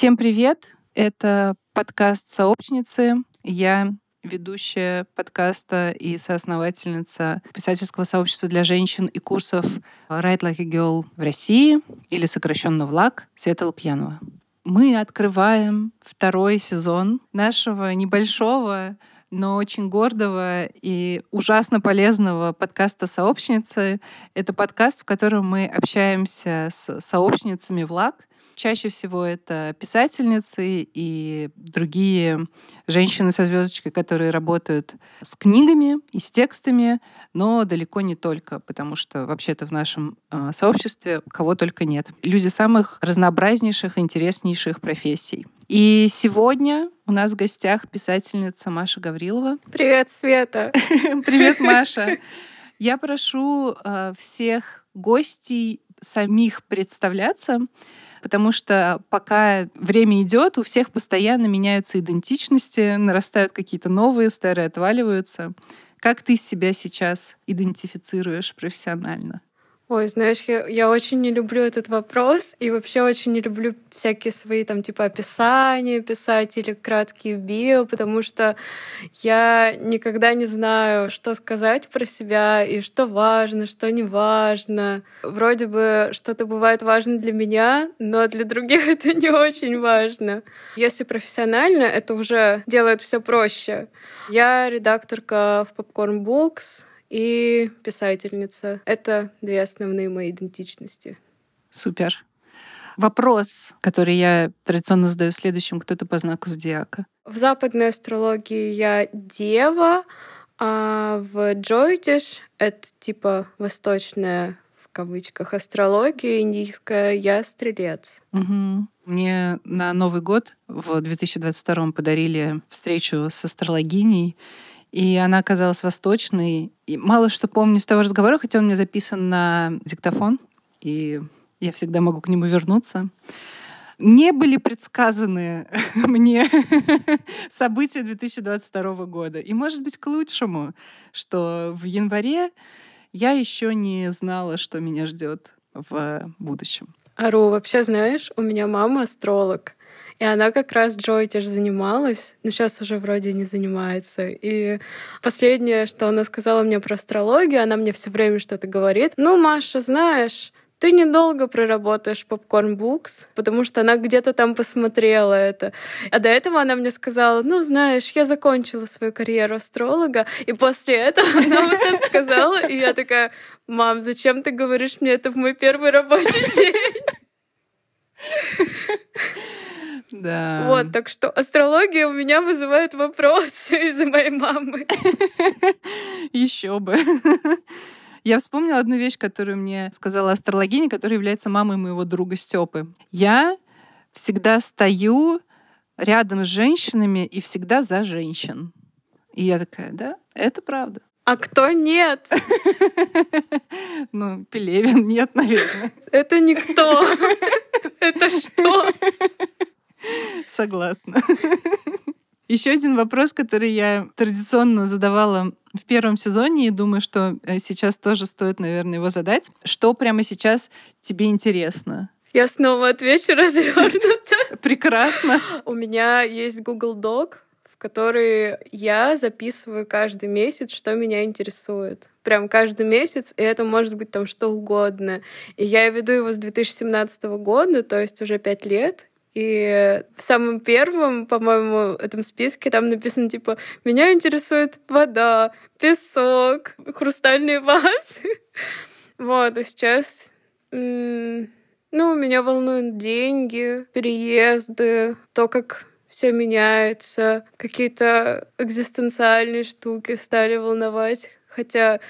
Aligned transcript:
Всем 0.00 0.16
привет! 0.16 0.76
Это 0.94 1.56
подкаст 1.74 2.32
«Сообщницы». 2.32 3.16
Я 3.44 3.92
ведущая 4.22 5.04
подкаста 5.14 5.90
и 5.90 6.16
соосновательница 6.16 7.42
писательского 7.52 8.04
сообщества 8.04 8.48
для 8.48 8.64
женщин 8.64 9.08
и 9.08 9.18
курсов 9.18 9.66
«Write 10.08 10.40
Like 10.40 10.58
a 10.58 10.64
Girl» 10.64 11.04
в 11.16 11.20
России, 11.20 11.80
или 12.08 12.24
сокращенно 12.24 12.86
«ВЛАГ» 12.86 13.28
Света 13.34 13.66
Лукьянова. 13.66 14.20
Мы 14.64 14.98
открываем 14.98 15.92
второй 16.00 16.58
сезон 16.58 17.20
нашего 17.34 17.92
небольшого 17.92 18.96
но 19.30 19.54
очень 19.56 19.88
гордого 19.88 20.64
и 20.64 21.22
ужасно 21.30 21.80
полезного 21.80 22.52
подкаста 22.52 23.06
«Сообщницы». 23.06 24.00
Это 24.34 24.52
подкаст, 24.52 25.02
в 25.02 25.04
котором 25.04 25.46
мы 25.46 25.66
общаемся 25.66 26.68
с 26.72 27.00
сообщницами 27.00 27.84
ВЛАГ, 27.84 28.26
Чаще 28.60 28.90
всего 28.90 29.24
это 29.24 29.74
писательницы 29.80 30.86
и 30.92 31.48
другие 31.56 32.46
женщины 32.86 33.32
со 33.32 33.46
звездочкой, 33.46 33.90
которые 33.90 34.28
работают 34.28 34.96
с 35.22 35.34
книгами 35.34 35.96
и 36.12 36.20
с 36.20 36.30
текстами, 36.30 37.00
но 37.32 37.64
далеко 37.64 38.02
не 38.02 38.16
только, 38.16 38.60
потому 38.60 38.96
что 38.96 39.24
вообще-то 39.24 39.66
в 39.66 39.70
нашем 39.70 40.18
э, 40.30 40.50
сообществе 40.52 41.22
кого 41.30 41.54
только 41.54 41.86
нет. 41.86 42.08
Люди 42.22 42.48
самых 42.48 42.98
разнообразнейших, 43.00 43.96
интереснейших 43.96 44.82
профессий. 44.82 45.46
И 45.68 46.08
сегодня 46.10 46.90
у 47.06 47.12
нас 47.12 47.32
в 47.32 47.36
гостях 47.36 47.88
писательница 47.88 48.68
Маша 48.68 49.00
Гаврилова. 49.00 49.56
Привет, 49.72 50.10
Света. 50.10 50.70
Привет, 51.24 51.60
Маша. 51.60 52.18
Я 52.78 52.98
прошу 52.98 53.74
э, 53.82 54.12
всех 54.18 54.84
гостей 54.92 55.80
самих 56.02 56.62
представляться 56.64 57.60
потому 58.22 58.52
что 58.52 59.02
пока 59.10 59.68
время 59.74 60.22
идет, 60.22 60.58
у 60.58 60.62
всех 60.62 60.90
постоянно 60.90 61.46
меняются 61.46 61.98
идентичности, 61.98 62.96
нарастают 62.96 63.52
какие-то 63.52 63.88
новые, 63.88 64.30
старые 64.30 64.66
отваливаются. 64.66 65.52
Как 65.98 66.22
ты 66.22 66.36
себя 66.36 66.72
сейчас 66.72 67.36
идентифицируешь 67.46 68.54
профессионально? 68.54 69.42
Ой, 69.90 70.06
знаешь, 70.06 70.44
я, 70.46 70.68
я 70.68 70.88
очень 70.88 71.20
не 71.20 71.32
люблю 71.32 71.62
этот 71.62 71.88
вопрос 71.88 72.54
и 72.60 72.70
вообще 72.70 73.02
очень 73.02 73.32
не 73.32 73.40
люблю 73.40 73.74
всякие 73.90 74.30
свои 74.30 74.62
там 74.62 74.84
типа 74.84 75.06
описания 75.06 76.00
писать 76.00 76.56
или 76.58 76.74
краткие 76.74 77.34
био, 77.34 77.86
потому 77.86 78.22
что 78.22 78.54
я 79.14 79.74
никогда 79.76 80.32
не 80.34 80.46
знаю, 80.46 81.10
что 81.10 81.34
сказать 81.34 81.88
про 81.88 82.04
себя 82.04 82.62
и 82.62 82.82
что 82.82 83.06
важно, 83.06 83.66
что 83.66 83.90
не 83.90 84.04
важно. 84.04 85.02
Вроде 85.24 85.66
бы 85.66 86.10
что-то 86.12 86.46
бывает 86.46 86.82
важно 86.82 87.18
для 87.18 87.32
меня, 87.32 87.90
но 87.98 88.28
для 88.28 88.44
других 88.44 88.86
это 88.86 89.12
не 89.12 89.30
очень 89.30 89.80
важно. 89.80 90.44
Если 90.76 91.02
профессионально, 91.02 91.82
это 91.82 92.14
уже 92.14 92.62
делает 92.68 93.02
все 93.02 93.20
проще. 93.20 93.88
Я 94.28 94.70
редакторка 94.70 95.66
в 95.68 95.76
Popcorn 95.76 96.20
Books, 96.20 96.84
и 97.10 97.70
писательница. 97.82 98.80
Это 98.86 99.32
две 99.42 99.60
основные 99.60 100.08
мои 100.08 100.30
идентичности. 100.30 101.18
Супер. 101.68 102.24
Вопрос, 102.96 103.74
который 103.80 104.14
я 104.14 104.50
традиционно 104.64 105.08
задаю 105.08 105.32
следующим, 105.32 105.80
кто-то 105.80 106.06
по 106.06 106.18
знаку 106.18 106.48
зодиака. 106.48 107.06
В 107.24 107.38
западной 107.38 107.88
астрологии 107.88 108.72
я 108.72 109.08
дева, 109.12 110.04
а 110.58 111.18
в 111.20 111.54
джойтиш 111.54 112.42
это 112.58 112.88
типа 112.98 113.48
восточная 113.58 114.58
в 114.74 114.88
кавычках 114.92 115.54
астрология 115.54 116.40
индийская, 116.40 117.12
я 117.12 117.42
стрелец. 117.44 118.22
Угу. 118.32 118.88
Мне 119.04 119.58
на 119.64 119.92
Новый 119.92 120.20
год 120.20 120.56
в 120.66 121.00
2022 121.00 121.92
подарили 121.92 122.60
встречу 122.68 123.28
с 123.30 123.44
астрологиней, 123.44 124.36
и 124.92 125.16
она 125.16 125.38
оказалась 125.38 125.82
восточной. 125.82 126.72
И 126.86 126.96
мало 126.96 127.28
что 127.28 127.48
помню 127.48 127.78
с 127.78 127.86
того 127.86 128.02
разговора, 128.02 128.38
хотя 128.38 128.58
он 128.58 128.66
мне 128.66 128.76
записан 128.76 129.28
на 129.28 129.72
диктофон, 129.84 130.38
и 130.80 131.20
я 131.60 131.72
всегда 131.72 132.00
могу 132.00 132.20
к 132.20 132.28
нему 132.28 132.46
вернуться. 132.46 133.08
Не 133.98 134.32
были 134.32 134.56
предсказаны 134.56 135.68
мне 135.94 136.46
события 137.50 138.02
2022 138.02 139.06
года. 139.06 139.38
И, 139.38 139.52
может 139.52 139.82
быть, 139.82 139.98
к 139.98 140.06
лучшему, 140.06 140.72
что 141.12 141.72
в 141.76 141.84
январе 141.84 142.50
я 143.12 143.32
еще 143.32 143.74
не 143.74 144.10
знала, 144.10 144.56
что 144.56 144.80
меня 144.80 145.06
ждет 145.06 145.54
в 145.74 146.32
будущем. 146.38 146.94
Ару, 147.16 147.50
вообще 147.50 147.82
знаешь, 147.82 148.32
у 148.36 148.42
меня 148.42 148.66
мама 148.66 149.02
астролог. 149.02 149.76
И 150.20 150.24
она 150.24 150.52
как 150.52 150.72
раз 150.72 150.96
Джойтиш 150.96 151.46
занималась, 151.46 152.36
но 152.42 152.50
сейчас 152.50 152.82
уже 152.82 152.98
вроде 152.98 153.32
не 153.32 153.44
занимается. 153.44 154.28
И 154.28 154.78
последнее, 155.22 155.86
что 155.86 156.08
она 156.08 156.24
сказала 156.24 156.62
мне 156.62 156.78
про 156.78 156.94
астрологию, 156.94 157.62
она 157.62 157.76
мне 157.76 157.92
все 157.92 158.10
время 158.10 158.38
что-то 158.38 158.66
говорит. 158.66 159.14
Ну, 159.16 159.38
Маша, 159.38 159.80
знаешь, 159.80 160.52
ты 160.78 160.92
недолго 160.92 161.46
проработаешь 161.46 162.26
Popcorn 162.28 162.76
Books, 162.76 163.28
потому 163.34 163.64
что 163.64 163.80
она 163.80 163.96
где-то 163.96 164.34
там 164.34 164.54
посмотрела 164.54 165.32
это. 165.32 165.72
А 166.10 166.18
до 166.18 166.28
этого 166.28 166.60
она 166.60 166.76
мне 166.76 166.90
сказала, 166.90 167.42
ну, 167.42 167.62
знаешь, 167.64 168.12
я 168.14 168.26
закончила 168.26 168.84
свою 168.84 169.14
карьеру 169.14 169.54
астролога, 169.56 170.26
и 170.44 170.52
после 170.52 170.96
этого 170.96 171.28
она 171.30 171.62
вот 171.62 171.80
это 171.80 172.06
сказала, 172.06 172.66
и 172.66 172.76
я 172.76 172.92
такая, 172.92 173.32
мам, 173.66 174.02
зачем 174.02 174.42
ты 174.42 174.50
говоришь 174.50 175.00
мне 175.00 175.12
это 175.12 175.30
в 175.30 175.36
мой 175.36 175.54
первый 175.54 175.90
рабочий 175.90 176.54
день? 176.54 177.04
Да. 180.10 180.64
Вот, 180.66 180.92
так 180.92 181.08
что 181.08 181.30
астрология 181.30 182.06
у 182.06 182.12
меня 182.12 182.40
вызывает 182.40 182.94
вопросы 182.94 183.76
из-за 183.90 184.06
моей 184.06 184.30
мамы. 184.30 184.86
Еще 186.32 186.78
бы. 186.80 186.96
Я 188.24 188.38
вспомнила 188.38 188.78
одну 188.78 188.96
вещь, 188.96 189.16
которую 189.16 189.56
мне 189.56 189.90
сказала 189.92 190.32
астрологиня, 190.32 190.90
которая 190.90 191.16
является 191.16 191.48
мамой 191.48 191.76
моего 191.76 192.04
друга 192.04 192.36
Степы. 192.36 192.92
Я 193.10 193.56
всегда 194.12 194.60
стою 194.60 195.40
рядом 195.96 196.44
с 196.44 196.48
женщинами 196.48 197.24
и 197.26 197.40
всегда 197.40 197.82
за 197.82 198.04
женщин. 198.04 198.72
И 199.34 199.44
я 199.44 199.58
такая, 199.58 199.92
да, 199.92 200.16
это 200.34 200.60
правда. 200.60 201.00
А 201.24 201.36
кто 201.36 201.70
нет? 201.70 202.28
Ну, 204.12 204.44
Пелевин 204.46 205.06
нет, 205.06 205.34
наверное. 205.34 205.92
Это 206.10 206.40
никто. 206.40 207.06
Это 208.00 208.30
что? 208.30 208.90
Согласна. 210.48 211.16
Еще 212.48 212.72
один 212.72 212.96
вопрос, 212.96 213.32
который 213.32 213.70
я 213.70 214.08
традиционно 214.16 214.88
задавала 214.88 215.52
в 215.72 215.84
первом 215.84 216.16
сезоне 216.16 216.66
и 216.66 216.70
думаю, 216.70 217.00
что 217.00 217.36
э, 217.44 217.60
сейчас 217.60 217.96
тоже 217.96 218.26
стоит, 218.26 218.58
наверное, 218.58 218.98
его 218.98 219.08
задать. 219.08 219.52
Что 219.62 219.94
прямо 219.94 220.24
сейчас 220.24 220.68
тебе 221.00 221.26
интересно? 221.26 222.10
Я 222.32 222.48
снова 222.48 222.88
отвечу 222.88 223.34
развернуто. 223.34 224.56
Прекрасно. 224.62 225.40
У 225.64 225.74
меня 225.74 226.22
есть 226.22 226.60
Google 226.60 226.96
Doc, 226.96 227.34
в 227.64 227.76
который 227.78 228.56
я 228.72 229.16
записываю 229.16 229.86
каждый 229.86 230.28
месяц, 230.28 230.72
что 230.72 230.94
меня 230.94 231.22
интересует. 231.22 232.08
Прям 232.22 232.48
каждый 232.48 232.84
месяц, 232.84 233.32
и 233.36 233.42
это 233.42 233.64
может 233.64 233.94
быть 233.94 234.10
там 234.10 234.26
что 234.26 234.48
угодно. 234.48 235.22
И 235.56 235.64
я 235.64 235.88
веду 235.88 236.12
его 236.12 236.32
с 236.32 236.38
2017 236.38 237.24
года, 237.38 237.82
то 237.82 238.00
есть 238.00 238.20
уже 238.22 238.38
пять 238.38 238.66
лет, 238.66 239.06
и 239.34 240.02
в 240.16 240.22
самом 240.22 240.60
первом, 240.60 241.26
по-моему, 241.26 241.94
этом 241.94 242.22
списке 242.22 242.70
там 242.70 242.88
написано, 242.88 243.28
типа, 243.28 243.58
меня 243.84 244.12
интересует 244.12 244.80
вода, 244.88 245.52
песок, 245.78 246.74
хрустальный 246.94 247.60
ваз. 247.60 248.22
Вот, 249.18 249.58
и 249.58 249.62
сейчас... 249.62 250.32
Ну, 250.72 252.14
меня 252.14 252.42
волнуют 252.42 252.96
деньги, 252.96 253.84
переезды, 253.92 255.16
то, 255.34 255.46
как 255.48 255.86
все 256.08 256.32
меняется, 256.32 257.44
какие-то 257.56 258.48
экзистенциальные 258.58 259.64
штуки 259.64 260.14
стали 260.14 260.56
волновать. 260.56 261.30
Хотя 261.48 262.00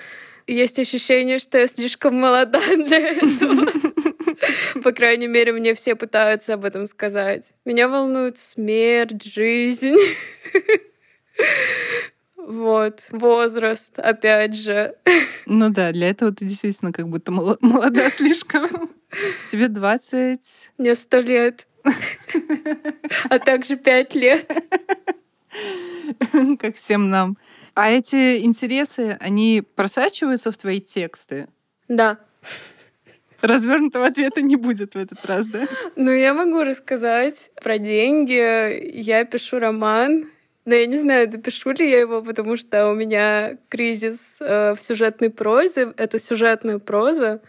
есть 0.46 0.78
ощущение, 0.78 1.38
что 1.38 1.58
я 1.58 1.66
слишком 1.66 2.16
молода 2.16 2.60
для 2.76 2.98
этого. 3.10 3.72
По 4.82 4.92
крайней 4.92 5.26
мере, 5.26 5.52
мне 5.52 5.74
все 5.74 5.94
пытаются 5.94 6.54
об 6.54 6.64
этом 6.64 6.86
сказать. 6.86 7.52
Меня 7.64 7.88
волнует 7.88 8.38
смерть, 8.38 9.24
жизнь. 9.24 9.96
Вот, 12.36 13.08
возраст, 13.12 13.98
опять 13.98 14.56
же. 14.56 14.96
Ну 15.46 15.70
да, 15.70 15.92
для 15.92 16.10
этого 16.10 16.32
ты 16.32 16.44
действительно 16.44 16.92
как 16.92 17.08
будто 17.08 17.32
молода 17.32 18.08
слишком. 18.10 18.90
Тебе 19.48 19.68
20... 19.68 20.70
Мне 20.78 20.94
сто 20.94 21.18
лет. 21.18 21.66
А 23.28 23.38
также 23.38 23.76
пять 23.76 24.14
лет. 24.14 24.50
Как 26.58 26.76
всем 26.76 27.10
нам. 27.10 27.36
А 27.74 27.90
эти 27.90 28.40
интересы, 28.44 29.16
они 29.20 29.62
просачиваются 29.74 30.52
в 30.52 30.56
твои 30.56 30.80
тексты? 30.80 31.48
Да. 31.88 32.18
Развернутого 33.42 34.06
ответа 34.06 34.42
не 34.42 34.56
будет 34.56 34.94
в 34.94 34.98
этот 34.98 35.24
раз, 35.24 35.48
да? 35.48 35.66
Ну, 35.96 36.10
я 36.10 36.34
могу 36.34 36.62
рассказать 36.62 37.50
про 37.62 37.78
деньги. 37.78 39.00
Я 39.00 39.24
пишу 39.24 39.58
роман, 39.58 40.26
но 40.64 40.74
я 40.74 40.86
не 40.86 40.98
знаю, 40.98 41.28
допишу 41.28 41.70
ли 41.72 41.90
я 41.90 42.00
его, 42.00 42.22
потому 42.22 42.56
что 42.56 42.90
у 42.90 42.94
меня 42.94 43.56
кризис 43.68 44.38
э, 44.40 44.74
в 44.74 44.82
сюжетной 44.82 45.30
прозе. 45.30 45.92
Это 45.96 46.18
сюжетная 46.18 46.78
проза. 46.78 47.40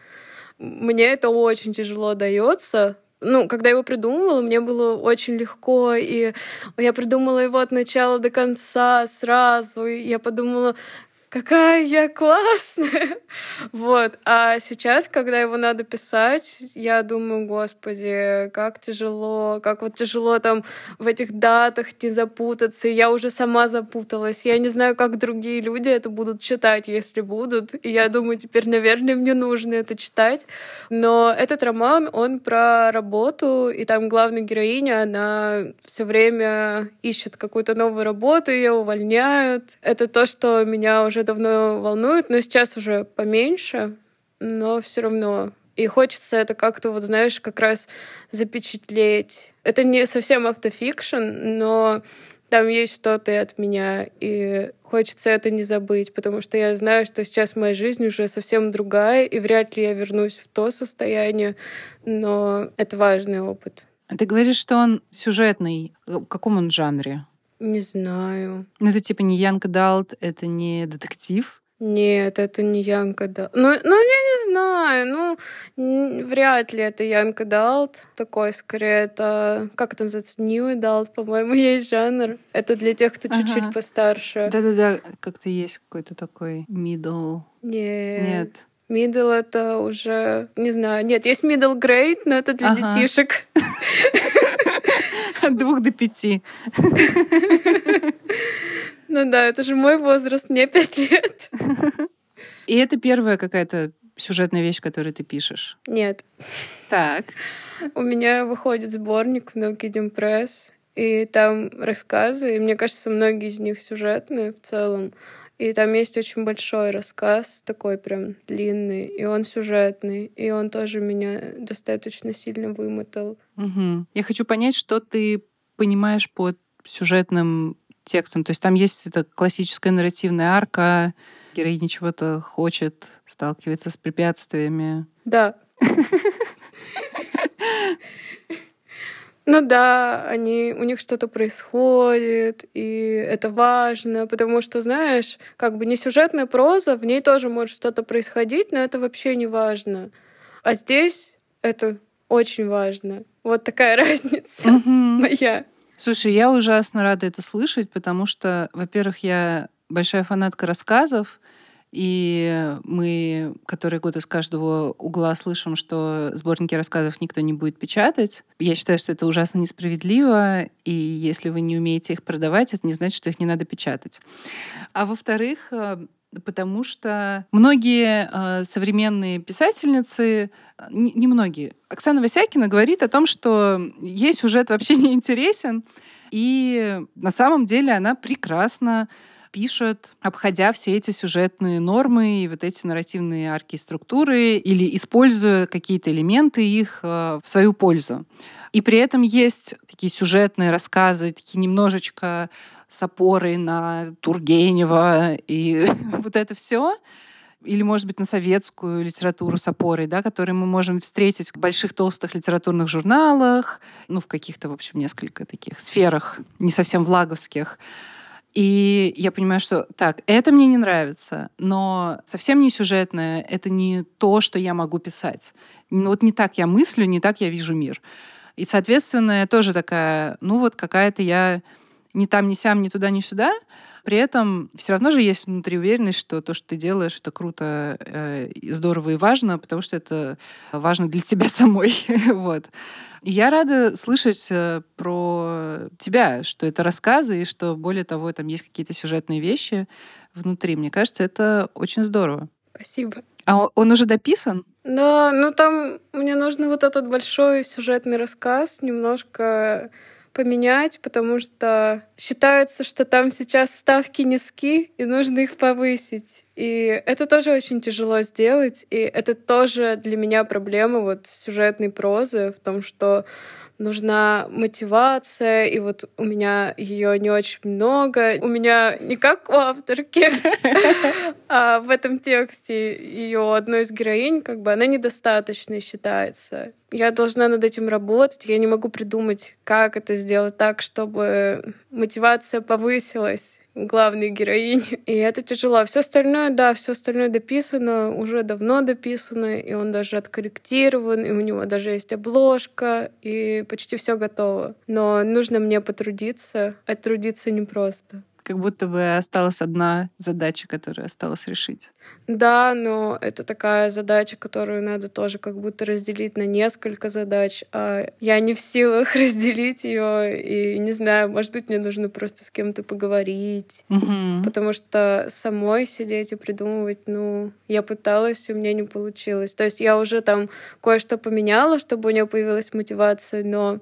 Мне 0.58 1.06
это 1.06 1.30
очень 1.30 1.74
тяжело 1.74 2.14
дается. 2.14 2.98
Ну, 3.20 3.48
когда 3.48 3.70
его 3.70 3.84
придумывала, 3.84 4.42
мне 4.42 4.60
было 4.60 4.96
очень 4.96 5.36
легко, 5.36 5.94
и 5.94 6.34
я 6.78 6.94
придумала 6.94 7.40
его 7.40 7.60
от 7.60 7.72
начала 7.72 8.18
до 8.18 8.32
конца 8.32 9.06
сразу. 9.06 9.86
И 9.86 10.02
я 10.02 10.18
подумала, 10.18 10.76
какая 11.32 11.84
я 11.84 12.10
классная. 12.10 13.18
Вот. 13.72 14.20
А 14.26 14.60
сейчас, 14.60 15.08
когда 15.08 15.40
его 15.40 15.56
надо 15.56 15.84
писать, 15.84 16.64
я 16.76 17.02
думаю, 17.02 17.48
господи, 17.48 18.50
как 18.54 18.80
тяжело, 18.80 19.62
как 19.64 19.82
вот 19.82 19.96
тяжело 19.96 20.40
там 20.40 20.66
в 21.00 21.08
этих 21.08 21.32
датах 21.32 21.88
не 22.02 22.10
запутаться. 22.10 22.90
Я 22.90 23.10
уже 23.10 23.30
сама 23.30 23.70
запуталась. 23.70 24.46
Я 24.46 24.58
не 24.60 24.68
знаю, 24.68 24.96
как 24.98 25.18
другие 25.18 25.62
люди 25.62 25.88
это 25.88 26.10
будут 26.10 26.42
читать, 26.42 26.90
если 26.90 27.22
будут. 27.22 27.74
И 27.86 27.90
я 27.90 28.10
думаю, 28.10 28.38
теперь, 28.38 28.68
наверное, 28.68 29.16
мне 29.16 29.34
нужно 29.34 29.76
это 29.76 29.96
читать. 29.96 30.46
Но 30.90 31.34
этот 31.36 31.64
роман, 31.64 32.10
он 32.12 32.40
про 32.40 32.92
работу, 32.92 33.70
и 33.70 33.86
там 33.86 34.10
главная 34.10 34.42
героиня, 34.42 35.04
она 35.04 35.68
все 35.86 36.04
время 36.04 36.90
ищет 37.02 37.38
какую-то 37.38 37.76
новую 37.76 38.04
работу, 38.04 38.52
ее 38.52 38.74
увольняют. 38.74 39.78
Это 39.82 40.08
то, 40.08 40.26
что 40.26 40.66
меня 40.66 41.06
уже 41.06 41.21
уже 41.22 41.24
давно 41.24 41.80
волнует, 41.82 42.30
но 42.30 42.40
сейчас 42.42 42.78
уже 42.78 43.04
поменьше, 43.04 43.96
но 44.40 44.82
все 44.82 45.02
равно. 45.02 45.52
И 45.76 45.88
хочется 45.88 46.38
это 46.38 46.54
как-то, 46.54 46.92
вот 46.92 47.04
знаешь, 47.04 47.40
как 47.40 47.60
раз 47.60 47.88
запечатлеть. 48.32 49.54
Это 49.64 49.84
не 49.84 50.06
совсем 50.06 50.48
автофикшн, 50.48 51.22
но 51.58 52.02
там 52.50 52.68
есть 52.68 52.96
что-то 52.96 53.32
и 53.32 53.36
от 53.36 53.58
меня, 53.58 54.08
и 54.20 54.72
хочется 54.82 55.30
это 55.30 55.50
не 55.52 55.64
забыть, 55.64 56.14
потому 56.14 56.42
что 56.42 56.58
я 56.58 56.76
знаю, 56.76 57.06
что 57.06 57.24
сейчас 57.24 57.56
моя 57.56 57.74
жизнь 57.74 58.06
уже 58.06 58.28
совсем 58.28 58.72
другая, 58.72 59.26
и 59.26 59.40
вряд 59.40 59.78
ли 59.78 59.84
я 59.84 59.94
вернусь 59.94 60.38
в 60.38 60.48
то 60.48 60.70
состояние, 60.72 61.56
но 62.06 62.70
это 62.76 62.98
важный 62.98 63.42
опыт. 63.42 63.88
А 64.08 64.18
ты 64.18 64.26
говоришь, 64.26 64.58
что 64.58 64.76
он 64.76 65.02
сюжетный. 65.12 65.94
В 66.06 66.26
каком 66.26 66.58
он 66.58 66.70
жанре? 66.70 67.26
Не 67.62 67.82
знаю. 67.82 68.66
Ну, 68.80 68.90
это 68.90 69.02
типа 69.02 69.22
не 69.22 69.38
Янка 69.38 69.68
Далт, 69.68 70.16
это 70.20 70.48
не 70.48 70.88
детектив? 70.88 71.62
Нет, 71.80 72.40
это 72.40 72.64
не 72.64 72.82
Янка 72.82 73.28
Далт. 73.28 73.52
Ну, 73.54 73.70
ну, 73.70 73.96
я 73.96 74.20
не 74.30 74.52
знаю. 74.52 75.38
Ну, 75.78 76.26
вряд 76.28 76.74
ли 76.74 76.82
это 76.82 77.04
Янка 77.04 77.46
Далт. 77.46 78.08
Такой, 78.16 78.52
скорее, 78.52 79.04
это... 79.04 79.70
Как 79.76 79.94
это 79.94 80.06
называется? 80.06 80.42
Нью 80.42 80.76
Далт, 80.76 81.14
по-моему, 81.14 81.54
есть 81.74 81.90
жанр. 81.90 82.38
Это 82.52 82.76
для 82.76 82.94
тех, 82.94 83.14
кто 83.14 83.30
ага. 83.30 83.38
чуть-чуть 83.38 83.74
постарше. 83.74 84.50
Да-да-да, 84.52 85.00
как-то 85.20 85.50
есть 85.50 85.80
какой-то 85.80 86.16
такой 86.16 86.66
middle. 86.68 87.42
Нет. 87.62 88.28
Нет. 88.28 88.68
Middle 88.90 89.32
это 89.32 89.78
уже, 89.78 90.50
не 90.56 90.72
знаю, 90.72 91.06
нет, 91.06 91.26
есть 91.26 91.46
middle 91.46 91.80
grade, 91.80 92.20
но 92.26 92.36
это 92.36 92.54
для 92.54 92.72
ага. 92.72 92.96
детишек. 92.96 93.46
От 95.42 95.58
двух 95.58 95.82
до 95.82 95.92
пяти. 95.92 96.42
Ну 99.08 99.30
да, 99.30 99.46
это 99.46 99.64
же 99.64 99.76
мой 99.76 99.98
возраст, 99.98 100.50
мне 100.50 100.68
пять 100.68 100.98
лет. 100.98 101.52
И 102.68 102.78
это 102.78 102.98
первая 102.98 103.38
какая-то 103.38 103.92
сюжетная 104.16 104.62
вещь, 104.62 104.80
которую 104.80 105.14
ты 105.14 105.24
пишешь? 105.24 105.78
Нет. 105.88 106.24
Так. 106.90 107.26
У 107.96 108.02
меня 108.02 108.46
выходит 108.46 108.92
сборник 108.92 109.52
в 109.52 109.58
Milky 109.58 109.90
Press, 110.14 110.72
и 110.96 111.26
там 111.26 111.70
рассказы, 111.78 112.56
и 112.56 112.60
мне 112.60 112.76
кажется, 112.76 113.10
многие 113.10 113.48
из 113.48 113.60
них 113.60 113.80
сюжетные 113.80 114.52
в 114.52 114.62
целом. 114.62 115.14
И 115.62 115.74
там 115.74 115.94
есть 115.94 116.18
очень 116.18 116.44
большой 116.44 116.90
рассказ, 116.90 117.62
такой 117.64 118.00
прям 118.00 118.36
длинный, 118.48 119.06
и 119.06 119.26
он 119.26 119.44
сюжетный, 119.44 120.26
и 120.26 120.50
он 120.50 120.72
тоже 120.72 121.02
меня 121.02 121.54
достаточно 121.56 122.34
сильно 122.34 122.74
вымотал. 122.74 123.38
Угу. 123.58 124.08
Я 124.16 124.24
хочу 124.24 124.44
понять, 124.44 124.74
что 124.76 125.00
ты 125.00 125.44
понимаешь 125.76 126.32
под 126.32 126.58
сюжетным 126.84 127.78
текстом. 128.06 128.44
То 128.44 128.50
есть 128.50 128.62
там 128.64 128.74
есть 128.74 129.06
эта 129.06 129.24
классическая 129.24 129.92
нарративная 129.92 130.50
арка, 130.54 131.14
героиня 131.54 131.88
чего-то 131.88 132.42
хочет, 132.42 133.08
сталкивается 133.28 133.92
с 133.92 133.98
препятствиями. 133.98 135.06
Да. 135.26 135.58
Ну 139.46 139.62
да, 139.62 140.24
они, 140.28 140.74
у 140.78 140.84
них 140.84 141.00
что-то 141.00 141.28
происходит, 141.28 142.66
и 142.76 143.26
это 143.28 143.50
важно, 143.50 144.28
потому 144.28 144.62
что, 144.62 144.82
знаешь, 144.82 145.40
как 145.58 145.78
бы 145.78 145.86
не 145.88 145.96
сюжетная 145.96 146.46
проза, 146.46 146.96
в 146.96 147.04
ней 147.06 147.22
тоже 147.22 147.50
может 147.50 147.76
что-то 147.76 148.04
происходить, 148.04 148.72
но 148.72 148.78
это 148.78 149.00
вообще 149.00 149.36
не 149.36 149.48
важно. 149.48 150.12
А 150.64 150.74
здесь 150.74 151.40
это 151.64 151.98
очень 152.30 152.68
важно. 152.68 153.24
Вот 153.44 153.64
такая 153.64 153.96
разница 153.98 154.70
моя. 154.86 155.66
Слушай, 155.98 156.34
я 156.34 156.52
ужасно 156.52 157.04
рада 157.04 157.26
это 157.26 157.42
слышать, 157.42 157.90
потому 157.90 158.26
что, 158.26 158.70
во-первых, 158.74 159.20
я 159.20 159.70
большая 159.90 160.24
фанатка 160.24 160.66
рассказов, 160.66 161.40
и 161.92 162.78
мы 162.84 163.54
которые 163.66 164.00
год 164.00 164.16
из 164.16 164.26
каждого 164.26 164.92
угла 164.98 165.36
слышим, 165.36 165.76
что 165.76 166.32
сборники 166.34 166.74
рассказов 166.76 167.20
никто 167.22 167.42
не 167.42 167.54
будет 167.54 167.78
печатать. 167.78 168.44
Я 168.60 168.76
считаю, 168.76 168.98
что 168.98 169.12
это 169.12 169.26
ужасно 169.26 169.60
несправедливо, 169.60 170.64
и 170.86 170.92
если 170.92 171.50
вы 171.50 171.62
не 171.62 171.78
умеете 171.78 172.14
их 172.14 172.24
продавать, 172.24 172.74
это 172.74 172.88
не 172.88 172.94
значит, 172.94 173.18
что 173.18 173.30
их 173.30 173.40
не 173.40 173.46
надо 173.46 173.66
печатать. 173.66 174.22
А 174.94 175.06
во-вторых, 175.06 175.68
э, 175.72 176.06
потому 176.46 176.84
что 176.84 177.46
многие 177.52 178.30
э, 178.32 178.64
современные 178.64 179.40
писательницы, 179.40 180.50
не, 180.90 181.12
не 181.12 181.28
многие, 181.28 181.74
Оксана 181.90 182.22
Васякина 182.22 182.68
говорит 182.68 183.04
о 183.04 183.10
том, 183.10 183.26
что 183.26 183.80
ей 184.02 184.34
сюжет 184.34 184.70
вообще 184.70 184.96
не 184.98 185.14
интересен, 185.14 185.84
и 186.32 187.02
на 187.16 187.32
самом 187.32 187.66
деле 187.66 187.92
она 187.92 188.16
прекрасно 188.16 189.10
пишет, 189.52 190.14
обходя 190.22 190.72
все 190.72 190.98
эти 190.98 191.12
сюжетные 191.12 191.80
нормы 191.80 192.44
и 192.44 192.48
вот 192.48 192.64
эти 192.64 192.86
нарративные 192.88 193.52
арки 193.52 193.76
и 193.76 193.78
структуры 193.78 194.58
или 194.58 194.96
используя 194.96 195.68
какие-то 195.68 196.12
элементы 196.12 196.66
их 196.66 197.00
э, 197.04 197.40
в 197.44 197.50
свою 197.50 197.74
пользу. 197.74 198.26
И 198.74 198.82
при 198.82 198.98
этом 198.98 199.22
есть 199.22 199.76
такие 199.88 200.10
сюжетные 200.10 200.72
рассказы, 200.72 201.34
такие 201.34 201.60
немножечко 201.60 202.50
с 202.88 203.04
опорой 203.04 203.58
на 203.58 204.14
Тургенева 204.22 205.36
и 205.48 205.92
вот 206.14 206.36
это 206.36 206.56
все 206.56 206.98
или, 207.64 207.84
может 207.84 208.08
быть, 208.08 208.20
на 208.20 208.26
советскую 208.26 209.06
литературу 209.06 209.58
с 209.58 209.68
опорой, 209.68 210.08
да, 210.08 210.24
которую 210.24 210.56
мы 210.56 210.66
можем 210.66 211.00
встретить 211.00 211.52
в 211.52 211.58
больших 211.58 211.94
толстых 211.94 212.34
литературных 212.34 212.88
журналах, 212.88 213.82
ну, 214.08 214.20
в 214.20 214.28
каких-то, 214.28 214.70
в 214.70 214.74
общем, 214.74 215.00
несколько 215.00 215.46
таких 215.46 215.80
сферах, 215.80 216.40
не 216.60 216.72
совсем 216.72 217.06
влаговских. 217.06 217.78
И 218.54 219.14
я 219.16 219.32
понимаю, 219.32 219.62
что 219.62 219.88
так, 219.96 220.22
это 220.28 220.52
мне 220.52 220.68
не 220.68 220.78
нравится, 220.78 221.50
но 221.58 222.20
совсем 222.26 222.60
не 222.60 222.70
сюжетное, 222.70 223.42
это 223.42 223.70
не 223.70 224.04
то, 224.18 224.42
что 224.42 224.60
я 224.60 224.74
могу 224.74 225.00
писать. 225.00 225.54
Вот 225.90 226.22
не 226.22 226.34
так 226.34 226.58
я 226.58 226.68
мыслю, 226.68 227.06
не 227.06 227.22
так 227.22 227.40
я 227.40 227.50
вижу 227.50 227.74
мир. 227.74 228.02
И, 228.58 228.66
соответственно, 228.66 229.40
я 229.40 229.48
тоже 229.48 229.74
такая, 229.74 230.38
ну 230.42 230.60
вот 230.60 230.76
какая-то 230.76 231.22
я 231.22 231.62
ни 232.14 232.26
там, 232.26 232.50
ни 232.50 232.54
сям, 232.54 232.82
ни 232.82 232.90
туда, 232.90 233.10
ни 233.10 233.22
сюда. 233.22 233.54
При 234.04 234.18
этом 234.18 234.70
все 234.76 234.94
равно 234.94 235.12
же 235.12 235.22
есть 235.22 235.48
внутри 235.48 235.78
уверенность, 235.78 236.20
что 236.20 236.42
то, 236.42 236.54
что 236.54 236.68
ты 236.70 236.76
делаешь, 236.76 237.18
это 237.18 237.32
круто, 237.32 237.98
э, 238.00 238.50
здорово 238.70 239.12
и 239.12 239.18
важно, 239.18 239.60
потому 239.60 239.82
что 239.82 239.96
это 239.96 240.38
важно 240.72 241.10
для 241.10 241.22
тебя 241.22 241.48
самой. 241.48 241.94
вот. 242.28 242.70
Я 243.24 243.52
рада 243.52 243.96
слышать 243.96 244.48
э, 244.50 244.82
про 244.96 245.90
тебя, 246.00 246.44
что 246.44 246.66
это 246.66 246.82
рассказы, 246.82 247.42
и 247.42 247.46
что, 247.46 247.76
более 247.76 248.04
того, 248.04 248.32
там 248.32 248.48
есть 248.48 248.64
какие-то 248.64 248.94
сюжетные 248.94 249.40
вещи 249.40 249.88
внутри. 250.34 250.76
Мне 250.76 250.90
кажется, 250.90 251.24
это 251.24 251.70
очень 251.76 252.04
здорово. 252.04 252.50
Спасибо. 252.74 253.24
А 253.46 253.68
он 253.76 253.92
уже 253.92 254.06
дописан? 254.06 254.66
Да, 254.84 255.32
ну 255.32 255.52
там 255.52 256.00
мне 256.14 256.36
нужно 256.36 256.68
вот 256.68 256.84
этот 256.84 257.08
большой 257.08 257.64
сюжетный 257.64 258.18
рассказ 258.18 258.82
немножко 258.82 259.92
поменять, 260.34 261.00
потому 261.02 261.40
что 261.40 262.04
считается, 262.18 262.84
что 262.84 263.06
там 263.06 263.32
сейчас 263.32 263.76
ставки 263.76 264.22
низки, 264.22 264.92
и 264.98 265.06
нужно 265.06 265.40
их 265.40 265.58
повысить. 265.58 266.46
И 266.56 267.02
это 267.06 267.26
тоже 267.26 267.52
очень 267.52 267.82
тяжело 267.82 268.22
сделать, 268.22 268.86
и 268.90 268.98
это 268.98 269.36
тоже 269.36 269.96
для 269.96 270.18
меня 270.18 270.44
проблема 270.44 271.00
вот 271.00 271.28
сюжетной 271.28 271.90
прозы 271.90 272.54
в 272.56 272.60
том, 272.60 272.82
что 272.82 273.26
нужна 273.82 274.48
мотивация, 274.50 275.66
и 275.66 275.80
вот 275.80 276.10
у 276.18 276.24
меня 276.24 276.74
ее 276.78 277.18
не 277.20 277.30
очень 277.30 277.60
много. 277.64 278.38
У 278.42 278.48
меня 278.48 278.96
не 279.00 279.18
как 279.18 279.50
у 279.50 279.54
авторки, 279.54 280.32
а 281.50 281.80
в 281.80 281.90
этом 281.90 282.20
тексте 282.20 282.96
ее 282.96 283.56
одной 283.56 283.82
из 283.82 283.92
героинь, 283.92 284.42
как 284.42 284.62
бы 284.62 284.72
она 284.72 284.86
недостаточной 284.86 285.80
считается. 285.80 286.74
Я 286.92 287.12
должна 287.12 287.48
над 287.48 287.64
этим 287.64 287.88
работать, 287.88 288.46
я 288.46 288.58
не 288.58 288.68
могу 288.68 288.90
придумать, 288.90 289.56
как 289.64 289.96
это 289.96 290.14
сделать 290.14 290.58
так, 290.58 290.82
чтобы 290.82 291.74
мотивация 291.90 292.60
повысилась 292.62 293.62
главной 293.76 294.30
героини. 294.30 295.00
И 295.06 295.16
это 295.16 295.42
тяжело. 295.42 295.86
Все 295.86 296.02
остальное, 296.02 296.50
да, 296.50 296.74
все 296.74 296.92
остальное 296.92 297.30
дописано, 297.30 298.14
уже 298.14 298.44
давно 298.44 298.82
дописано, 298.82 299.60
и 299.60 299.74
он 299.74 299.92
даже 299.92 300.18
откорректирован, 300.18 301.24
и 301.26 301.32
у 301.32 301.40
него 301.40 301.66
даже 301.66 301.92
есть 301.92 302.12
обложка, 302.12 303.12
и 303.22 303.64
почти 303.68 303.96
все 303.96 304.18
готово. 304.18 304.76
Но 304.88 305.24
нужно 305.24 305.60
мне 305.60 305.80
потрудиться, 305.80 306.76
а 306.86 306.96
трудиться 306.96 307.52
непросто. 307.52 308.24
Как 308.44 308.58
будто 308.60 308.88
бы 308.88 309.18
осталась 309.18 309.62
одна 309.62 310.10
задача, 310.18 310.68
которую 310.68 311.06
осталось 311.06 311.48
решить. 311.48 311.92
Да, 312.28 312.74
но 312.74 313.18
это 313.20 313.44
такая 313.44 313.90
задача, 313.90 314.38
которую 314.38 314.84
надо 314.84 315.08
тоже 315.08 315.38
как 315.38 315.60
будто 315.60 315.86
разделить 315.86 316.38
на 316.38 316.46
несколько 316.46 317.10
задач, 317.10 317.64
а 317.72 318.08
я 318.20 318.40
не 318.40 318.54
в 318.54 318.60
силах 318.60 319.16
разделить 319.16 319.84
ее, 319.84 320.42
и 320.42 320.80
не 320.80 320.92
знаю, 320.92 321.30
может 321.30 321.52
быть, 321.52 321.70
мне 321.70 321.80
нужно 321.80 322.10
просто 322.10 322.44
с 322.44 322.52
кем-то 322.52 322.84
поговорить, 322.84 323.86
угу. 323.90 324.44
потому 324.44 324.74
что 324.74 325.28
самой 325.30 325.86
сидеть 325.86 326.32
и 326.32 326.36
придумывать, 326.36 327.00
ну, 327.08 327.52
я 327.68 327.82
пыталась, 327.82 328.50
и 328.50 328.54
у 328.54 328.56
меня 328.56 328.74
не 328.74 328.84
получилось. 328.84 329.54
То 329.54 329.64
есть 329.64 329.82
я 329.82 329.98
уже 329.98 330.22
там 330.22 330.50
кое-что 330.82 331.18
поменяла, 331.18 331.80
чтобы 331.80 332.10
у 332.10 332.12
нее 332.12 332.28
появилась 332.28 332.74
мотивация, 332.74 333.44
но 333.44 333.80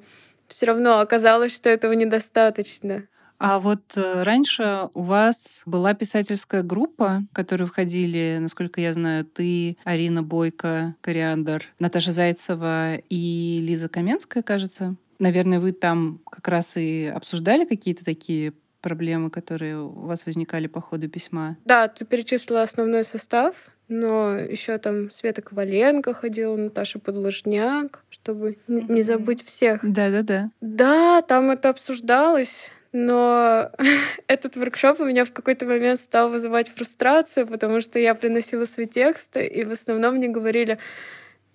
все 0.47 0.65
равно 0.65 0.99
оказалось, 0.99 1.55
что 1.55 1.69
этого 1.69 1.93
недостаточно. 1.93 3.03
А 3.39 3.59
вот 3.59 3.95
э, 3.95 4.23
раньше 4.23 4.89
у 4.93 5.03
вас 5.03 5.63
была 5.65 5.93
писательская 5.93 6.61
группа, 6.61 7.23
в 7.31 7.33
которую 7.33 7.67
входили, 7.67 8.37
насколько 8.39 8.81
я 8.81 8.93
знаю, 8.93 9.23
ты, 9.23 9.77
Арина 9.85 10.21
Бойко, 10.21 10.95
Кориандр, 11.01 11.63
Наташа 11.79 12.11
Зайцева 12.11 12.95
и 13.09 13.59
Лиза 13.63 13.87
Каменская, 13.87 14.43
кажется. 14.43 14.95
Наверное, 15.19 15.61
вы 15.61 15.71
там 15.71 16.21
как 16.29 16.47
раз 16.49 16.75
и 16.75 17.05
обсуждали 17.05 17.65
какие-то 17.65 18.03
такие 18.03 18.53
проблемы, 18.81 19.29
которые 19.29 19.81
у 19.81 19.89
вас 19.89 20.25
возникали 20.25 20.67
по 20.67 20.81
ходу 20.81 21.09
письма? 21.09 21.57
Да, 21.65 21.87
ты 21.87 22.05
перечислила 22.05 22.61
основной 22.61 23.03
состав, 23.03 23.69
но 23.87 24.37
еще 24.37 24.77
там 24.77 25.11
Света 25.11 25.41
Коваленко 25.41 26.13
ходила, 26.13 26.55
Наташа 26.55 26.99
Подложняк, 26.99 28.03
чтобы 28.09 28.57
не 28.67 29.01
забыть 29.01 29.45
всех. 29.45 29.79
Да-да-да. 29.83 30.51
Да, 30.61 31.21
там 31.21 31.51
это 31.51 31.69
обсуждалось. 31.69 32.73
Но 32.91 33.71
этот 34.27 34.55
воркшоп 34.55 34.99
у 34.99 35.05
меня 35.05 35.25
в 35.25 35.31
какой-то 35.31 35.65
момент 35.65 35.99
стал 35.99 36.29
вызывать 36.29 36.69
фрустрацию, 36.69 37.47
потому 37.47 37.81
что 37.81 37.99
я 37.99 38.15
приносила 38.15 38.65
свои 38.65 38.87
тексты, 38.87 39.45
и 39.45 39.63
в 39.63 39.71
основном 39.71 40.15
мне 40.15 40.27
говорили, 40.27 40.79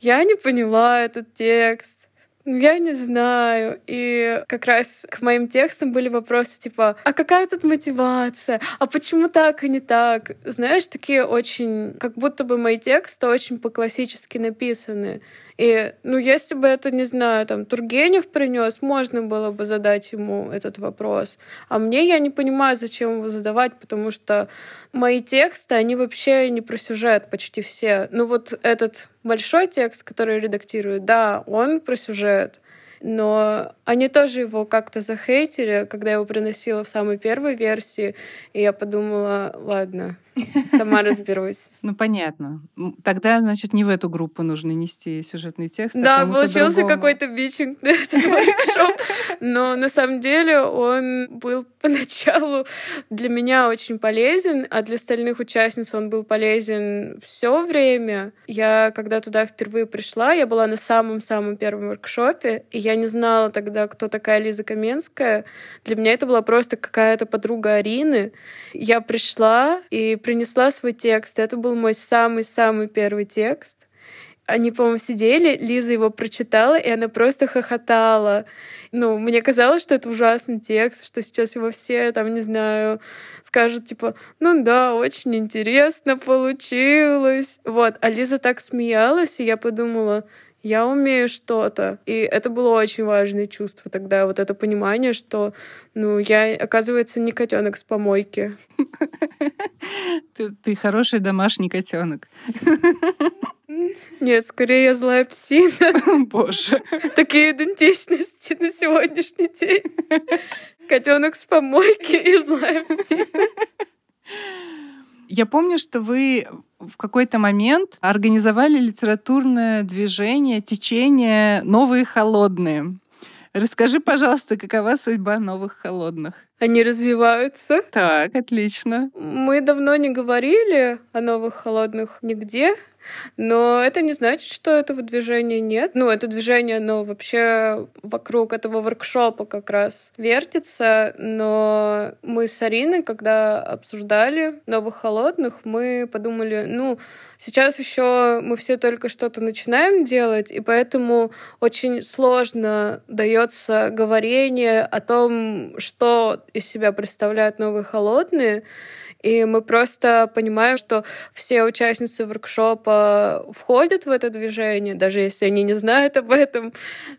я 0.00 0.22
не 0.24 0.36
поняла 0.36 1.02
этот 1.02 1.34
текст, 1.34 2.08
я 2.44 2.78
не 2.78 2.92
знаю. 2.92 3.80
И 3.86 4.42
как 4.48 4.66
раз 4.66 5.06
к 5.10 5.22
моим 5.22 5.48
текстам 5.48 5.92
были 5.92 6.08
вопросы 6.08 6.60
типа, 6.60 6.96
а 7.02 7.12
какая 7.12 7.46
тут 7.46 7.64
мотивация? 7.64 8.60
А 8.78 8.86
почему 8.86 9.28
так, 9.28 9.64
и 9.64 9.68
не 9.68 9.80
так? 9.80 10.32
Знаешь, 10.44 10.86
такие 10.86 11.24
очень... 11.24 11.94
Как 11.98 12.14
будто 12.14 12.44
бы 12.44 12.58
мои 12.58 12.76
тексты 12.76 13.26
очень 13.28 13.58
по-классически 13.58 14.38
написаны. 14.38 15.22
И, 15.56 15.94
ну, 16.02 16.18
если 16.18 16.54
бы 16.54 16.66
это, 16.66 16.90
не 16.90 17.04
знаю, 17.04 17.46
там, 17.46 17.64
Тургенев 17.64 18.28
принес, 18.28 18.82
можно 18.82 19.22
было 19.22 19.52
бы 19.52 19.64
задать 19.64 20.12
ему 20.12 20.50
этот 20.50 20.78
вопрос. 20.78 21.38
А 21.68 21.78
мне 21.78 22.08
я 22.08 22.18
не 22.18 22.30
понимаю, 22.30 22.76
зачем 22.76 23.18
его 23.18 23.28
задавать, 23.28 23.74
потому 23.78 24.10
что 24.10 24.48
мои 24.92 25.20
тексты, 25.20 25.76
они 25.76 25.94
вообще 25.94 26.50
не 26.50 26.60
про 26.60 26.76
сюжет 26.76 27.30
почти 27.30 27.62
все. 27.62 28.08
Ну, 28.10 28.26
вот 28.26 28.58
этот 28.62 29.08
большой 29.22 29.68
текст, 29.68 30.02
который 30.02 30.40
редактирую, 30.40 31.00
да, 31.00 31.44
он 31.46 31.80
про 31.80 31.96
сюжет 31.96 32.60
но 33.06 33.74
они 33.84 34.08
тоже 34.08 34.40
его 34.40 34.64
как-то 34.64 35.00
захейтили, 35.00 35.86
когда 35.88 36.08
я 36.08 36.14
его 36.14 36.24
приносила 36.24 36.82
в 36.84 36.88
самой 36.88 37.18
первой 37.18 37.54
версии, 37.54 38.14
и 38.54 38.62
я 38.62 38.72
подумала, 38.72 39.54
ладно, 39.54 40.16
сама 40.70 41.02
разберусь. 41.02 41.70
Ну, 41.82 41.94
понятно. 41.94 42.62
Тогда, 43.02 43.40
значит, 43.40 43.74
не 43.74 43.84
в 43.84 43.88
эту 43.90 44.08
группу 44.08 44.42
нужно 44.42 44.70
нести 44.70 45.22
сюжетный 45.22 45.68
текст, 45.68 45.96
а 45.96 46.00
Да, 46.00 46.26
получился 46.26 46.84
какой-то 46.84 47.26
бичинг 47.26 47.82
на 47.82 47.88
этот 47.90 48.24
воркшоп. 48.24 49.00
Но 49.40 49.76
на 49.76 49.88
самом 49.88 50.20
деле 50.20 50.60
он 50.60 51.28
был 51.30 51.66
поначалу 51.80 52.64
для 53.10 53.28
меня 53.28 53.68
очень 53.68 53.98
полезен, 53.98 54.66
а 54.70 54.82
для 54.82 54.94
остальных 54.94 55.40
участниц 55.40 55.94
он 55.94 56.08
был 56.08 56.24
полезен 56.24 57.20
все 57.24 57.64
время. 57.64 58.32
Я, 58.46 58.92
когда 58.94 59.20
туда 59.20 59.44
впервые 59.44 59.86
пришла, 59.86 60.32
я 60.32 60.46
была 60.46 60.66
на 60.66 60.76
самом-самом 60.76 61.56
первом 61.56 61.88
воркшопе, 61.88 62.64
и 62.70 62.78
я 62.78 62.96
не 62.96 63.06
знала 63.06 63.50
тогда, 63.50 63.86
кто 63.88 64.08
такая 64.08 64.38
Лиза 64.38 64.64
Каменская. 64.64 65.44
Для 65.84 65.96
меня 65.96 66.12
это 66.14 66.24
была 66.26 66.40
просто 66.40 66.76
какая-то 66.76 67.26
подруга 67.26 67.74
Арины. 67.74 68.32
Я 68.72 69.00
пришла 69.00 69.82
и 69.90 70.16
принесла 70.24 70.70
свой 70.70 70.94
текст. 70.94 71.38
Это 71.38 71.56
был 71.56 71.76
мой 71.76 71.94
самый-самый 71.94 72.88
первый 72.88 73.26
текст. 73.26 73.86
Они, 74.46 74.72
по-моему, 74.72 74.98
сидели, 74.98 75.56
Лиза 75.56 75.92
его 75.92 76.10
прочитала, 76.10 76.78
и 76.78 76.90
она 76.90 77.08
просто 77.08 77.46
хохотала. 77.46 78.44
Ну, 78.92 79.18
мне 79.18 79.40
казалось, 79.40 79.82
что 79.82 79.94
это 79.94 80.08
ужасный 80.08 80.60
текст, 80.60 81.06
что 81.06 81.22
сейчас 81.22 81.56
его 81.56 81.70
все, 81.70 82.12
там, 82.12 82.34
не 82.34 82.40
знаю, 82.40 83.00
скажут, 83.42 83.86
типа, 83.86 84.14
ну 84.40 84.62
да, 84.62 84.94
очень 84.94 85.34
интересно 85.34 86.18
получилось. 86.18 87.60
Вот, 87.64 87.94
а 88.00 88.10
Лиза 88.10 88.38
так 88.38 88.60
смеялась, 88.60 89.40
и 89.40 89.44
я 89.44 89.56
подумала, 89.56 90.24
я 90.64 90.86
умею 90.86 91.28
что-то. 91.28 91.98
И 92.06 92.12
это 92.12 92.48
было 92.48 92.70
очень 92.70 93.04
важное 93.04 93.46
чувство 93.46 93.90
тогда, 93.90 94.26
вот 94.26 94.38
это 94.38 94.54
понимание, 94.54 95.12
что, 95.12 95.52
ну, 95.92 96.18
я, 96.18 96.54
оказывается, 96.54 97.20
не 97.20 97.32
котенок 97.32 97.76
с 97.76 97.84
помойки. 97.84 98.56
Ты, 100.36 100.50
ты 100.50 100.74
хороший 100.74 101.20
домашний 101.20 101.68
котенок. 101.68 102.28
Нет, 104.20 104.44
скорее 104.44 104.84
я 104.84 104.94
злая 104.94 105.24
псина. 105.24 105.92
Боже. 106.26 106.82
Такие 107.14 107.52
идентичности 107.52 108.56
на 108.58 108.72
сегодняшний 108.72 109.48
день. 109.48 109.82
Котенок 110.88 111.36
с 111.36 111.44
помойки 111.44 112.16
и 112.16 112.38
злая 112.38 112.84
псина. 112.84 113.26
Я 115.28 115.46
помню, 115.46 115.78
что 115.78 116.00
вы 116.00 116.46
в 116.78 116.96
какой-то 116.96 117.38
момент 117.38 117.98
организовали 118.00 118.78
литературное 118.78 119.82
движение, 119.82 120.60
течение 120.60 121.62
«Новые 121.62 122.04
холодные». 122.04 122.98
Расскажи, 123.54 124.00
пожалуйста, 124.00 124.56
какова 124.56 124.96
судьба 124.96 125.38
новых 125.38 125.78
холодных? 125.78 126.34
Они 126.58 126.82
развиваются. 126.82 127.82
Так, 127.92 128.34
отлично. 128.34 129.10
Мы 129.14 129.60
давно 129.60 129.94
не 129.94 130.10
говорили 130.10 130.98
о 131.12 131.20
новых 131.20 131.54
холодных 131.54 132.18
нигде. 132.22 132.74
Но 133.36 133.82
это 133.82 134.02
не 134.02 134.12
значит, 134.12 134.50
что 134.50 134.70
этого 134.70 135.02
движения 135.02 135.60
нет. 135.60 135.92
Ну, 135.94 136.08
это 136.08 136.26
движение, 136.26 136.78
оно 136.78 137.02
вообще 137.02 137.86
вокруг 138.02 138.52
этого 138.52 138.80
воркшопа 138.80 139.44
как 139.44 139.70
раз 139.70 140.12
вертится. 140.16 141.14
Но 141.18 142.12
мы 142.22 142.48
с 142.48 142.60
Ариной, 142.62 143.02
когда 143.02 143.62
обсуждали 143.62 144.60
новых 144.66 144.96
холодных, 144.96 145.60
мы 145.64 146.08
подумали, 146.10 146.64
ну, 146.66 146.98
сейчас 147.36 147.78
еще 147.78 148.40
мы 148.42 148.56
все 148.56 148.76
только 148.76 149.08
что-то 149.08 149.40
начинаем 149.40 150.04
делать, 150.04 150.50
и 150.50 150.60
поэтому 150.60 151.32
очень 151.60 152.02
сложно 152.02 153.02
дается 153.08 153.90
говорение 153.90 154.82
о 154.82 155.00
том, 155.00 155.78
что 155.78 156.44
из 156.52 156.66
себя 156.66 156.92
представляют 156.92 157.58
новые 157.58 157.84
холодные. 157.84 158.64
И 159.24 159.46
мы 159.46 159.62
просто 159.62 160.30
понимаем, 160.34 160.76
что 160.76 161.02
все 161.32 161.64
участницы 161.64 162.26
воркшопа 162.26 163.46
входят 163.52 164.04
в 164.04 164.10
это 164.10 164.28
движение, 164.28 164.94
даже 164.94 165.20
если 165.20 165.46
они 165.46 165.62
не 165.62 165.72
знают 165.72 166.18
об 166.18 166.30
этом, 166.30 166.74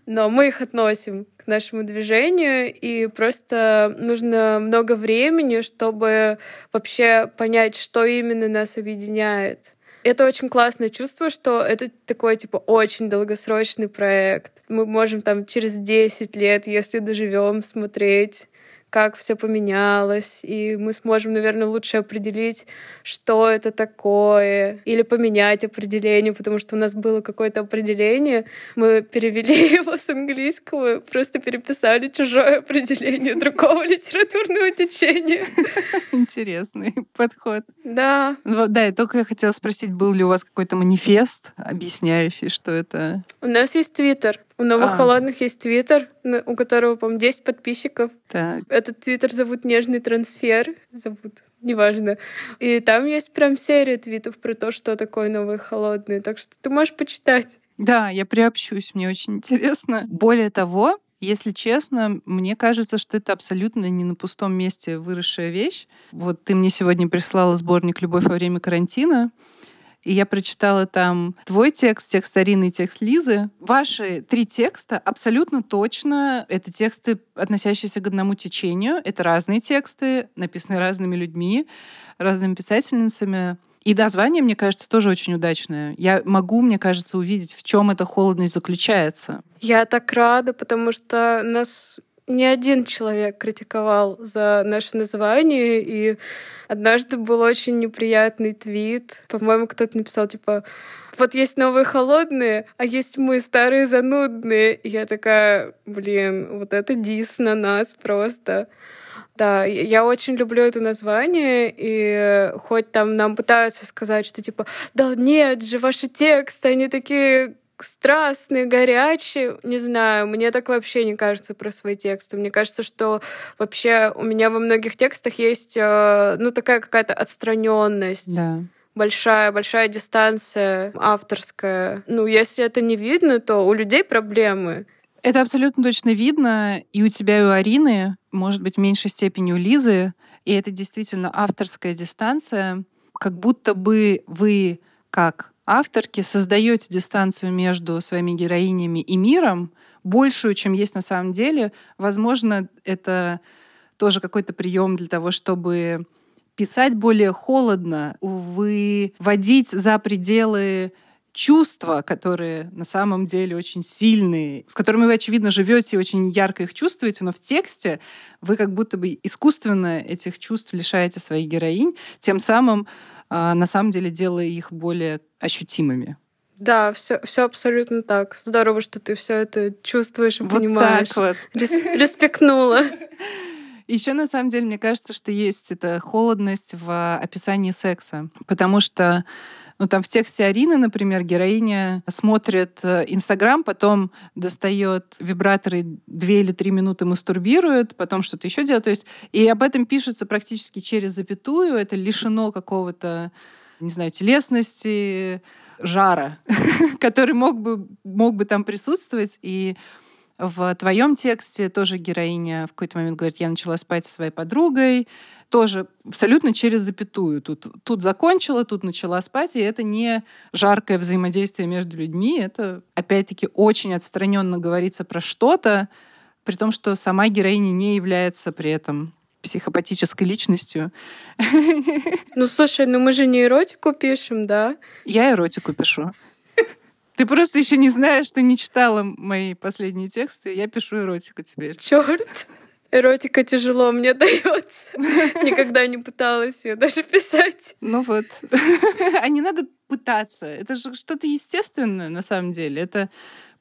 но 0.05 0.29
мы 0.29 0.49
их 0.49 0.61
относим 0.61 1.25
к 1.35 1.47
нашему 1.47 1.83
движению, 1.83 2.71
и 2.71 3.07
просто 3.07 3.95
нужно 3.97 4.59
много 4.61 4.93
времени, 4.93 5.61
чтобы 5.61 6.37
вообще 6.71 7.25
понять, 7.37 7.75
что 7.75 8.05
именно 8.05 8.47
нас 8.49 8.77
объединяет. 8.77 9.73
Это 10.03 10.27
очень 10.27 10.47
классное 10.47 10.89
чувство, 10.89 11.31
что 11.31 11.59
это 11.61 11.87
такой, 12.05 12.37
типа, 12.37 12.57
очень 12.57 13.09
долгосрочный 13.09 13.89
проект. 13.89 14.61
Мы 14.67 14.85
можем 14.85 15.23
там 15.23 15.47
через 15.47 15.79
10 15.79 16.35
лет, 16.35 16.67
если 16.67 16.99
доживем, 16.99 17.63
смотреть 17.63 18.47
как 18.95 19.17
все 19.17 19.35
поменялось, 19.35 20.45
и 20.45 20.77
мы 20.77 20.93
сможем, 20.93 21.33
наверное, 21.33 21.67
лучше 21.67 21.97
определить, 21.97 22.65
что 23.03 23.49
это 23.49 23.71
такое, 23.71 24.79
или 24.85 25.01
поменять 25.01 25.65
определение, 25.65 26.31
потому 26.31 26.59
что 26.59 26.77
у 26.77 26.79
нас 26.79 26.95
было 26.95 27.19
какое-то 27.19 27.59
определение, 27.59 28.45
мы 28.77 29.01
перевели 29.01 29.73
его 29.79 29.97
с 29.97 30.09
английского, 30.09 31.01
просто 31.01 31.39
переписали 31.39 32.07
чужое 32.07 32.59
определение 32.59 33.35
другого 33.35 33.85
литературного 33.93 34.71
течения. 34.71 35.43
Интересный 36.13 36.95
подход. 37.17 37.63
Да. 37.83 38.37
Да, 38.45 38.87
и 38.87 38.93
только 38.93 39.17
я 39.17 39.25
хотела 39.25 39.51
спросить, 39.51 39.91
был 39.91 40.13
ли 40.13 40.23
у 40.23 40.29
вас 40.29 40.45
какой-то 40.45 40.77
манифест, 40.77 41.51
объясняющий, 41.57 42.47
что 42.47 42.71
это... 42.71 43.25
У 43.41 43.47
нас 43.47 43.75
есть 43.75 43.91
Твиттер. 43.91 44.39
У 44.57 44.63
новых 44.63 44.91
а. 44.91 44.95
холодных 44.95 45.41
есть 45.41 45.59
Твиттер, 45.59 46.09
у 46.45 46.55
которого, 46.55 46.95
по-моему, 46.95 47.19
10 47.19 47.43
подписчиков. 47.43 48.11
Так. 48.29 48.63
Этот 48.69 48.99
Твиттер 49.01 49.31
зовут 49.31 49.65
Нежный 49.65 49.99
трансфер. 49.99 50.75
Зовут, 50.93 51.43
неважно. 51.61 52.17
И 52.59 52.79
там 52.79 53.05
есть 53.05 53.33
прям 53.33 53.57
серия 53.57 53.97
твитов 53.97 54.37
про 54.37 54.53
то, 54.53 54.71
что 54.71 54.95
такое 54.95 55.29
новые 55.29 55.57
холодные. 55.57 56.21
Так 56.21 56.37
что 56.37 56.55
ты 56.59 56.69
можешь 56.69 56.95
почитать. 56.95 57.59
Да, 57.77 58.09
я 58.09 58.25
приобщусь, 58.25 58.95
мне 58.95 59.09
очень 59.09 59.35
интересно. 59.35 60.05
Более 60.07 60.49
того, 60.49 60.99
если 61.19 61.51
честно, 61.51 62.21
мне 62.25 62.55
кажется, 62.55 62.97
что 62.97 63.17
это 63.17 63.33
абсолютно 63.33 63.89
не 63.89 64.03
на 64.03 64.15
пустом 64.15 64.53
месте 64.53 64.99
выросшая 64.99 65.49
вещь. 65.49 65.87
Вот 66.11 66.43
ты 66.43 66.55
мне 66.55 66.69
сегодня 66.69 67.09
прислала 67.09 67.55
сборник 67.55 68.01
«Любовь 68.01 68.23
во 68.23 68.35
время 68.35 68.59
карантина», 68.59 69.31
и 70.05 70.13
я 70.13 70.25
прочитала 70.25 70.85
там 70.85 71.35
твой 71.45 71.71
текст, 71.71 72.09
текст 72.09 72.37
Арины 72.37 72.69
и 72.69 72.71
текст 72.71 73.01
Лизы. 73.01 73.49
Ваши 73.59 74.21
три 74.21 74.45
текста 74.45 74.97
абсолютно 74.99 75.63
точно 75.63 76.45
это 76.47 76.71
тексты, 76.71 77.19
относящиеся 77.33 77.99
к 77.99 78.07
одному 78.07 78.35
течению. 78.35 79.01
Это 79.03 79.23
разные 79.23 79.59
тексты, 79.59 80.29
написанные 80.35 80.79
разными 80.79 81.15
людьми, 81.15 81.67
разными 82.19 82.53
писательницами. 82.53 83.57
И 83.83 83.93
название, 83.93 84.41
мне 84.41 84.55
кажется, 84.55 84.89
тоже 84.89 85.09
очень 85.09 85.35
удачное. 85.35 85.93
Я 85.97 86.21
могу, 86.25 86.61
мне 86.61 86.79
кажется, 86.79 87.17
увидеть, 87.17 87.53
в 87.53 87.61
чем 87.63 87.91
эта 87.91 88.05
холодность 88.05 88.53
заключается. 88.53 89.41
Я 89.59 89.85
так 89.85 90.11
рада, 90.13 90.53
потому 90.53 90.91
что 90.91 91.41
нас 91.43 91.99
ни 92.27 92.43
один 92.43 92.85
человек 92.85 93.37
критиковал 93.37 94.17
за 94.19 94.63
наше 94.65 94.97
название, 94.97 95.81
и 95.81 96.17
однажды 96.67 97.17
был 97.17 97.41
очень 97.41 97.79
неприятный 97.79 98.53
твит. 98.53 99.23
По-моему, 99.27 99.67
кто-то 99.67 99.97
написал, 99.97 100.27
типа, 100.27 100.63
вот 101.17 101.33
есть 101.33 101.57
новые 101.57 101.85
холодные, 101.85 102.65
а 102.77 102.85
есть 102.85 103.17
мы, 103.17 103.39
старые 103.39 103.85
занудные. 103.85 104.75
И 104.75 104.89
я 104.89 105.05
такая, 105.05 105.73
блин, 105.85 106.59
вот 106.59 106.73
это 106.73 106.95
дис 106.95 107.39
на 107.39 107.55
нас 107.55 107.93
просто. 107.93 108.67
Да, 109.35 109.65
я 109.65 110.05
очень 110.05 110.35
люблю 110.35 110.63
это 110.63 110.79
название, 110.79 111.73
и 111.75 112.51
хоть 112.57 112.91
там 112.91 113.17
нам 113.17 113.35
пытаются 113.35 113.85
сказать, 113.85 114.25
что 114.25 114.41
типа, 114.41 114.65
да 114.93 115.13
нет 115.13 115.61
же, 115.61 115.77
ваши 115.77 116.07
тексты, 116.07 116.69
они 116.69 116.87
такие 116.87 117.55
страстные, 117.83 118.65
горячие. 118.65 119.57
Не 119.63 119.77
знаю, 119.77 120.27
мне 120.27 120.51
так 120.51 120.69
вообще 120.69 121.05
не 121.05 121.15
кажется 121.15 121.53
про 121.53 121.71
свои 121.71 121.95
тексты. 121.95 122.37
Мне 122.37 122.51
кажется, 122.51 122.83
что 122.83 123.21
вообще 123.57 124.11
у 124.15 124.23
меня 124.23 124.49
во 124.49 124.59
многих 124.59 124.95
текстах 124.95 125.35
есть, 125.35 125.75
э, 125.77 126.35
ну, 126.39 126.51
такая 126.51 126.79
какая-то 126.79 127.13
отстраненность. 127.13 128.35
Да 128.35 128.59
большая, 128.95 129.51
большая 129.51 129.89
дистанция 129.89 130.93
авторская. 130.95 132.03
Ну, 132.07 132.25
если 132.25 132.65
это 132.65 132.81
не 132.81 132.95
видно, 132.95 133.39
то 133.39 133.67
у 133.67 133.73
людей 133.73 134.03
проблемы. 134.03 134.87
Это 135.21 135.41
абсолютно 135.41 135.83
точно 135.83 136.11
видно 136.11 136.81
и 136.93 137.03
у 137.03 137.09
тебя, 137.09 137.39
и 137.39 137.43
у 137.43 137.49
Арины, 137.49 138.15
может 138.31 138.61
быть, 138.61 138.75
в 138.75 138.79
меньшей 138.79 139.09
степени 139.09 139.51
у 139.51 139.57
Лизы. 139.57 140.13
И 140.45 140.53
это 140.53 140.71
действительно 140.71 141.31
авторская 141.33 141.93
дистанция, 141.93 142.83
как 143.19 143.37
будто 143.37 143.73
бы 143.73 144.23
вы, 144.27 144.79
как 145.09 145.51
авторки 145.65 146.21
создаете 146.21 146.87
дистанцию 146.89 147.51
между 147.51 147.99
своими 148.01 148.31
героинями 148.31 148.99
и 148.99 149.17
миром, 149.17 149.71
большую, 150.03 150.53
чем 150.53 150.73
есть 150.73 150.95
на 150.95 151.01
самом 151.01 151.31
деле. 151.31 151.71
Возможно, 151.97 152.69
это 152.83 153.39
тоже 153.97 154.19
какой-то 154.19 154.53
прием 154.53 154.95
для 154.95 155.07
того, 155.07 155.31
чтобы 155.31 156.05
писать 156.55 156.95
более 156.95 157.33
холодно, 157.33 158.17
выводить 158.21 159.69
за 159.69 159.99
пределы 159.99 160.93
чувства, 161.33 162.01
которые 162.01 162.69
на 162.71 162.85
самом 162.85 163.25
деле 163.25 163.57
очень 163.57 163.81
сильные, 163.81 164.63
с 164.69 164.73
которыми 164.73 165.05
вы, 165.05 165.13
очевидно, 165.13 165.51
живете 165.51 165.97
и 165.97 165.99
очень 165.99 166.29
ярко 166.29 166.63
их 166.63 166.73
чувствуете, 166.73 167.25
но 167.25 167.33
в 167.33 167.41
тексте 167.41 167.99
вы 168.39 168.55
как 168.55 168.73
будто 168.73 168.95
бы 168.97 169.19
искусственно 169.21 169.99
этих 169.99 170.39
чувств 170.39 170.71
лишаете 170.71 171.19
своих 171.19 171.49
героинь, 171.49 171.95
тем 172.19 172.39
самым 172.39 172.87
на 173.29 173.65
самом 173.65 173.91
деле 173.91 174.09
делая 174.09 174.45
их 174.45 174.71
более 174.71 175.19
ощутимыми. 175.39 176.17
Да, 176.57 176.93
все, 176.93 177.19
все 177.23 177.43
абсолютно 177.43 178.01
так. 178.01 178.35
Здорово, 178.35 178.79
что 178.79 178.99
ты 178.99 179.15
все 179.15 179.33
это 179.33 179.73
чувствуешь 179.83 180.39
и 180.39 180.43
вот 180.43 180.53
понимаешь. 180.53 181.09
Так 181.09 181.17
вот. 181.17 181.37
Рес, 181.53 181.71
респектнула. 181.95 182.83
Еще 183.87 184.13
на 184.13 184.25
самом 184.25 184.49
деле 184.49 184.65
мне 184.65 184.79
кажется, 184.79 185.13
что 185.13 185.31
есть 185.31 185.71
эта 185.71 185.99
холодность 185.99 186.73
в 186.73 187.17
описании 187.17 187.71
секса, 187.71 188.29
потому 188.47 188.79
что 188.79 189.25
ну, 189.77 189.87
там 189.87 190.01
в 190.01 190.07
тексте 190.07 190.45
Арины, 190.45 190.77
например, 190.77 191.23
героиня 191.23 192.01
смотрит 192.07 192.79
э, 192.83 193.03
Инстаграм, 193.07 193.63
потом 193.63 194.11
достает 194.33 195.17
вибраторы 195.19 195.85
две 196.07 196.39
или 196.41 196.53
три 196.53 196.71
минуты 196.71 197.05
мастурбирует, 197.05 197.95
потом 197.97 198.23
что-то 198.23 198.47
еще 198.47 198.63
делает. 198.63 198.85
То 198.85 198.89
есть, 198.89 199.05
и 199.33 199.47
об 199.47 199.63
этом 199.63 199.85
пишется 199.85 200.25
практически 200.25 200.79
через 200.79 201.11
запятую. 201.11 201.75
Это 201.75 201.97
лишено 201.97 202.53
какого-то, 202.53 203.33
не 203.81 203.89
знаю, 203.89 204.11
телесности, 204.11 205.41
жара, 205.79 206.39
который 207.01 207.33
мог 207.33 207.59
бы, 207.59 207.87
мог 208.05 208.35
бы 208.35 208.45
там 208.45 208.63
присутствовать. 208.63 209.39
И 209.41 209.75
в 210.37 210.75
твоем 210.75 211.15
тексте 211.15 211.69
тоже 211.69 211.97
героиня 211.97 212.67
в 212.67 212.71
какой-то 212.73 212.97
момент 212.97 213.17
говорит, 213.17 213.37
я 213.37 213.49
начала 213.49 213.77
спать 213.77 214.05
со 214.05 214.13
своей 214.13 214.31
подругой, 214.31 215.07
тоже 215.49 215.87
абсолютно 216.05 216.53
через 216.53 216.81
запятую. 216.81 217.41
Тут, 217.41 217.67
тут 217.83 218.01
закончила, 218.01 218.65
тут 218.65 218.83
начала 218.83 219.21
спать, 219.21 219.55
и 219.55 219.59
это 219.59 219.83
не 219.83 220.23
жаркое 220.51 220.97
взаимодействие 220.97 221.67
между 221.67 221.95
людьми, 221.97 222.39
это, 222.39 222.81
опять-таки, 222.95 223.47
очень 223.53 223.93
отстраненно 223.93 224.57
говорится 224.57 225.05
про 225.05 225.21
что-то, 225.21 225.87
при 226.43 226.55
том, 226.55 226.71
что 226.71 226.95
сама 226.95 227.29
героиня 227.29 227.71
не 227.71 227.95
является 227.95 228.51
при 228.51 228.71
этом 228.71 229.13
психопатической 229.41 230.27
личностью. 230.27 230.91
Ну, 232.35 232.47
слушай, 232.47 232.85
ну 232.85 232.99
мы 232.99 233.11
же 233.11 233.25
не 233.25 233.43
эротику 233.43 233.93
пишем, 233.93 234.47
да? 234.47 234.75
Я 235.05 235.31
эротику 235.31 235.73
пишу. 235.73 236.11
Ты 237.17 237.25
просто 237.25 237.59
еще 237.59 237.77
не 237.77 237.89
знаешь, 237.89 238.27
что 238.27 238.41
не 238.41 238.57
читала 238.57 239.03
мои 239.03 239.53
последние 239.53 240.09
тексты. 240.09 240.53
Я 240.53 240.67
пишу 240.67 240.97
эротику 240.97 241.43
теперь. 241.43 241.77
Черт. 241.77 242.47
Эротика 242.95 243.43
тяжело 243.43 243.91
мне 243.91 244.13
дается. 244.15 244.97
Никогда 244.97 245.85
не 245.85 245.97
пыталась 245.97 246.63
ее 246.63 246.77
даже 246.77 247.03
писать. 247.03 247.75
Ну 247.81 248.01
вот. 248.01 248.25
А 249.21 249.27
не 249.27 249.41
надо 249.41 249.67
пытаться. 249.87 250.45
Это 250.45 250.75
же 250.75 250.93
что-то 250.93 251.27
естественное 251.27 252.09
на 252.09 252.21
самом 252.21 252.51
деле. 252.51 252.81
Это, 252.81 253.09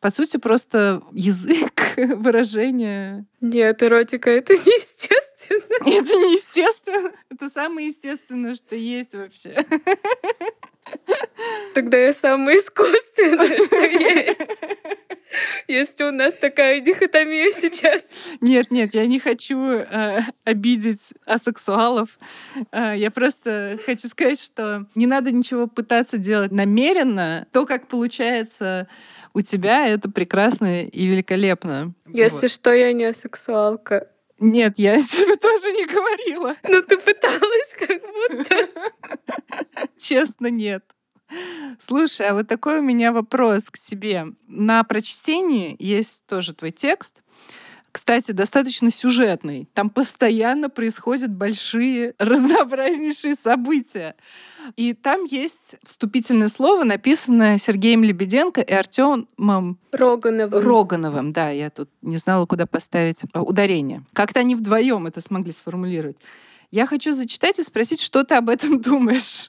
по 0.00 0.10
сути, 0.10 0.36
просто 0.36 1.02
язык 1.12 1.72
выражения. 1.96 3.26
Нет, 3.40 3.82
эротика— 3.82 4.30
это 4.38 4.52
неестественно. 4.54 5.76
Это 5.80 6.16
неестественно. 6.16 7.12
Это 7.30 7.48
самое 7.48 7.88
естественное, 7.88 8.54
что 8.54 8.76
есть 8.76 9.14
вообще. 9.14 9.56
Тогда 11.74 11.96
я 11.98 12.12
самое 12.12 12.58
искусственное, 12.58 13.56
что 13.66 13.82
есть. 13.82 14.60
Если 15.68 16.04
у 16.04 16.12
нас 16.12 16.34
такая 16.34 16.80
дихотомия 16.80 17.50
сейчас. 17.50 18.12
Нет, 18.40 18.70
нет, 18.70 18.94
я 18.94 19.06
не 19.06 19.18
хочу 19.18 19.58
э, 19.58 20.20
обидеть 20.44 21.12
асексуалов. 21.26 22.18
Э, 22.72 22.94
я 22.96 23.10
просто 23.10 23.78
хочу 23.84 24.08
сказать, 24.08 24.40
что 24.40 24.86
не 24.94 25.06
надо 25.06 25.30
ничего 25.30 25.66
пытаться 25.66 26.18
делать 26.18 26.52
намеренно. 26.52 27.46
То, 27.52 27.66
как 27.66 27.88
получается 27.88 28.88
у 29.32 29.40
тебя, 29.42 29.88
это 29.88 30.10
прекрасно 30.10 30.84
и 30.84 31.06
великолепно. 31.06 31.94
Если 32.06 32.42
вот. 32.42 32.50
что, 32.50 32.72
я 32.72 32.92
не 32.92 33.04
асексуалка. 33.04 34.08
Нет, 34.38 34.74
я 34.78 34.96
тебе 35.02 35.36
тоже 35.36 35.72
не 35.72 35.86
говорила. 35.86 36.54
Но 36.68 36.82
ты 36.82 36.96
пыталась 36.98 37.76
как 37.78 38.00
будто. 38.02 38.68
Честно, 39.98 40.48
нет. 40.48 40.84
Слушай, 41.78 42.28
а 42.28 42.34
вот 42.34 42.48
такой 42.48 42.78
у 42.78 42.82
меня 42.82 43.12
вопрос 43.12 43.70
к 43.70 43.78
тебе. 43.78 44.26
На 44.46 44.84
прочтении 44.84 45.76
есть 45.78 46.24
тоже 46.26 46.54
твой 46.54 46.70
текст, 46.70 47.22
кстати, 47.94 48.32
достаточно 48.32 48.90
сюжетный. 48.90 49.68
Там 49.72 49.88
постоянно 49.88 50.68
происходят 50.68 51.30
большие, 51.30 52.14
разнообразнейшие 52.18 53.36
события. 53.36 54.16
И 54.74 54.94
там 54.94 55.22
есть 55.22 55.76
вступительное 55.84 56.48
слово, 56.48 56.82
написанное 56.82 57.56
Сергеем 57.56 58.02
Лебеденко 58.02 58.62
и 58.62 58.72
Артемом 58.72 59.78
Рогановым. 59.92 60.60
Рогановым, 60.60 61.32
да, 61.32 61.50
я 61.50 61.70
тут 61.70 61.88
не 62.02 62.16
знала, 62.16 62.46
куда 62.46 62.66
поставить 62.66 63.20
ударение. 63.32 64.02
Как-то 64.12 64.40
они 64.40 64.56
вдвоем 64.56 65.06
это 65.06 65.20
смогли 65.20 65.52
сформулировать. 65.52 66.16
Я 66.74 66.86
хочу 66.86 67.12
зачитать 67.12 67.56
и 67.60 67.62
спросить, 67.62 68.00
что 68.00 68.24
ты 68.24 68.34
об 68.34 68.48
этом 68.48 68.80
думаешь. 68.82 69.48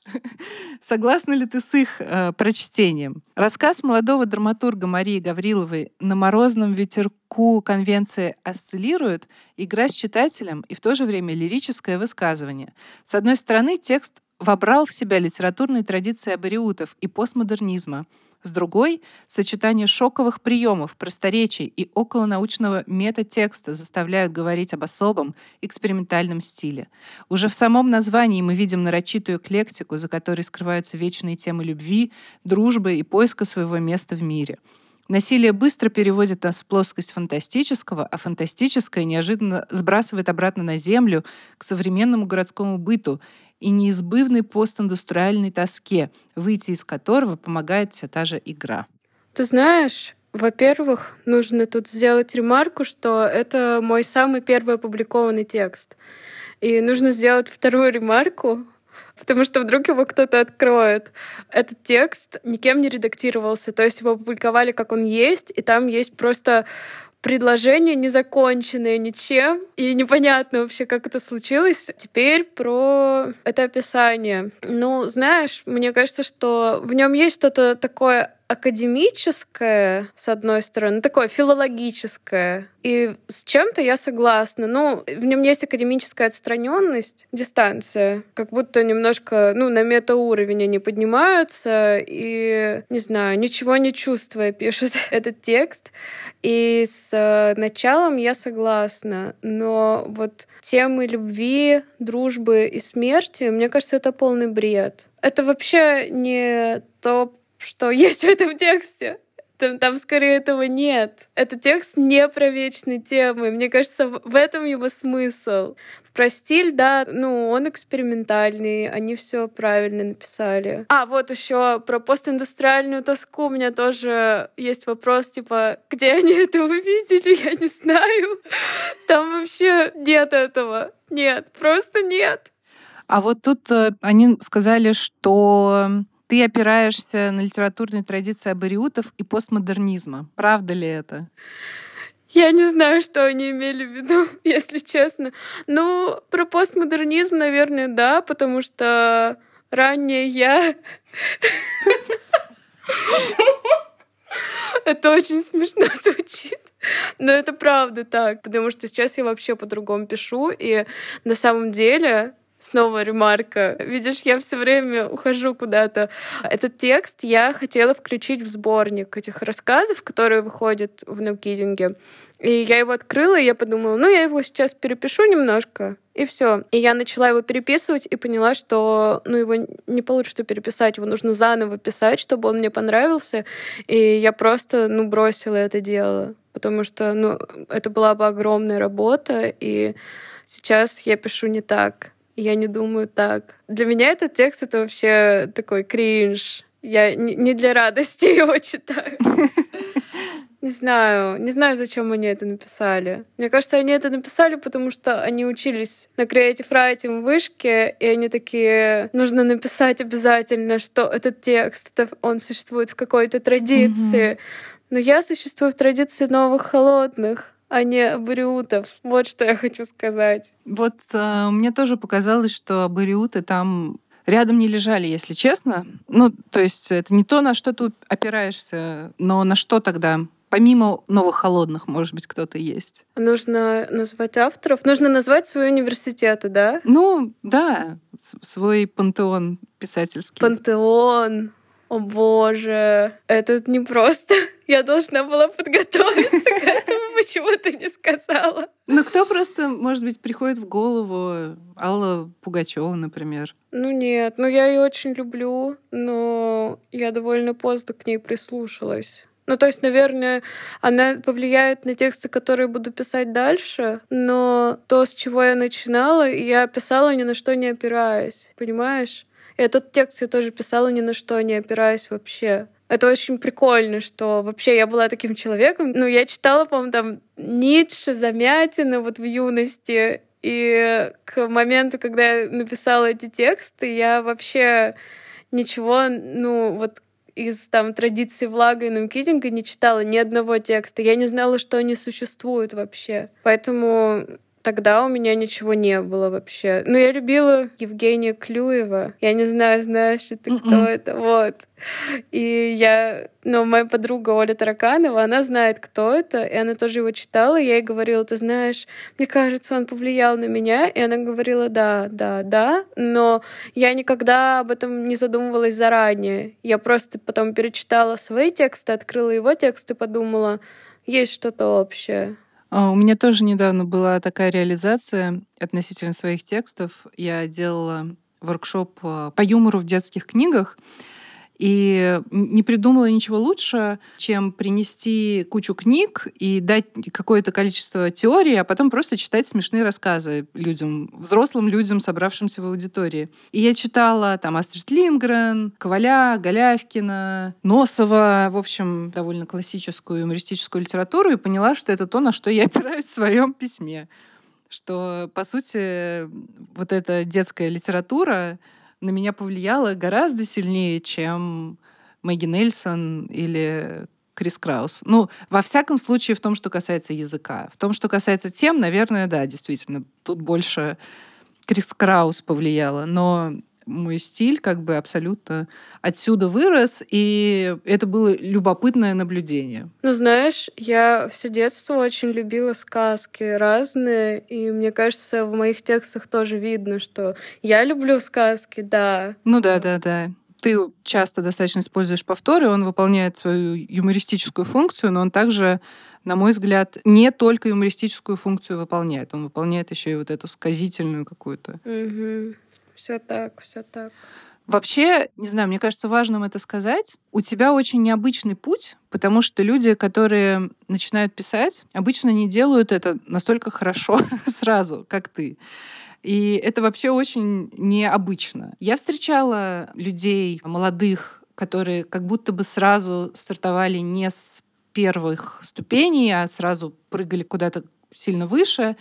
Согласна 0.79 1.33
ли 1.33 1.47
ты 1.47 1.59
с 1.59 1.73
их 1.73 1.99
э, 1.99 2.33
прочтением? 2.33 3.23
Рассказ 3.33 3.81
молодого 3.81 4.27
драматурга 4.27 4.85
Марии 4.85 5.17
Гавриловой 5.17 5.91
«На 5.99 6.13
морозном 6.13 6.73
ветерку 6.73 7.63
конвенции 7.63 8.35
осциллирует» 8.43 9.27
игра 9.57 9.87
с 9.87 9.95
читателем 9.95 10.63
и 10.69 10.75
в 10.75 10.81
то 10.81 10.93
же 10.93 11.05
время 11.05 11.33
лирическое 11.33 11.97
высказывание. 11.97 12.75
С 13.05 13.15
одной 13.15 13.37
стороны, 13.37 13.79
текст 13.79 14.21
вобрал 14.37 14.85
в 14.85 14.93
себя 14.93 15.17
литературные 15.17 15.81
традиции 15.81 16.31
абориутов 16.31 16.95
и 17.01 17.07
постмодернизма— 17.07 18.05
с 18.45 18.51
другой— 18.51 19.01
сочетание 19.27 19.87
шоковых 19.87 20.41
приемов, 20.41 20.95
просторечий 20.95 21.65
и 21.65 21.89
околонаучного 21.95 22.83
метатекста 22.87 23.73
заставляют 23.73 24.31
говорить 24.31 24.73
об 24.73 24.83
особом 24.83 25.35
экспериментальном 25.61 26.41
стиле. 26.41 26.87
Уже 27.27 27.47
в 27.47 27.53
самом 27.53 27.89
названии 27.89 28.41
мы 28.41 28.55
видим 28.55 28.83
нарочитую 28.83 29.39
эклектику, 29.39 29.97
за 29.97 30.07
которой 30.07 30.41
скрываются 30.41 30.95
вечные 30.95 31.35
темы 31.35 31.63
любви, 31.63 32.11
дружбы 32.43 32.95
и 32.95 33.03
поиска 33.03 33.45
своего 33.45 33.79
места 33.79 34.15
в 34.15 34.23
мире— 34.23 34.59
Насилие 35.07 35.51
быстро 35.51 35.89
переводит 35.89 36.43
нас 36.43 36.59
в 36.59 36.65
плоскость 36.65 37.11
фантастического, 37.11 38.07
а 38.07 38.17
фантастическое 38.17 39.03
неожиданно 39.03 39.67
сбрасывает 39.69 40.29
обратно 40.29 40.63
на 40.63 40.77
землю, 40.77 41.23
к 41.59 41.63
современному 41.63 42.25
городскому 42.25 42.79
быту 42.79 43.21
и 43.59 43.69
неизбывной 43.69 44.43
постиндустриальной 44.43 45.51
тоске, 45.51 46.11
выйти 46.35 46.71
из 46.71 46.83
которого 46.83 47.35
помогает 47.35 47.93
вся 47.93 48.07
та 48.07 48.25
же 48.25 48.41
игра. 48.43 48.87
Ты 49.33 49.43
знаешь, 49.43 50.15
во-первых, 50.33 51.17
нужно 51.25 51.65
тут 51.65 51.87
сделать 51.87 52.35
ремарку, 52.35 52.83
что 52.83 53.23
это 53.25 53.79
мой 53.81 54.03
самый 54.03 54.41
первый 54.41 54.75
опубликованный 54.75 55.45
текст. 55.45 55.97
И 56.61 56.81
нужно 56.81 57.11
сделать 57.11 57.47
вторую 57.47 57.91
ремарку, 57.91 58.65
потому 59.17 59.43
что 59.45 59.61
вдруг 59.61 59.87
его 59.87 60.05
кто-то 60.05 60.41
откроет. 60.41 61.11
Этот 61.49 61.81
текст 61.83 62.37
никем 62.43 62.81
не 62.81 62.89
редактировался, 62.89 63.71
то 63.71 63.83
есть 63.83 64.01
его 64.01 64.11
опубликовали 64.11 64.71
как 64.71 64.91
он 64.91 65.05
есть, 65.05 65.53
и 65.55 65.61
там 65.61 65.87
есть 65.87 66.17
просто 66.17 66.65
предложение 67.25 67.95
незаконченное 67.95 68.99
ничем, 68.99 69.59
и 69.77 69.95
непонятно 69.95 70.61
вообще, 70.61 70.85
как 70.85 71.07
это 71.07 71.19
случилось. 71.19 71.89
Теперь 71.97 72.43
про 72.43 73.33
это 73.43 73.63
описание. 73.63 74.51
Ну, 74.61 75.07
знаешь, 75.07 75.63
мне 75.65 75.91
кажется, 75.91 76.21
что 76.21 76.79
в 76.83 76.93
нем 76.93 77.13
есть 77.13 77.37
что-то 77.37 77.75
такое 77.75 78.35
академическое, 78.47 80.09
с 80.13 80.29
одной 80.29 80.61
стороны, 80.61 81.01
такое 81.01 81.27
филологическое. 81.27 82.69
И 82.83 83.15
с 83.25 83.43
чем-то 83.43 83.81
я 83.81 83.97
согласна. 83.97 84.67
Ну, 84.67 85.03
в 85.07 85.25
нем 85.25 85.41
есть 85.41 85.63
академическая 85.63 86.27
отстраненность, 86.27 87.27
дистанция. 87.31 88.21
Как 88.35 88.49
будто 88.49 88.83
немножко, 88.83 89.53
ну, 89.55 89.69
на 89.69 89.81
метауровень 89.81 90.63
они 90.63 90.77
поднимаются 90.77 91.97
и, 91.97 92.83
не 92.89 92.99
знаю, 92.99 93.39
ничего 93.39 93.77
не 93.77 93.91
чувствуя, 93.91 94.51
пишут 94.51 94.91
этот 95.09 95.41
текст. 95.41 95.91
И 96.43 96.83
с 96.85 97.11
э, 97.13 97.59
началом 97.59 98.17
я 98.17 98.35
согласна. 98.35 99.35
Но 99.41 100.05
вот 100.07 100.47
темы 100.61 101.07
любви, 101.07 101.81
дружбы 101.97 102.67
и 102.67 102.77
смерти, 102.77 103.45
мне 103.45 103.69
кажется, 103.69 103.95
это 103.95 104.11
полный 104.11 104.47
бред. 104.47 105.07
Это 105.21 105.43
вообще 105.43 106.11
не 106.11 106.83
то, 107.01 107.33
что 107.65 107.91
есть 107.91 108.23
в 108.23 108.27
этом 108.27 108.57
тексте. 108.57 109.19
Там, 109.57 109.79
там 109.79 109.95
скорее 109.97 110.35
этого 110.35 110.63
нет. 110.63 111.29
Этот 111.35 111.61
текст 111.61 111.95
не 111.95 112.27
про 112.27 112.49
вечные 112.49 112.99
темы. 112.99 113.51
Мне 113.51 113.69
кажется, 113.69 114.07
в 114.07 114.35
этом 114.35 114.65
его 114.65 114.89
смысл. 114.89 115.75
Про 116.13 116.29
стиль, 116.29 116.71
да, 116.71 117.05
ну, 117.07 117.49
он 117.49 117.67
экспериментальный, 117.69 118.89
они 118.89 119.15
все 119.15 119.47
правильно 119.47 120.03
написали. 120.03 120.85
А, 120.89 121.05
вот 121.05 121.29
еще 121.29 121.79
про 121.79 121.99
постиндустриальную 121.99 123.03
тоску 123.03 123.45
у 123.45 123.49
меня 123.49 123.71
тоже 123.71 124.49
есть 124.57 124.87
вопрос, 124.87 125.29
типа, 125.29 125.79
где 125.89 126.13
они 126.13 126.33
это 126.33 126.63
увидели, 126.63 127.45
я 127.45 127.53
не 127.53 127.67
знаю. 127.67 128.41
Там 129.07 129.39
вообще 129.39 129.91
нет 129.95 130.33
этого. 130.33 130.93
Нет, 131.09 131.51
просто 131.57 132.01
нет. 132.01 132.51
А 133.07 133.21
вот 133.21 133.41
тут 133.41 133.69
э, 133.71 133.91
они 134.01 134.37
сказали, 134.41 134.93
что 134.93 135.89
ты 136.27 136.43
опираешься 136.43 137.31
на 137.31 137.41
литературные 137.41 138.03
традиции 138.03 138.49
абориутов 138.49 139.13
и 139.17 139.23
постмодернизма. 139.23 140.29
Правда 140.35 140.73
ли 140.73 140.87
это? 140.87 141.29
Я 142.29 142.51
не 142.51 142.69
знаю, 142.69 143.01
что 143.01 143.25
они 143.25 143.51
имели 143.51 143.85
в 143.85 143.91
виду, 143.91 144.27
если 144.43 144.79
честно. 144.79 145.31
Ну, 145.67 146.19
про 146.29 146.45
постмодернизм, 146.45 147.37
наверное, 147.37 147.87
да, 147.87 148.21
потому 148.21 148.61
что 148.61 149.37
ранее 149.71 150.27
я... 150.27 150.75
Это 154.85 155.11
очень 155.11 155.41
смешно 155.41 155.87
звучит. 156.01 156.59
Но 157.17 157.31
это 157.31 157.53
правда 157.53 158.03
так, 158.03 158.43
потому 158.43 158.69
что 158.69 158.87
сейчас 158.87 159.17
я 159.17 159.23
вообще 159.23 159.55
по-другому 159.55 160.05
пишу, 160.05 160.51
и 160.51 160.85
на 161.23 161.33
самом 161.33 161.71
деле 161.71 162.35
Снова 162.57 163.03
ремарка. 163.03 163.75
Видишь, 163.79 164.21
я 164.21 164.39
все 164.39 164.57
время 164.57 165.07
ухожу 165.07 165.53
куда-то. 165.55 166.09
Этот 166.41 166.77
текст 166.77 167.23
я 167.23 167.51
хотела 167.51 167.93
включить 167.93 168.41
в 168.41 168.47
сборник 168.47 169.17
этих 169.17 169.41
рассказов, 169.41 170.01
которые 170.03 170.41
выходят 170.41 171.03
в 171.05 171.21
Нокидинге. 171.21 171.95
И 172.39 172.51
я 172.51 172.77
его 172.77 172.93
открыла, 172.93 173.37
и 173.37 173.43
я 173.43 173.55
подумала, 173.55 173.97
ну, 173.97 174.09
я 174.09 174.23
его 174.23 174.41
сейчас 174.41 174.73
перепишу 174.73 175.25
немножко, 175.25 175.97
и 176.13 176.25
все. 176.25 176.63
И 176.71 176.77
я 176.77 176.93
начала 176.93 177.29
его 177.29 177.41
переписывать 177.41 178.07
и 178.09 178.15
поняла, 178.15 178.53
что 178.53 179.21
ну, 179.25 179.37
его 179.37 179.67
не 179.87 180.01
получится 180.01 180.43
переписать, 180.43 180.97
его 180.97 181.05
нужно 181.05 181.33
заново 181.33 181.77
писать, 181.77 182.19
чтобы 182.19 182.49
он 182.49 182.59
мне 182.59 182.69
понравился. 182.69 183.43
И 183.87 183.97
я 183.97 184.31
просто 184.31 184.87
ну, 184.87 185.07
бросила 185.07 185.55
это 185.55 185.81
дело, 185.81 186.35
потому 186.53 186.85
что 186.85 187.13
ну, 187.13 187.37
это 187.69 187.89
была 187.89 188.15
бы 188.15 188.25
огромная 188.27 188.79
работа, 188.79 189.53
и 189.59 189.95
сейчас 190.45 191.01
я 191.01 191.17
пишу 191.17 191.47
не 191.47 191.61
так. 191.61 192.14
Я 192.35 192.55
не 192.55 192.67
думаю 192.67 193.07
так. 193.07 193.55
Для 193.67 193.85
меня 193.85 194.09
этот 194.09 194.33
текст— 194.33 194.63
это 194.63 194.79
вообще 194.79 195.49
такой 195.53 195.83
кринж. 195.83 196.63
Я 196.81 197.15
не 197.15 197.53
для 197.53 197.73
радости 197.73 198.25
его 198.37 198.57
читаю. 198.57 199.17
Не 200.61 200.71
знаю, 200.71 201.39
не 201.39 201.51
знаю, 201.51 201.77
зачем 201.77 202.11
они 202.11 202.25
это 202.25 202.47
написали. 202.47 203.23
Мне 203.37 203.51
кажется, 203.51 203.77
они 203.77 203.93
это 203.93 204.09
написали, 204.09 204.55
потому 204.55 204.89
что 204.89 205.21
они 205.21 205.45
учились 205.45 206.09
на 206.17 206.23
Creative 206.23 206.67
Writing 206.67 207.19
в 207.19 207.23
вышке, 207.23 207.95
и 207.99 208.07
они 208.07 208.29
такие, 208.29 209.11
нужно 209.13 209.43
написать 209.43 210.01
обязательно, 210.01 210.79
что 210.79 211.03
этот 211.03 211.41
текст, 211.41 211.91
это 211.93 212.09
он 212.23 212.39
существует 212.39 212.89
в 212.89 212.95
какой-то 212.95 213.39
традиции. 213.39 214.31
Mm-hmm. 214.31 214.39
Но 214.89 214.97
я 214.97 215.21
существую 215.21 215.71
в 215.71 215.75
традиции 215.75 216.25
новых 216.25 216.63
холодных 216.63 217.54
а 217.69 217.83
не 217.83 218.01
абориутов. 218.01 218.87
Вот 219.03 219.27
что 219.27 219.45
я 219.45 219.55
хочу 219.55 219.85
сказать. 219.85 220.53
Вот 220.65 220.95
э, 221.13 221.49
мне 221.49 221.71
тоже 221.71 221.97
показалось, 221.97 222.53
что 222.53 222.83
абориуты 222.83 223.41
там 223.41 223.99
рядом 224.25 224.59
не 224.59 224.67
лежали, 224.67 225.07
если 225.07 225.33
честно. 225.33 225.85
Ну, 226.07 226.31
то 226.49 226.59
есть 226.59 226.91
это 226.91 227.13
не 227.13 227.23
то, 227.23 227.41
на 227.41 227.53
что 227.53 227.73
ты 227.73 227.91
опираешься, 228.07 229.13
но 229.17 229.43
на 229.43 229.55
что 229.55 229.79
тогда? 229.79 230.19
Помимо 230.49 231.03
новых 231.07 231.37
холодных, 231.37 231.87
может 231.87 232.13
быть, 232.13 232.27
кто-то 232.27 232.57
есть. 232.57 233.05
Нужно 233.15 233.87
назвать 233.89 234.37
авторов. 234.37 234.85
Нужно 234.85 235.09
назвать 235.09 235.47
свои 235.47 235.69
университеты, 235.69 236.49
да? 236.49 236.81
Ну, 236.83 237.33
да, 237.43 237.97
свой 238.41 238.87
пантеон 238.87 239.59
писательский. 239.79 240.39
Пантеон. 240.39 241.51
О 241.87 241.99
боже, 241.99 243.17
это 243.27 243.61
не 243.67 243.79
просто. 243.79 244.33
Я 244.67 244.81
должна 244.83 245.23
была 245.23 245.47
подготовиться 245.47 246.49
почему 247.25 247.57
ты 247.57 247.73
не 247.73 247.89
сказала? 247.89 248.69
Ну, 248.87 249.03
кто 249.03 249.25
просто, 249.25 249.67
может 249.69 250.03
быть, 250.03 250.19
приходит 250.19 250.57
в 250.57 250.67
голову? 250.67 251.57
Алла 251.77 252.29
Пугачева, 252.41 252.93
например. 252.93 253.55
Ну 253.71 253.91
нет, 253.91 254.35
ну 254.37 254.47
я 254.47 254.67
ее 254.67 254.81
очень 254.81 255.13
люблю, 255.13 255.77
но 255.91 256.79
я 256.91 257.11
довольно 257.11 257.53
поздно 257.53 257.93
к 257.93 258.05
ней 258.07 258.19
прислушалась. 258.19 259.27
Ну, 259.47 259.57
то 259.57 259.67
есть, 259.67 259.83
наверное, 259.83 260.41
она 260.81 261.15
повлияет 261.23 261.85
на 261.85 261.93
тексты, 261.93 262.29
которые 262.29 262.67
буду 262.67 262.91
писать 262.91 263.31
дальше, 263.31 264.01
но 264.09 264.79
то, 264.87 265.05
с 265.05 265.13
чего 265.13 265.43
я 265.43 265.55
начинала, 265.55 266.27
я 266.27 266.65
писала 266.65 267.13
ни 267.13 267.21
на 267.23 267.35
что 267.35 267.55
не 267.55 267.67
опираясь, 267.67 268.53
понимаешь? 268.57 269.27
И 269.57 269.61
этот 269.61 269.91
текст 269.91 270.21
я 270.21 270.27
тоже 270.27 270.51
писала 270.51 270.87
ни 270.87 271.01
на 271.01 271.13
что 271.13 271.39
не 271.41 271.53
опираясь 271.53 272.09
вообще. 272.09 272.67
Это 272.95 273.09
очень 273.09 273.37
прикольно, 273.37 273.99
что 273.99 274.41
вообще 274.41 274.77
я 274.77 274.87
была 274.87 275.09
таким 275.09 275.35
человеком. 275.35 275.91
Ну, 275.91 276.05
я 276.05 276.25
читала, 276.25 276.65
по-моему, 276.65 276.91
там 276.91 277.21
Ницше, 277.37 278.15
Замятина 278.15 279.01
вот 279.01 279.19
в 279.19 279.23
юности. 279.23 280.21
И 280.41 281.11
к 281.25 281.47
моменту, 281.47 281.99
когда 281.99 282.23
я 282.23 282.49
написала 282.49 283.05
эти 283.05 283.29
тексты, 283.29 283.93
я 283.93 284.21
вообще 284.21 284.95
ничего, 285.51 286.07
ну, 286.07 286.73
вот 286.73 287.01
из 287.35 287.67
там 287.67 287.93
традиции 287.93 288.45
влага 288.45 288.85
и 288.85 288.89
нумкитинга 288.89 289.49
не 289.49 289.63
читала 289.63 290.03
ни 290.03 290.17
одного 290.17 290.57
текста. 290.59 291.01
Я 291.01 291.15
не 291.15 291.27
знала, 291.27 291.57
что 291.57 291.77
они 291.77 291.95
существуют 291.95 292.73
вообще. 292.73 293.29
Поэтому 293.43 294.25
тогда 294.65 295.05
у 295.05 295.07
меня 295.07 295.35
ничего 295.35 295.75
не 295.75 296.01
было 296.01 296.31
вообще. 296.31 296.83
Ну, 296.87 296.97
я 296.97 297.11
любила 297.11 297.69
Евгения 297.77 298.33
Клюева. 298.33 299.13
Я 299.21 299.33
не 299.33 299.45
знаю, 299.45 299.83
знаешь 299.83 300.31
ли 300.31 300.37
ты, 300.37 300.49
Mm-mm. 300.49 300.59
кто 300.59 300.85
это. 300.85 301.15
Вот. 301.15 301.67
И 302.31 302.73
я... 302.75 303.29
Ну, 303.43 303.63
моя 303.63 303.85
подруга 303.85 304.31
Оля 304.31 304.55
Тараканова, 304.55 305.21
она 305.21 305.43
знает, 305.43 305.79
кто 305.79 306.11
это, 306.11 306.43
и 306.43 306.55
она 306.55 306.73
тоже 306.73 307.01
его 307.01 307.11
читала. 307.11 307.61
И 307.61 307.65
я 307.65 307.75
ей 307.75 307.83
говорила, 307.83 308.25
ты 308.25 308.37
знаешь, 308.37 308.87
мне 309.19 309.27
кажется, 309.27 309.77
он 309.77 309.85
повлиял 309.85 310.35
на 310.35 310.45
меня. 310.45 310.87
И 310.87 310.99
она 310.99 311.17
говорила, 311.17 311.69
да, 311.69 312.07
да, 312.09 312.41
да. 312.41 312.85
Но 312.95 313.43
я 313.75 313.93
никогда 313.93 314.61
об 314.61 314.71
этом 314.71 315.07
не 315.07 315.15
задумывалась 315.15 315.75
заранее. 315.75 316.55
Я 316.63 316.79
просто 316.79 317.19
потом 317.19 317.53
перечитала 317.53 318.15
свои 318.15 318.49
тексты, 318.49 318.93
открыла 318.93 319.29
его 319.29 319.53
текст 319.53 319.91
и 319.91 319.93
подумала, 319.93 320.59
есть 321.05 321.33
что-то 321.33 321.67
общее. 321.67 322.35
А, 322.69 322.91
у 322.91 322.95
меня 322.95 323.15
тоже 323.15 323.43
недавно 323.43 323.85
была 323.85 324.19
такая 324.19 324.49
реализация 324.49 325.41
относительно 325.59 326.13
своих 326.13 326.43
текстов. 326.43 327.05
Я 327.17 327.47
делала 327.47 328.15
воркшоп 328.41 328.99
а, 329.03 329.31
по 329.31 329.41
юмору 329.41 329.79
в 329.79 329.85
детских 329.85 330.25
книгах. 330.25 330.77
И 331.57 332.19
не 332.31 332.63
придумала 332.63 333.09
ничего 333.09 333.37
лучше, 333.37 333.99
чем 334.17 334.51
принести 334.51 335.45
кучу 335.49 335.73
книг 335.73 336.27
и 336.37 336.59
дать 336.59 336.85
какое-то 337.13 337.51
количество 337.51 338.11
теорий, 338.11 338.55
а 338.55 338.63
потом 338.63 338.89
просто 338.89 339.15
читать 339.15 339.47
смешные 339.47 339.83
рассказы 339.83 340.47
людям, 340.53 341.09
взрослым 341.13 341.69
людям, 341.69 341.99
собравшимся 341.99 342.61
в 342.61 342.65
аудитории. 342.65 343.29
И 343.51 343.61
я 343.61 343.73
читала 343.73 344.37
там 344.37 344.57
Астрид 344.57 344.91
Лингрен, 344.91 345.73
Коваля, 345.77 346.37
Голявкина, 346.37 347.55
Носова, 347.63 348.49
в 348.51 348.57
общем, 348.57 349.11
довольно 349.11 349.45
классическую 349.45 350.21
юмористическую 350.21 350.81
литературу 350.81 351.31
и 351.31 351.37
поняла, 351.37 351.75
что 351.75 351.93
это 351.93 352.07
то, 352.07 352.19
на 352.19 352.31
что 352.31 352.49
я 352.49 352.63
опираюсь 352.65 353.05
в 353.05 353.09
своем 353.09 353.53
письме. 353.53 354.09
Что, 354.67 355.29
по 355.33 355.43
сути, 355.43 356.23
вот 356.75 356.91
эта 356.91 357.23
детская 357.23 357.69
литература, 357.69 358.59
на 359.05 359.11
меня 359.11 359.33
повлияло 359.33 359.93
гораздо 359.93 360.43
сильнее, 360.43 360.99
чем 360.99 361.77
Мэгги 362.23 362.45
Нельсон 362.45 363.25
или 363.27 364.07
Крис 364.33 364.57
Краус. 364.57 365.01
Ну, 365.05 365.29
во 365.49 365.61
всяком 365.61 365.97
случае, 365.97 366.35
в 366.35 366.41
том, 366.41 366.55
что 366.55 366.69
касается 366.69 367.13
языка. 367.13 367.69
В 367.73 367.77
том, 367.77 367.93
что 367.93 368.09
касается 368.09 368.51
тем, 368.51 368.79
наверное, 368.79 369.27
да, 369.27 369.45
действительно, 369.45 370.03
тут 370.23 370.41
больше 370.41 370.97
Крис 371.65 371.93
Краус 371.93 372.41
повлияло. 372.41 373.05
Но 373.05 373.53
мой 373.85 374.17
стиль 374.19 374.59
как 374.59 374.83
бы 374.83 374.97
абсолютно 374.97 375.67
отсюда 376.01 376.47
вырос, 376.47 377.03
и 377.09 377.77
это 377.85 378.05
было 378.07 378.35
любопытное 378.35 379.13
наблюдение. 379.13 379.89
Ну, 380.01 380.11
знаешь, 380.11 380.69
я 380.77 381.27
все 381.29 381.49
детство 381.49 381.95
очень 381.95 382.29
любила 382.29 382.73
сказки 382.73 383.43
разные, 383.43 384.39
и 384.39 384.71
мне 384.71 384.91
кажется, 384.91 385.45
в 385.45 385.53
моих 385.53 385.81
текстах 385.81 386.27
тоже 386.27 386.57
видно, 386.57 386.99
что 386.99 387.35
я 387.61 387.83
люблю 387.83 388.19
сказки, 388.19 388.81
да. 388.81 389.35
Ну 389.43 389.61
да, 389.61 389.79
да, 389.79 389.99
да. 389.99 390.31
Ты 390.61 390.77
часто 391.03 391.43
достаточно 391.43 391.81
используешь 391.81 392.25
повторы, 392.25 392.69
он 392.69 392.85
выполняет 392.85 393.37
свою 393.37 393.75
юмористическую 393.75 394.65
функцию, 394.65 395.11
но 395.11 395.21
он 395.21 395.31
также 395.31 395.79
на 396.23 396.35
мой 396.35 396.53
взгляд, 396.53 396.97
не 397.05 397.29
только 397.29 397.69
юмористическую 397.69 398.35
функцию 398.35 398.79
выполняет, 398.79 399.35
он 399.35 399.43
выполняет 399.43 399.91
еще 399.91 400.11
и 400.11 400.15
вот 400.15 400.31
эту 400.31 400.47
сказительную 400.47 401.23
какую-то. 401.23 401.79
Угу 401.85 402.55
все 402.95 403.19
так, 403.19 403.61
все 403.61 403.83
так. 403.83 404.11
Вообще, 404.67 405.29
не 405.37 405.47
знаю, 405.47 405.67
мне 405.67 405.77
кажется 405.77 406.07
важным 406.07 406.43
это 406.43 406.57
сказать. 406.57 407.17
У 407.31 407.41
тебя 407.41 407.71
очень 407.71 408.01
необычный 408.01 408.55
путь, 408.55 408.97
потому 409.11 409.43
что 409.43 409.61
люди, 409.61 409.93
которые 409.93 410.71
начинают 410.87 411.35
писать, 411.35 411.85
обычно 411.93 412.29
не 412.29 412.49
делают 412.49 412.91
это 412.91 413.19
настолько 413.27 413.69
хорошо 413.69 414.19
сразу, 414.47 415.05
как 415.07 415.27
ты. 415.27 415.57
И 416.23 416.55
это 416.55 416.81
вообще 416.81 417.11
очень 417.11 417.69
необычно. 417.77 418.73
Я 418.79 418.95
встречала 418.95 419.91
людей 419.93 420.59
молодых, 420.63 421.43
которые 421.53 422.03
как 422.03 422.25
будто 422.25 422.51
бы 422.51 422.63
сразу 422.63 423.29
стартовали 423.35 423.99
не 423.99 424.31
с 424.31 424.63
первых 424.93 425.59
ступеней, 425.61 426.31
а 426.31 426.47
сразу 426.47 426.95
прыгали 427.09 427.43
куда-то 427.43 427.83
сильно 428.11 428.47
выше. 428.47 428.95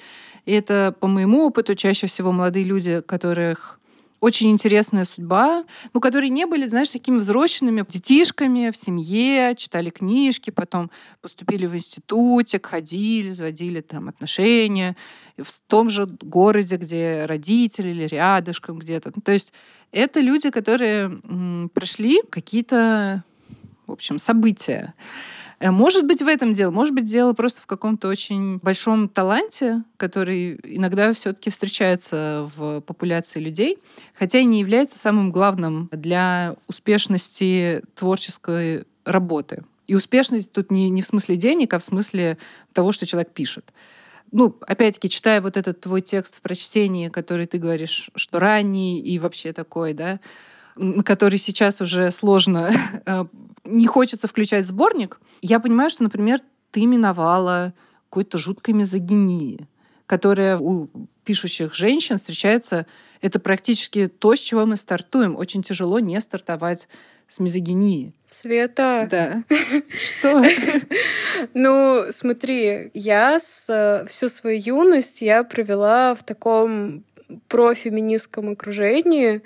И 0.45 0.53
это, 0.53 0.95
по 1.01 1.07
моему 1.07 1.47
опыту, 1.47 1.75
чаще 1.75 2.07
всего 2.07 2.33
молодые 2.33 2.67
люди, 2.67 3.01
которых 3.01 3.81
очень 4.25 4.51
интересная 4.51 5.05
судьба, 5.05 5.65
ну, 5.93 6.01
которые 6.01 6.31
не 6.31 6.47
были, 6.47 6.67
знаешь, 6.67 6.89
такими 6.89 7.19
взросленными 7.19 7.85
детишками 7.87 8.71
в 8.71 8.77
семье, 8.77 9.55
читали 9.55 9.91
книжки, 9.91 10.49
потом 10.49 10.91
поступили 11.21 11.67
в 11.67 11.75
институтик, 11.77 12.65
ходили, 12.65 13.31
заводили 13.31 13.83
там 13.83 14.09
отношения 14.09 14.97
в 15.37 15.61
том 15.67 15.91
же 15.91 16.07
городе, 16.07 16.77
где 16.77 17.27
родители 17.27 17.91
или 17.91 18.05
рядышком 18.05 18.79
где-то. 18.79 19.13
Ну, 19.15 19.21
то 19.21 19.33
есть 19.33 19.53
это 19.93 20.21
люди, 20.21 20.49
которые 20.49 21.21
м, 21.29 21.71
прошли 21.75 22.23
какие-то, 22.31 23.25
в 23.87 23.93
общем, 23.93 24.19
события. 24.19 24.95
Э, 25.61 25.71
может 25.71 26.07
быть, 26.07 26.23
в 26.23 26.27
этом 26.27 26.53
дело. 26.53 26.71
Может 26.71 26.95
быть, 26.95 27.05
дело 27.05 27.33
просто 27.33 27.61
в 27.61 27.67
каком-то 27.67 28.09
очень 28.09 28.59
большом 28.59 29.09
таланте, 29.09 29.83
который 29.97 30.59
иногда 30.65 31.13
все-таки 31.13 31.51
встречается 31.51 32.49
в 32.57 32.81
популяции 32.81 33.41
людей, 33.41 33.79
хотя 34.15 34.39
и 34.39 34.45
не 34.45 34.61
является 34.61 34.99
самым 34.99 35.33
главным 35.33 35.89
для 35.93 36.57
успешности 36.67 37.83
творческой 37.95 38.85
работы. 39.05 39.65
И 39.87 39.95
успешность 39.95 40.53
тут 40.53 40.71
не, 40.71 40.89
не 40.89 41.03
в 41.03 41.07
смысле 41.07 41.37
денег, 41.37 41.75
а 41.75 41.79
в 41.79 41.85
смысле 41.85 42.39
того, 42.73 42.93
что 42.93 43.07
человек 43.07 43.33
пишет. 43.33 43.73
Ну, 44.33 44.57
опять-таки, 44.67 45.09
читая 45.09 45.41
вот 45.41 45.57
этот 45.57 45.83
твой 45.83 46.01
текст 46.01 46.37
в 46.37 46.41
прочтении, 46.41 47.09
который 47.09 47.47
ты 47.47 47.59
говоришь, 47.59 48.11
что 48.17 48.41
ранний 48.41 48.99
и 48.99 49.19
вообще 49.19 49.53
такой, 49.53 49.93
да, 49.93 50.19
который 51.05 51.39
сейчас 51.39 51.81
уже 51.81 52.11
сложно 52.11 52.71
э, 53.07 53.25
не 53.65 53.87
хочется 53.87 54.29
включать 54.29 54.65
сборник, 54.65 55.21
я 55.43 55.61
понимаю, 55.61 55.91
что, 55.91 56.03
например, 56.03 56.41
ты 56.71 56.87
миновала 56.87 57.73
какой-то 58.09 58.39
жуткой 58.39 58.75
мизогинии, 58.75 59.69
которая 60.07 60.59
у 60.59 60.89
пишущих 61.25 61.75
женщин 61.75 62.17
встречается. 62.17 62.87
Это 63.21 63.41
практически 63.41 64.09
то, 64.09 64.35
с 64.35 64.41
чего 64.41 64.67
мы 64.67 64.77
стартуем. 64.77 65.37
Очень 65.37 65.63
тяжело 65.63 65.99
не 65.99 66.21
стартовать 66.21 66.89
с 67.27 67.41
мизогинии. 67.41 68.13
Света. 68.27 69.09
Да. 69.11 69.45
Что? 69.99 70.45
Ну, 71.53 72.07
смотри, 72.11 72.91
я 72.95 73.39
с, 73.39 74.07
всю 74.09 74.29
свою 74.29 74.61
юность 74.61 75.21
я 75.21 75.43
провела 75.43 76.15
в 76.15 76.23
таком 76.23 77.05
профеминистском 77.49 78.51
окружении. 78.51 79.43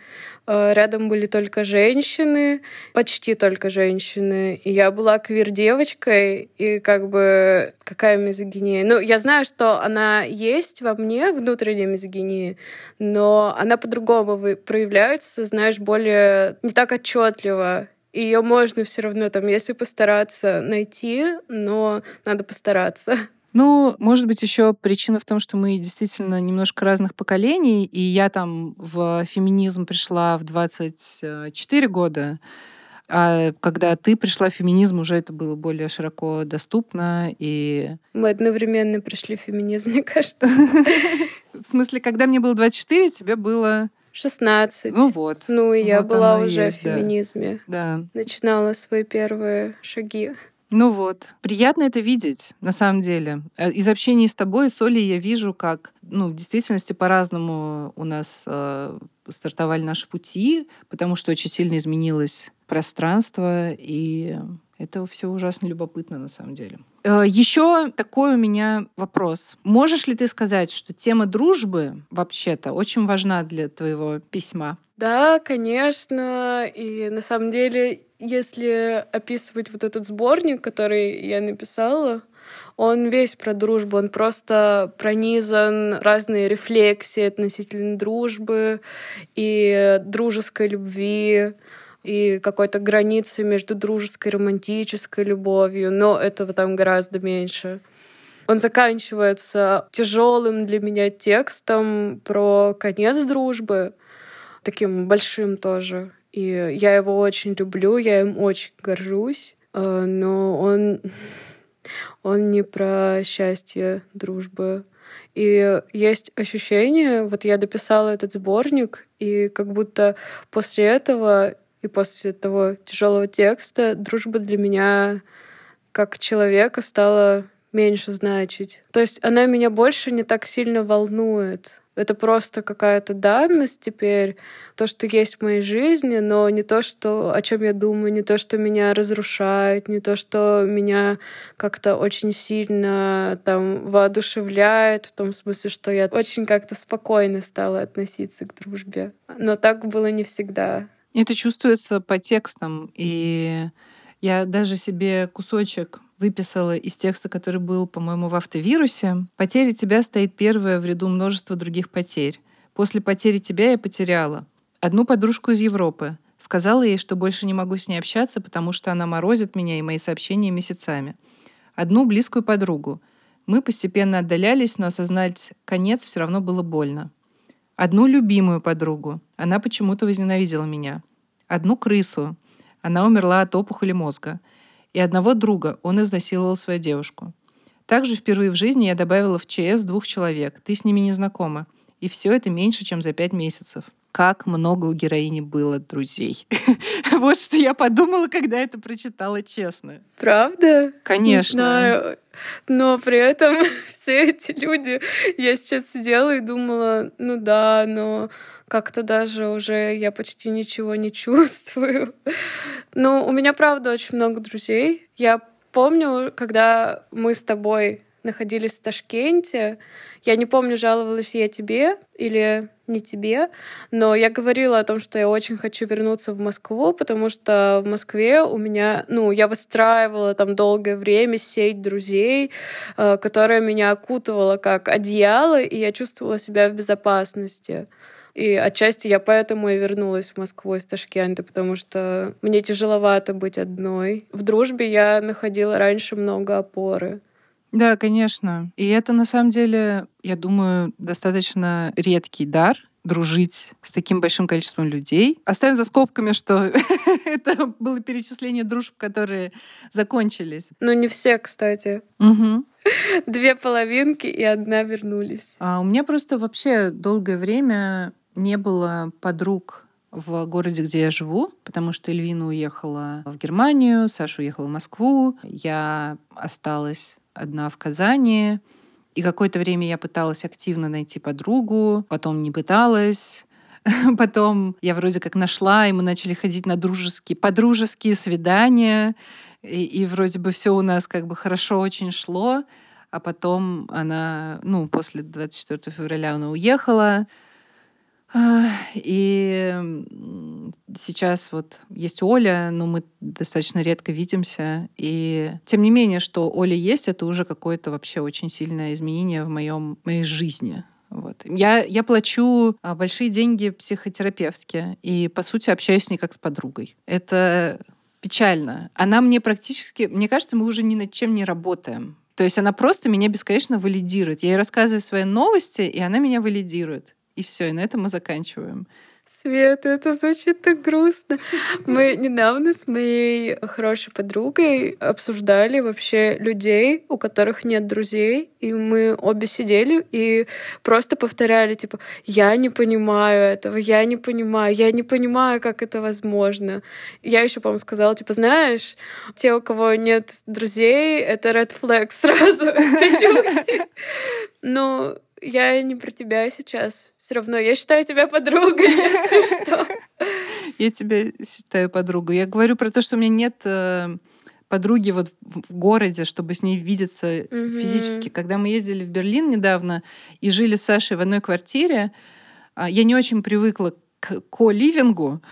Э, 0.47 0.73
рядом 0.75 1.09
были 1.09 1.27
только 1.27 1.65
женщины, 1.65 2.63
почти 2.95 3.35
только 3.35 3.69
женщины. 3.69 4.61
И 4.65 4.71
я 4.73 4.91
была 4.91 5.19
квир-девочкой, 5.19 6.51
и 6.57 6.79
как 6.79 7.09
бы 7.09 7.75
какая 7.85 8.17
мизогиния. 8.17 8.85
Ну, 8.85 8.99
я 8.99 9.19
знаю, 9.19 9.45
что 9.45 9.81
она 9.81 10.23
есть 10.23 10.81
во 10.81 10.95
мне, 10.95 11.33
внутренняя 11.33 11.87
мизогиния, 11.87 12.57
но 12.99 13.55
она 13.59 13.77
по-другому 13.77 14.57
проявляется, 14.57 15.45
знаешь, 15.45 15.79
более 15.79 16.57
не 16.63 16.71
так 16.71 16.93
отчетливо. 16.93 17.89
Ее 18.13 18.41
можно 18.43 18.85
все 18.85 19.03
равно 19.03 19.29
там, 19.29 19.47
если 19.47 19.75
постараться 19.75 20.61
найти, 20.63 21.27
но 21.49 22.03
надо 22.25 22.43
постараться. 22.43 23.17
Ну, 23.59 23.97
может 23.99 24.27
быть, 24.27 24.41
еще 24.41 24.73
причина 24.73 25.19
в 25.19 25.25
том, 25.25 25.41
что 25.41 25.57
мы 25.57 25.79
действительно 25.79 26.41
немножко 26.41 26.85
разных 26.85 27.17
поколений, 27.17 27.87
и 27.87 28.01
я 28.01 28.29
там 28.29 28.77
в 28.79 29.25
феминизм 29.25 29.85
пришла 29.85 30.39
в 30.39 30.45
24 30.45 31.89
года, 31.89 32.39
а 33.09 33.51
когда 33.59 33.97
ты 33.97 34.15
пришла 34.15 34.49
в 34.49 34.55
феминизм, 34.55 35.01
уже 35.01 35.17
это 35.17 35.33
было 35.33 35.57
более 35.57 35.89
широко 35.89 36.45
доступно 36.45 37.35
и... 37.37 37.97
Мы 38.13 38.31
одновременно 38.31 39.01
пришли 39.01 39.35
в 39.35 39.41
феминизм, 39.41 39.91
мне 39.93 40.05
кажется. 40.05 40.47
В 41.53 41.67
смысле, 41.67 42.01
когда 42.01 42.29
мне 42.29 42.39
было 42.39 42.55
24, 42.55 43.11
тебе 43.11 43.35
было... 43.35 43.91
16. 44.13 44.93
Ну 44.93 45.11
вот. 45.11 45.47
Ну, 45.49 45.75
и 45.75 45.83
я 45.83 46.03
вот 46.03 46.11
была 46.11 46.39
уже 46.39 46.67
есть, 46.67 46.79
в 46.79 46.83
феминизме. 46.83 47.59
Да. 47.67 48.05
Начинала 48.15 48.73
свои 48.73 49.03
первые 49.03 49.75
шаги. 49.83 50.31
Ну 50.71 50.91
вот, 50.91 51.29
приятно 51.41 51.85
это 51.85 52.01
видеть, 52.01 52.53
на 52.61 52.73
самом 52.73 53.01
деле. 53.01 53.43
Э, 53.57 53.71
из 53.71 53.89
общения 53.89 54.29
с 54.29 54.35
тобой 54.35 54.69
с 54.69 54.83
Олей 54.83 55.07
я 55.07 55.19
вижу, 55.19 55.55
как, 55.55 55.93
ну, 56.03 56.29
в 56.29 56.35
действительности 56.35 56.93
по-разному 56.93 57.93
у 57.97 58.05
нас 58.05 58.45
э, 58.47 58.99
стартовали 59.29 59.83
наши 59.83 60.07
пути, 60.09 60.69
потому 60.89 61.17
что 61.17 61.31
очень 61.31 61.51
сильно 61.51 61.79
изменилось 61.79 62.51
пространство, 62.67 63.71
и 63.71 64.39
это 64.77 65.07
все 65.07 65.29
ужасно 65.29 65.67
любопытно 65.67 66.19
на 66.19 66.29
самом 66.29 66.55
деле. 66.55 66.79
Э, 67.03 67.23
Еще 67.27 67.91
такой 67.91 68.35
у 68.35 68.39
меня 68.39 68.87
вопрос. 68.97 69.57
Можешь 69.65 70.07
ли 70.07 70.15
ты 70.15 70.29
сказать, 70.29 70.71
что 70.71 70.93
тема 70.93 71.25
дружбы 71.25 72.03
вообще-то 72.11 72.73
очень 72.73 73.07
важна 73.07 73.43
для 73.43 73.69
твоего 73.69 74.19
письма? 74.19 74.77
Да, 74.99 75.39
конечно. 75.39 76.67
И 76.67 77.09
на 77.09 77.21
самом 77.21 77.51
деле, 77.51 78.03
если 78.19 79.07
описывать 79.13 79.71
вот 79.73 79.85
этот 79.85 80.07
сборник, 80.07 80.63
который 80.63 81.27
я 81.27 81.41
написала, 81.41 82.23
он 82.77 83.09
весь 83.09 83.37
про 83.37 83.55
дружбу, 83.55 83.99
он 83.99 84.09
просто 84.09 84.93
пронизан 84.99 85.95
разные 85.95 86.49
рефлексии 86.49 87.23
относительно 87.23 87.97
дружбы 87.97 88.81
и 89.35 90.01
дружеской 90.05 90.69
любви, 90.69 91.55
и 92.05 92.39
какой-то 92.39 92.79
границы 92.79 93.45
между 93.45 93.75
дружеской 93.75 94.31
и 94.31 94.35
романтической 94.35 95.25
любовью, 95.25 95.93
но 95.93 96.19
этого 96.19 96.53
там 96.53 96.77
гораздо 96.77 97.19
меньше. 97.19 97.81
Он 98.47 98.59
заканчивается 98.59 99.89
тяжелым 99.93 100.65
для 100.65 100.81
меня 100.81 101.11
текстом 101.11 102.21
про 102.25 102.75
конец 102.75 103.23
дружбы, 103.25 103.93
таким 104.63 105.07
большим 105.07 105.59
тоже. 105.59 106.13
И 106.33 106.43
я 106.43 106.95
его 106.95 107.19
очень 107.19 107.55
люблю, 107.59 107.97
я 107.97 108.21
им 108.21 108.39
очень 108.39 108.73
горжусь, 108.81 109.57
э, 109.73 110.05
но 110.05 110.59
он, 110.59 111.01
он 112.23 112.51
не 112.51 112.63
про 112.63 113.23
счастье 113.25 114.03
дружбы. 114.15 114.85
И 115.35 115.81
есть 115.93 116.33
ощущение, 116.35 117.23
вот 117.23 117.45
я 117.45 117.57
дописала 117.59 118.11
этот 118.11 118.33
сборник, 118.33 119.07
и 119.19 119.49
как 119.49 119.73
будто 119.73 120.17
после 120.51 120.85
этого 120.85 121.55
и 121.81 121.87
после 121.87 122.33
того 122.33 122.75
тяжелого 122.85 123.29
текста 123.29 123.95
дружба 123.95 124.39
для 124.41 124.59
меня 124.59 125.23
как 125.93 126.19
человека 126.19 126.81
стала 126.81 127.45
меньше 127.73 128.13
значить. 128.13 128.83
То 128.93 129.01
есть 129.01 129.23
она 129.23 129.47
меня 129.47 129.71
больше 129.71 130.11
не 130.11 130.23
так 130.23 130.45
сильно 130.45 130.83
волнует. 130.83 131.83
Это 131.99 132.15
просто 132.15 132.63
какая-то 132.63 133.13
данность 133.13 133.81
теперь, 133.81 134.37
то, 134.77 134.87
что 134.87 135.07
есть 135.07 135.37
в 135.37 135.43
моей 135.43 135.61
жизни, 135.61 136.19
но 136.19 136.49
не 136.49 136.63
то, 136.63 136.81
что, 136.81 137.35
о 137.35 137.43
чем 137.43 137.63
я 137.63 137.73
думаю, 137.73 138.13
не 138.13 138.23
то, 138.23 138.39
что 138.39 138.57
меня 138.57 138.95
разрушает, 138.95 139.89
не 139.89 139.99
то, 139.99 140.15
что 140.15 140.65
меня 140.65 141.19
как-то 141.57 141.97
очень 141.97 142.31
сильно 142.31 143.41
там 143.45 143.85
воодушевляет, 143.85 145.07
в 145.07 145.13
том 145.13 145.33
смысле, 145.33 145.71
что 145.71 145.91
я 145.91 146.07
очень 146.07 146.47
как-то 146.47 146.77
спокойно 146.77 147.41
стала 147.41 147.81
относиться 147.81 148.47
к 148.47 148.55
дружбе. 148.55 149.13
Но 149.37 149.57
так 149.57 149.85
было 149.85 150.11
не 150.11 150.23
всегда. 150.23 150.89
Это 151.15 151.35
чувствуется 151.35 152.01
по 152.01 152.19
текстам, 152.19 152.93
и 152.95 153.65
я 154.21 154.45
даже 154.45 154.77
себе 154.77 155.27
кусочек 155.27 156.01
выписала 156.19 156.77
из 156.77 156.97
текста, 156.97 157.29
который 157.29 157.61
был, 157.61 157.87
по-моему, 157.87 158.29
в 158.29 158.35
автовирусе. 158.35 159.27
«Потеря 159.37 159.73
тебя 159.73 160.03
стоит 160.03 160.35
первая 160.35 160.81
в 160.81 160.85
ряду 160.85 161.09
множества 161.09 161.57
других 161.57 161.91
потерь. 161.91 162.41
После 162.75 163.01
потери 163.01 163.39
тебя 163.39 163.73
я 163.73 163.79
потеряла. 163.79 164.47
Одну 164.81 165.05
подружку 165.05 165.51
из 165.51 165.61
Европы. 165.61 166.17
Сказала 166.37 166.85
ей, 166.85 166.99
что 166.99 167.17
больше 167.17 167.47
не 167.47 167.53
могу 167.53 167.77
с 167.77 167.89
ней 167.89 167.99
общаться, 167.99 168.41
потому 168.41 168.71
что 168.71 168.93
она 168.93 169.07
морозит 169.07 169.57
меня 169.57 169.79
и 169.79 169.83
мои 169.83 169.99
сообщения 169.99 170.53
месяцами. 170.53 171.17
Одну 171.75 172.07
близкую 172.07 172.45
подругу. 172.45 173.01
Мы 173.47 173.63
постепенно 173.63 174.19
отдалялись, 174.19 174.79
но 174.79 174.87
осознать 174.87 175.53
конец 175.65 176.05
все 176.05 176.21
равно 176.21 176.41
было 176.41 176.63
больно. 176.63 177.11
Одну 177.75 178.07
любимую 178.07 178.61
подругу. 178.61 179.21
Она 179.37 179.59
почему-то 179.59 180.07
возненавидела 180.07 180.65
меня. 180.65 181.03
Одну 181.49 181.77
крысу. 181.77 182.37
Она 182.83 183.05
умерла 183.05 183.41
от 183.41 183.55
опухоли 183.57 183.93
мозга 183.93 184.41
и 184.93 185.01
одного 185.01 185.35
друга, 185.35 185.79
он 185.83 186.01
изнасиловал 186.01 186.57
свою 186.57 186.81
девушку. 186.81 187.33
Также 187.87 188.17
впервые 188.17 188.51
в 188.51 188.55
жизни 188.55 188.87
я 188.87 188.95
добавила 188.95 189.39
в 189.39 189.47
ЧС 189.47 189.83
двух 189.83 190.07
человек. 190.07 190.61
Ты 190.65 190.75
с 190.75 190.85
ними 190.85 191.01
не 191.01 191.13
знакома. 191.13 191.67
И 192.01 192.09
все 192.09 192.33
это 192.33 192.51
меньше, 192.51 192.85
чем 192.85 193.03
за 193.03 193.13
пять 193.13 193.33
месяцев. 193.33 193.85
Как 194.13 194.47
много 194.47 194.87
у 194.87 194.93
героини 194.93 195.41
было 195.41 195.79
друзей. 195.79 196.47
вот 197.13 197.39
что 197.39 197.57
я 197.57 197.75
подумала, 197.75 198.29
когда 198.29 198.59
это 198.59 198.79
прочитала, 198.79 199.43
честно. 199.43 200.01
Правда? 200.17 200.93
Конечно. 201.03 201.35
Не 201.35 201.43
знаю. 201.43 202.19
Но 202.69 202.99
при 202.99 203.19
этом 203.19 203.57
все 203.87 204.31
эти 204.31 204.53
люди, 204.53 205.01
я 205.37 205.57
сейчас 205.57 205.91
сидела 205.91 206.37
и 206.37 206.41
думала, 206.41 207.13
ну 207.19 207.39
да, 207.39 207.85
но 207.87 208.29
как-то 208.69 209.03
даже 209.03 209.49
уже 209.49 209.97
я 209.97 210.13
почти 210.13 210.51
ничего 210.51 210.95
не 210.95 211.11
чувствую. 211.25 212.15
Ну, 212.95 213.25
у 213.27 213.33
меня, 213.33 213.53
правда, 213.53 213.93
очень 213.93 214.17
много 214.17 214.41
друзей. 214.41 215.09
Я 215.17 215.41
помню, 215.73 216.33
когда 216.35 217.05
мы 217.11 217.35
с 217.35 217.43
тобой 217.43 218.03
находились 218.23 218.79
в 218.79 218.83
Ташкенте, 218.83 219.79
я 220.23 220.37
не 220.37 220.47
помню, 220.47 220.77
жаловалась 220.77 221.35
я 221.35 221.49
тебе 221.49 221.97
или 222.15 222.69
не 222.87 223.01
тебе, 223.01 223.49
но 223.91 224.15
я 224.15 224.31
говорила 224.31 224.79
о 224.79 224.85
том, 224.85 224.99
что 224.99 225.19
я 225.19 225.29
очень 225.29 225.57
хочу 225.57 225.87
вернуться 225.87 226.33
в 226.33 226.41
Москву, 226.41 226.93
потому 226.93 227.29
что 227.29 227.81
в 227.85 227.89
Москве 227.89 228.43
у 228.43 228.57
меня, 228.59 229.05
ну, 229.09 229.31
я 229.31 229.47
выстраивала 229.47 230.35
там 230.35 230.57
долгое 230.57 230.97
время 230.97 231.39
сеть 231.39 231.81
друзей, 231.81 232.51
э, 232.97 233.19
которая 233.19 233.61
меня 233.61 233.91
окутывала 233.93 234.57
как 234.57 234.89
одеяло, 234.89 235.61
и 235.61 235.79
я 235.79 235.93
чувствовала 235.93 236.39
себя 236.39 236.69
в 236.69 236.73
безопасности. 236.73 237.87
И 238.39 238.55
отчасти 238.55 239.09
я 239.09 239.19
поэтому 239.19 239.69
и 239.69 239.79
вернулась 239.79 240.31
в 240.31 240.37
Москву 240.39 240.77
из 240.77 240.85
Ташкента, 240.85 241.43
потому 241.43 241.75
что 241.75 242.37
мне 242.41 242.61
тяжеловато 242.61 243.35
быть 243.35 243.59
одной. 243.59 244.29
В 244.33 244.43
дружбе 244.43 244.89
я 244.89 245.21
находила 245.21 245.77
раньше 245.77 246.15
много 246.15 246.59
опоры. 246.59 247.21
Да, 247.73 247.97
конечно. 247.97 248.71
И 248.77 248.87
это 248.87 249.13
на 249.13 249.25
самом 249.25 249.51
деле, 249.51 250.07
я 250.23 250.37
думаю, 250.37 250.95
достаточно 250.99 251.93
редкий 251.97 252.47
дар 252.47 252.79
дружить 253.03 253.73
с 253.83 253.91
таким 253.91 254.21
большим 254.21 254.47
количеством 254.47 254.87
людей. 254.87 255.41
Оставим 255.45 255.75
за 255.75 255.85
скобками, 255.85 256.31
что 256.31 256.73
это 257.25 257.75
было 257.81 257.99
перечисление 257.99 258.63
дружб, 258.63 258.95
которые 258.97 259.51
закончились. 259.91 260.71
Ну, 260.79 260.93
не 260.93 261.09
все, 261.09 261.39
кстати. 261.39 262.03
Угу. 262.21 262.65
Две 263.27 263.57
половинки 263.57 264.29
и 264.29 264.45
одна 264.45 264.85
вернулись. 264.85 265.57
А 265.59 265.81
у 265.81 265.85
меня 265.85 266.05
просто 266.05 266.39
вообще 266.39 266.91
долгое 266.91 267.37
время 267.39 268.13
не 268.39 268.57
было 268.57 269.13
подруг 269.21 269.87
в 270.11 270.47
городе, 270.47 270.83
где 270.83 271.03
я 271.03 271.11
живу, 271.11 271.53
потому 271.65 271.93
что 271.93 272.11
Эльвина 272.11 272.47
уехала 272.47 273.23
в 273.27 273.37
Германию, 273.37 274.09
Саша 274.09 274.41
уехала 274.41 274.67
в 274.67 274.71
Москву, 274.71 275.39
я 275.43 276.17
осталась 276.35 277.19
одна 277.35 277.69
в 277.69 277.77
Казани, 277.77 278.61
и 279.15 279.23
какое-то 279.23 279.59
время 279.59 279.87
я 279.87 279.99
пыталась 279.99 280.45
активно 280.45 280.89
найти 280.89 281.19
подругу, 281.19 282.07
потом 282.09 282.43
не 282.43 282.51
пыталась, 282.51 283.47
потом 284.19 284.77
я 284.81 284.95
вроде 284.95 285.21
как 285.21 285.35
нашла, 285.35 285.87
и 285.87 285.93
мы 285.93 286.03
начали 286.03 286.35
ходить 286.35 286.65
на 286.65 286.77
дружеские, 286.77 287.37
подружеские 287.37 288.15
свидания, 288.15 289.15
и, 289.63 289.85
и 289.85 290.07
вроде 290.07 290.39
бы 290.39 290.53
все 290.53 290.71
у 290.71 290.81
нас 290.81 291.07
как 291.07 291.27
бы 291.27 291.37
хорошо 291.37 291.81
очень 291.81 292.13
шло, 292.13 292.65
а 293.11 293.21
потом 293.21 293.89
она, 293.91 294.61
ну, 294.63 294.87
после 294.89 295.23
24 295.23 295.95
февраля 295.95 296.35
она 296.35 296.51
уехала, 296.51 297.27
и 298.95 300.05
сейчас 300.97 301.53
вот 301.53 301.81
есть 301.91 302.23
Оля, 302.23 302.71
но 302.71 302.87
мы 302.87 303.03
достаточно 303.21 303.81
редко 303.81 304.13
видимся. 304.13 304.89
И 304.97 305.51
тем 305.65 305.83
не 305.83 305.91
менее, 305.91 306.21
что 306.21 306.51
Оля 306.51 306.75
есть, 306.75 307.09
это 307.09 307.27
уже 307.27 307.45
какое-то 307.45 307.91
вообще 307.91 308.21
очень 308.21 308.51
сильное 308.51 308.93
изменение 308.95 309.45
в 309.45 309.49
моем, 309.49 309.99
моей 310.05 310.25
жизни. 310.25 310.85
Вот. 311.11 311.43
Я, 311.45 311.83
я 311.85 312.03
плачу 312.03 312.77
а, 312.83 312.95
большие 312.95 313.31
деньги 313.31 313.71
психотерапевтке 313.71 314.99
и, 315.03 315.29
по 315.29 315.43
сути, 315.43 315.71
общаюсь 315.71 316.05
с 316.05 316.11
ней 316.11 316.19
как 316.19 316.35
с 316.35 316.39
подругой. 316.39 316.97
Это 317.07 317.81
печально. 318.21 318.91
Она 318.95 319.21
мне 319.21 319.41
практически... 319.41 320.03
Мне 320.03 320.29
кажется, 320.29 320.57
мы 320.57 320.67
уже 320.67 320.83
ни 320.83 320.95
над 320.95 321.11
чем 321.11 321.35
не 321.35 321.45
работаем. 321.45 322.19
То 322.35 322.45
есть 322.45 322.59
она 322.59 322.73
просто 322.73 323.09
меня 323.09 323.29
бесконечно 323.29 323.79
валидирует. 323.79 324.43
Я 324.43 324.51
ей 324.51 324.57
рассказываю 324.57 325.01
свои 325.01 325.25
новости, 325.25 325.83
и 325.83 325.99
она 325.99 326.19
меня 326.19 326.41
валидирует. 326.41 327.17
И 327.39 327.43
все, 327.45 327.69
и 327.69 327.73
на 327.73 327.81
этом 327.81 328.03
мы 328.03 328.09
заканчиваем. 328.09 328.89
Света, 329.25 329.91
это 329.91 330.15
звучит 330.15 330.63
так 330.63 330.81
грустно. 330.81 331.39
Мы 331.87 332.17
недавно 332.17 332.73
с 332.73 332.89
моей 332.89 333.59
хорошей 333.63 334.11
подругой 334.13 334.97
обсуждали 334.99 335.81
вообще 335.81 336.37
людей, 336.39 337.05
у 337.09 337.17
которых 337.17 337.65
нет 337.65 337.87
друзей, 337.87 338.51
и 338.59 338.73
мы 338.73 339.15
обе 339.15 339.47
сидели 339.47 340.05
и 340.13 340.47
просто 340.83 341.15
повторяли, 341.15 341.75
типа, 341.75 342.01
я 342.25 342.57
не 342.57 342.71
понимаю 342.71 343.53
этого, 343.53 343.77
я 343.77 344.05
не 344.07 344.17
понимаю, 344.17 344.75
я 344.75 344.91
не 344.91 345.03
понимаю, 345.05 345.61
как 345.61 345.83
это 345.83 346.01
возможно. 346.01 346.83
Я 347.23 347.43
еще, 347.43 347.61
по-моему, 347.61 347.79
сказала, 347.79 348.17
типа, 348.17 348.33
знаешь, 348.33 348.97
те, 349.37 349.55
у 349.55 349.61
кого 349.61 349.95
нет 349.95 350.43
друзей, 350.47 351.21
это 351.21 351.51
red 351.51 351.73
flag 351.81 352.09
сразу. 352.11 352.73
Ну, 354.61 355.17
я 355.41 355.83
не 355.83 355.97
про 355.97 356.11
тебя 356.11 356.49
сейчас. 356.51 357.07
Все 357.17 357.35
равно 357.35 357.57
я 357.57 357.75
считаю 357.75 358.05
тебя 358.05 358.27
подругой, 358.27 358.89
если 358.89 359.63
что. 359.63 359.87
Я 360.79 360.91
тебя 360.93 361.33
считаю 361.45 361.91
подругой. 361.91 362.37
Я 362.37 362.47
говорю 362.47 362.77
про 362.77 362.91
то, 362.91 363.03
что 363.03 363.17
у 363.17 363.19
меня 363.19 363.31
нет 363.31 363.63
э, 363.65 364.17
подруги 364.69 365.11
вот 365.11 365.33
в 365.41 365.75
городе, 365.75 366.25
чтобы 366.25 366.55
с 366.55 366.63
ней 366.63 366.77
видеться 366.77 367.27
mm-hmm. 367.27 367.71
физически. 367.73 368.29
Когда 368.29 368.59
мы 368.59 368.69
ездили 368.69 369.05
в 369.05 369.09
Берлин 369.09 369.51
недавно 369.51 370.03
и 370.41 370.51
жили 370.51 370.77
с 370.77 370.83
Сашей 370.83 371.17
в 371.17 371.21
одной 371.21 371.41
квартире, 371.41 372.13
а, 372.75 372.89
я 372.89 373.05
не 373.05 373.17
очень 373.17 373.43
привыкла 373.43 373.95
к 374.21 374.41
ко-ливингу, 374.51 375.43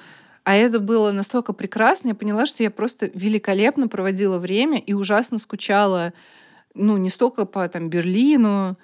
а 0.45 0.55
это 0.55 0.78
было 0.78 1.11
настолько 1.11 1.53
прекрасно, 1.53 2.11
я 2.11 2.14
поняла, 2.14 2.47
что 2.47 2.62
я 2.62 2.70
просто 2.70 3.11
великолепно 3.14 3.89
проводила 3.89 4.39
время 4.39 4.78
и 4.78 4.93
ужасно 4.93 5.39
скучала, 5.39 6.12
ну, 6.74 6.97
не 6.99 7.11
столько 7.11 7.47
по 7.47 7.66
там, 7.68 7.89
Берлину, 7.89 8.78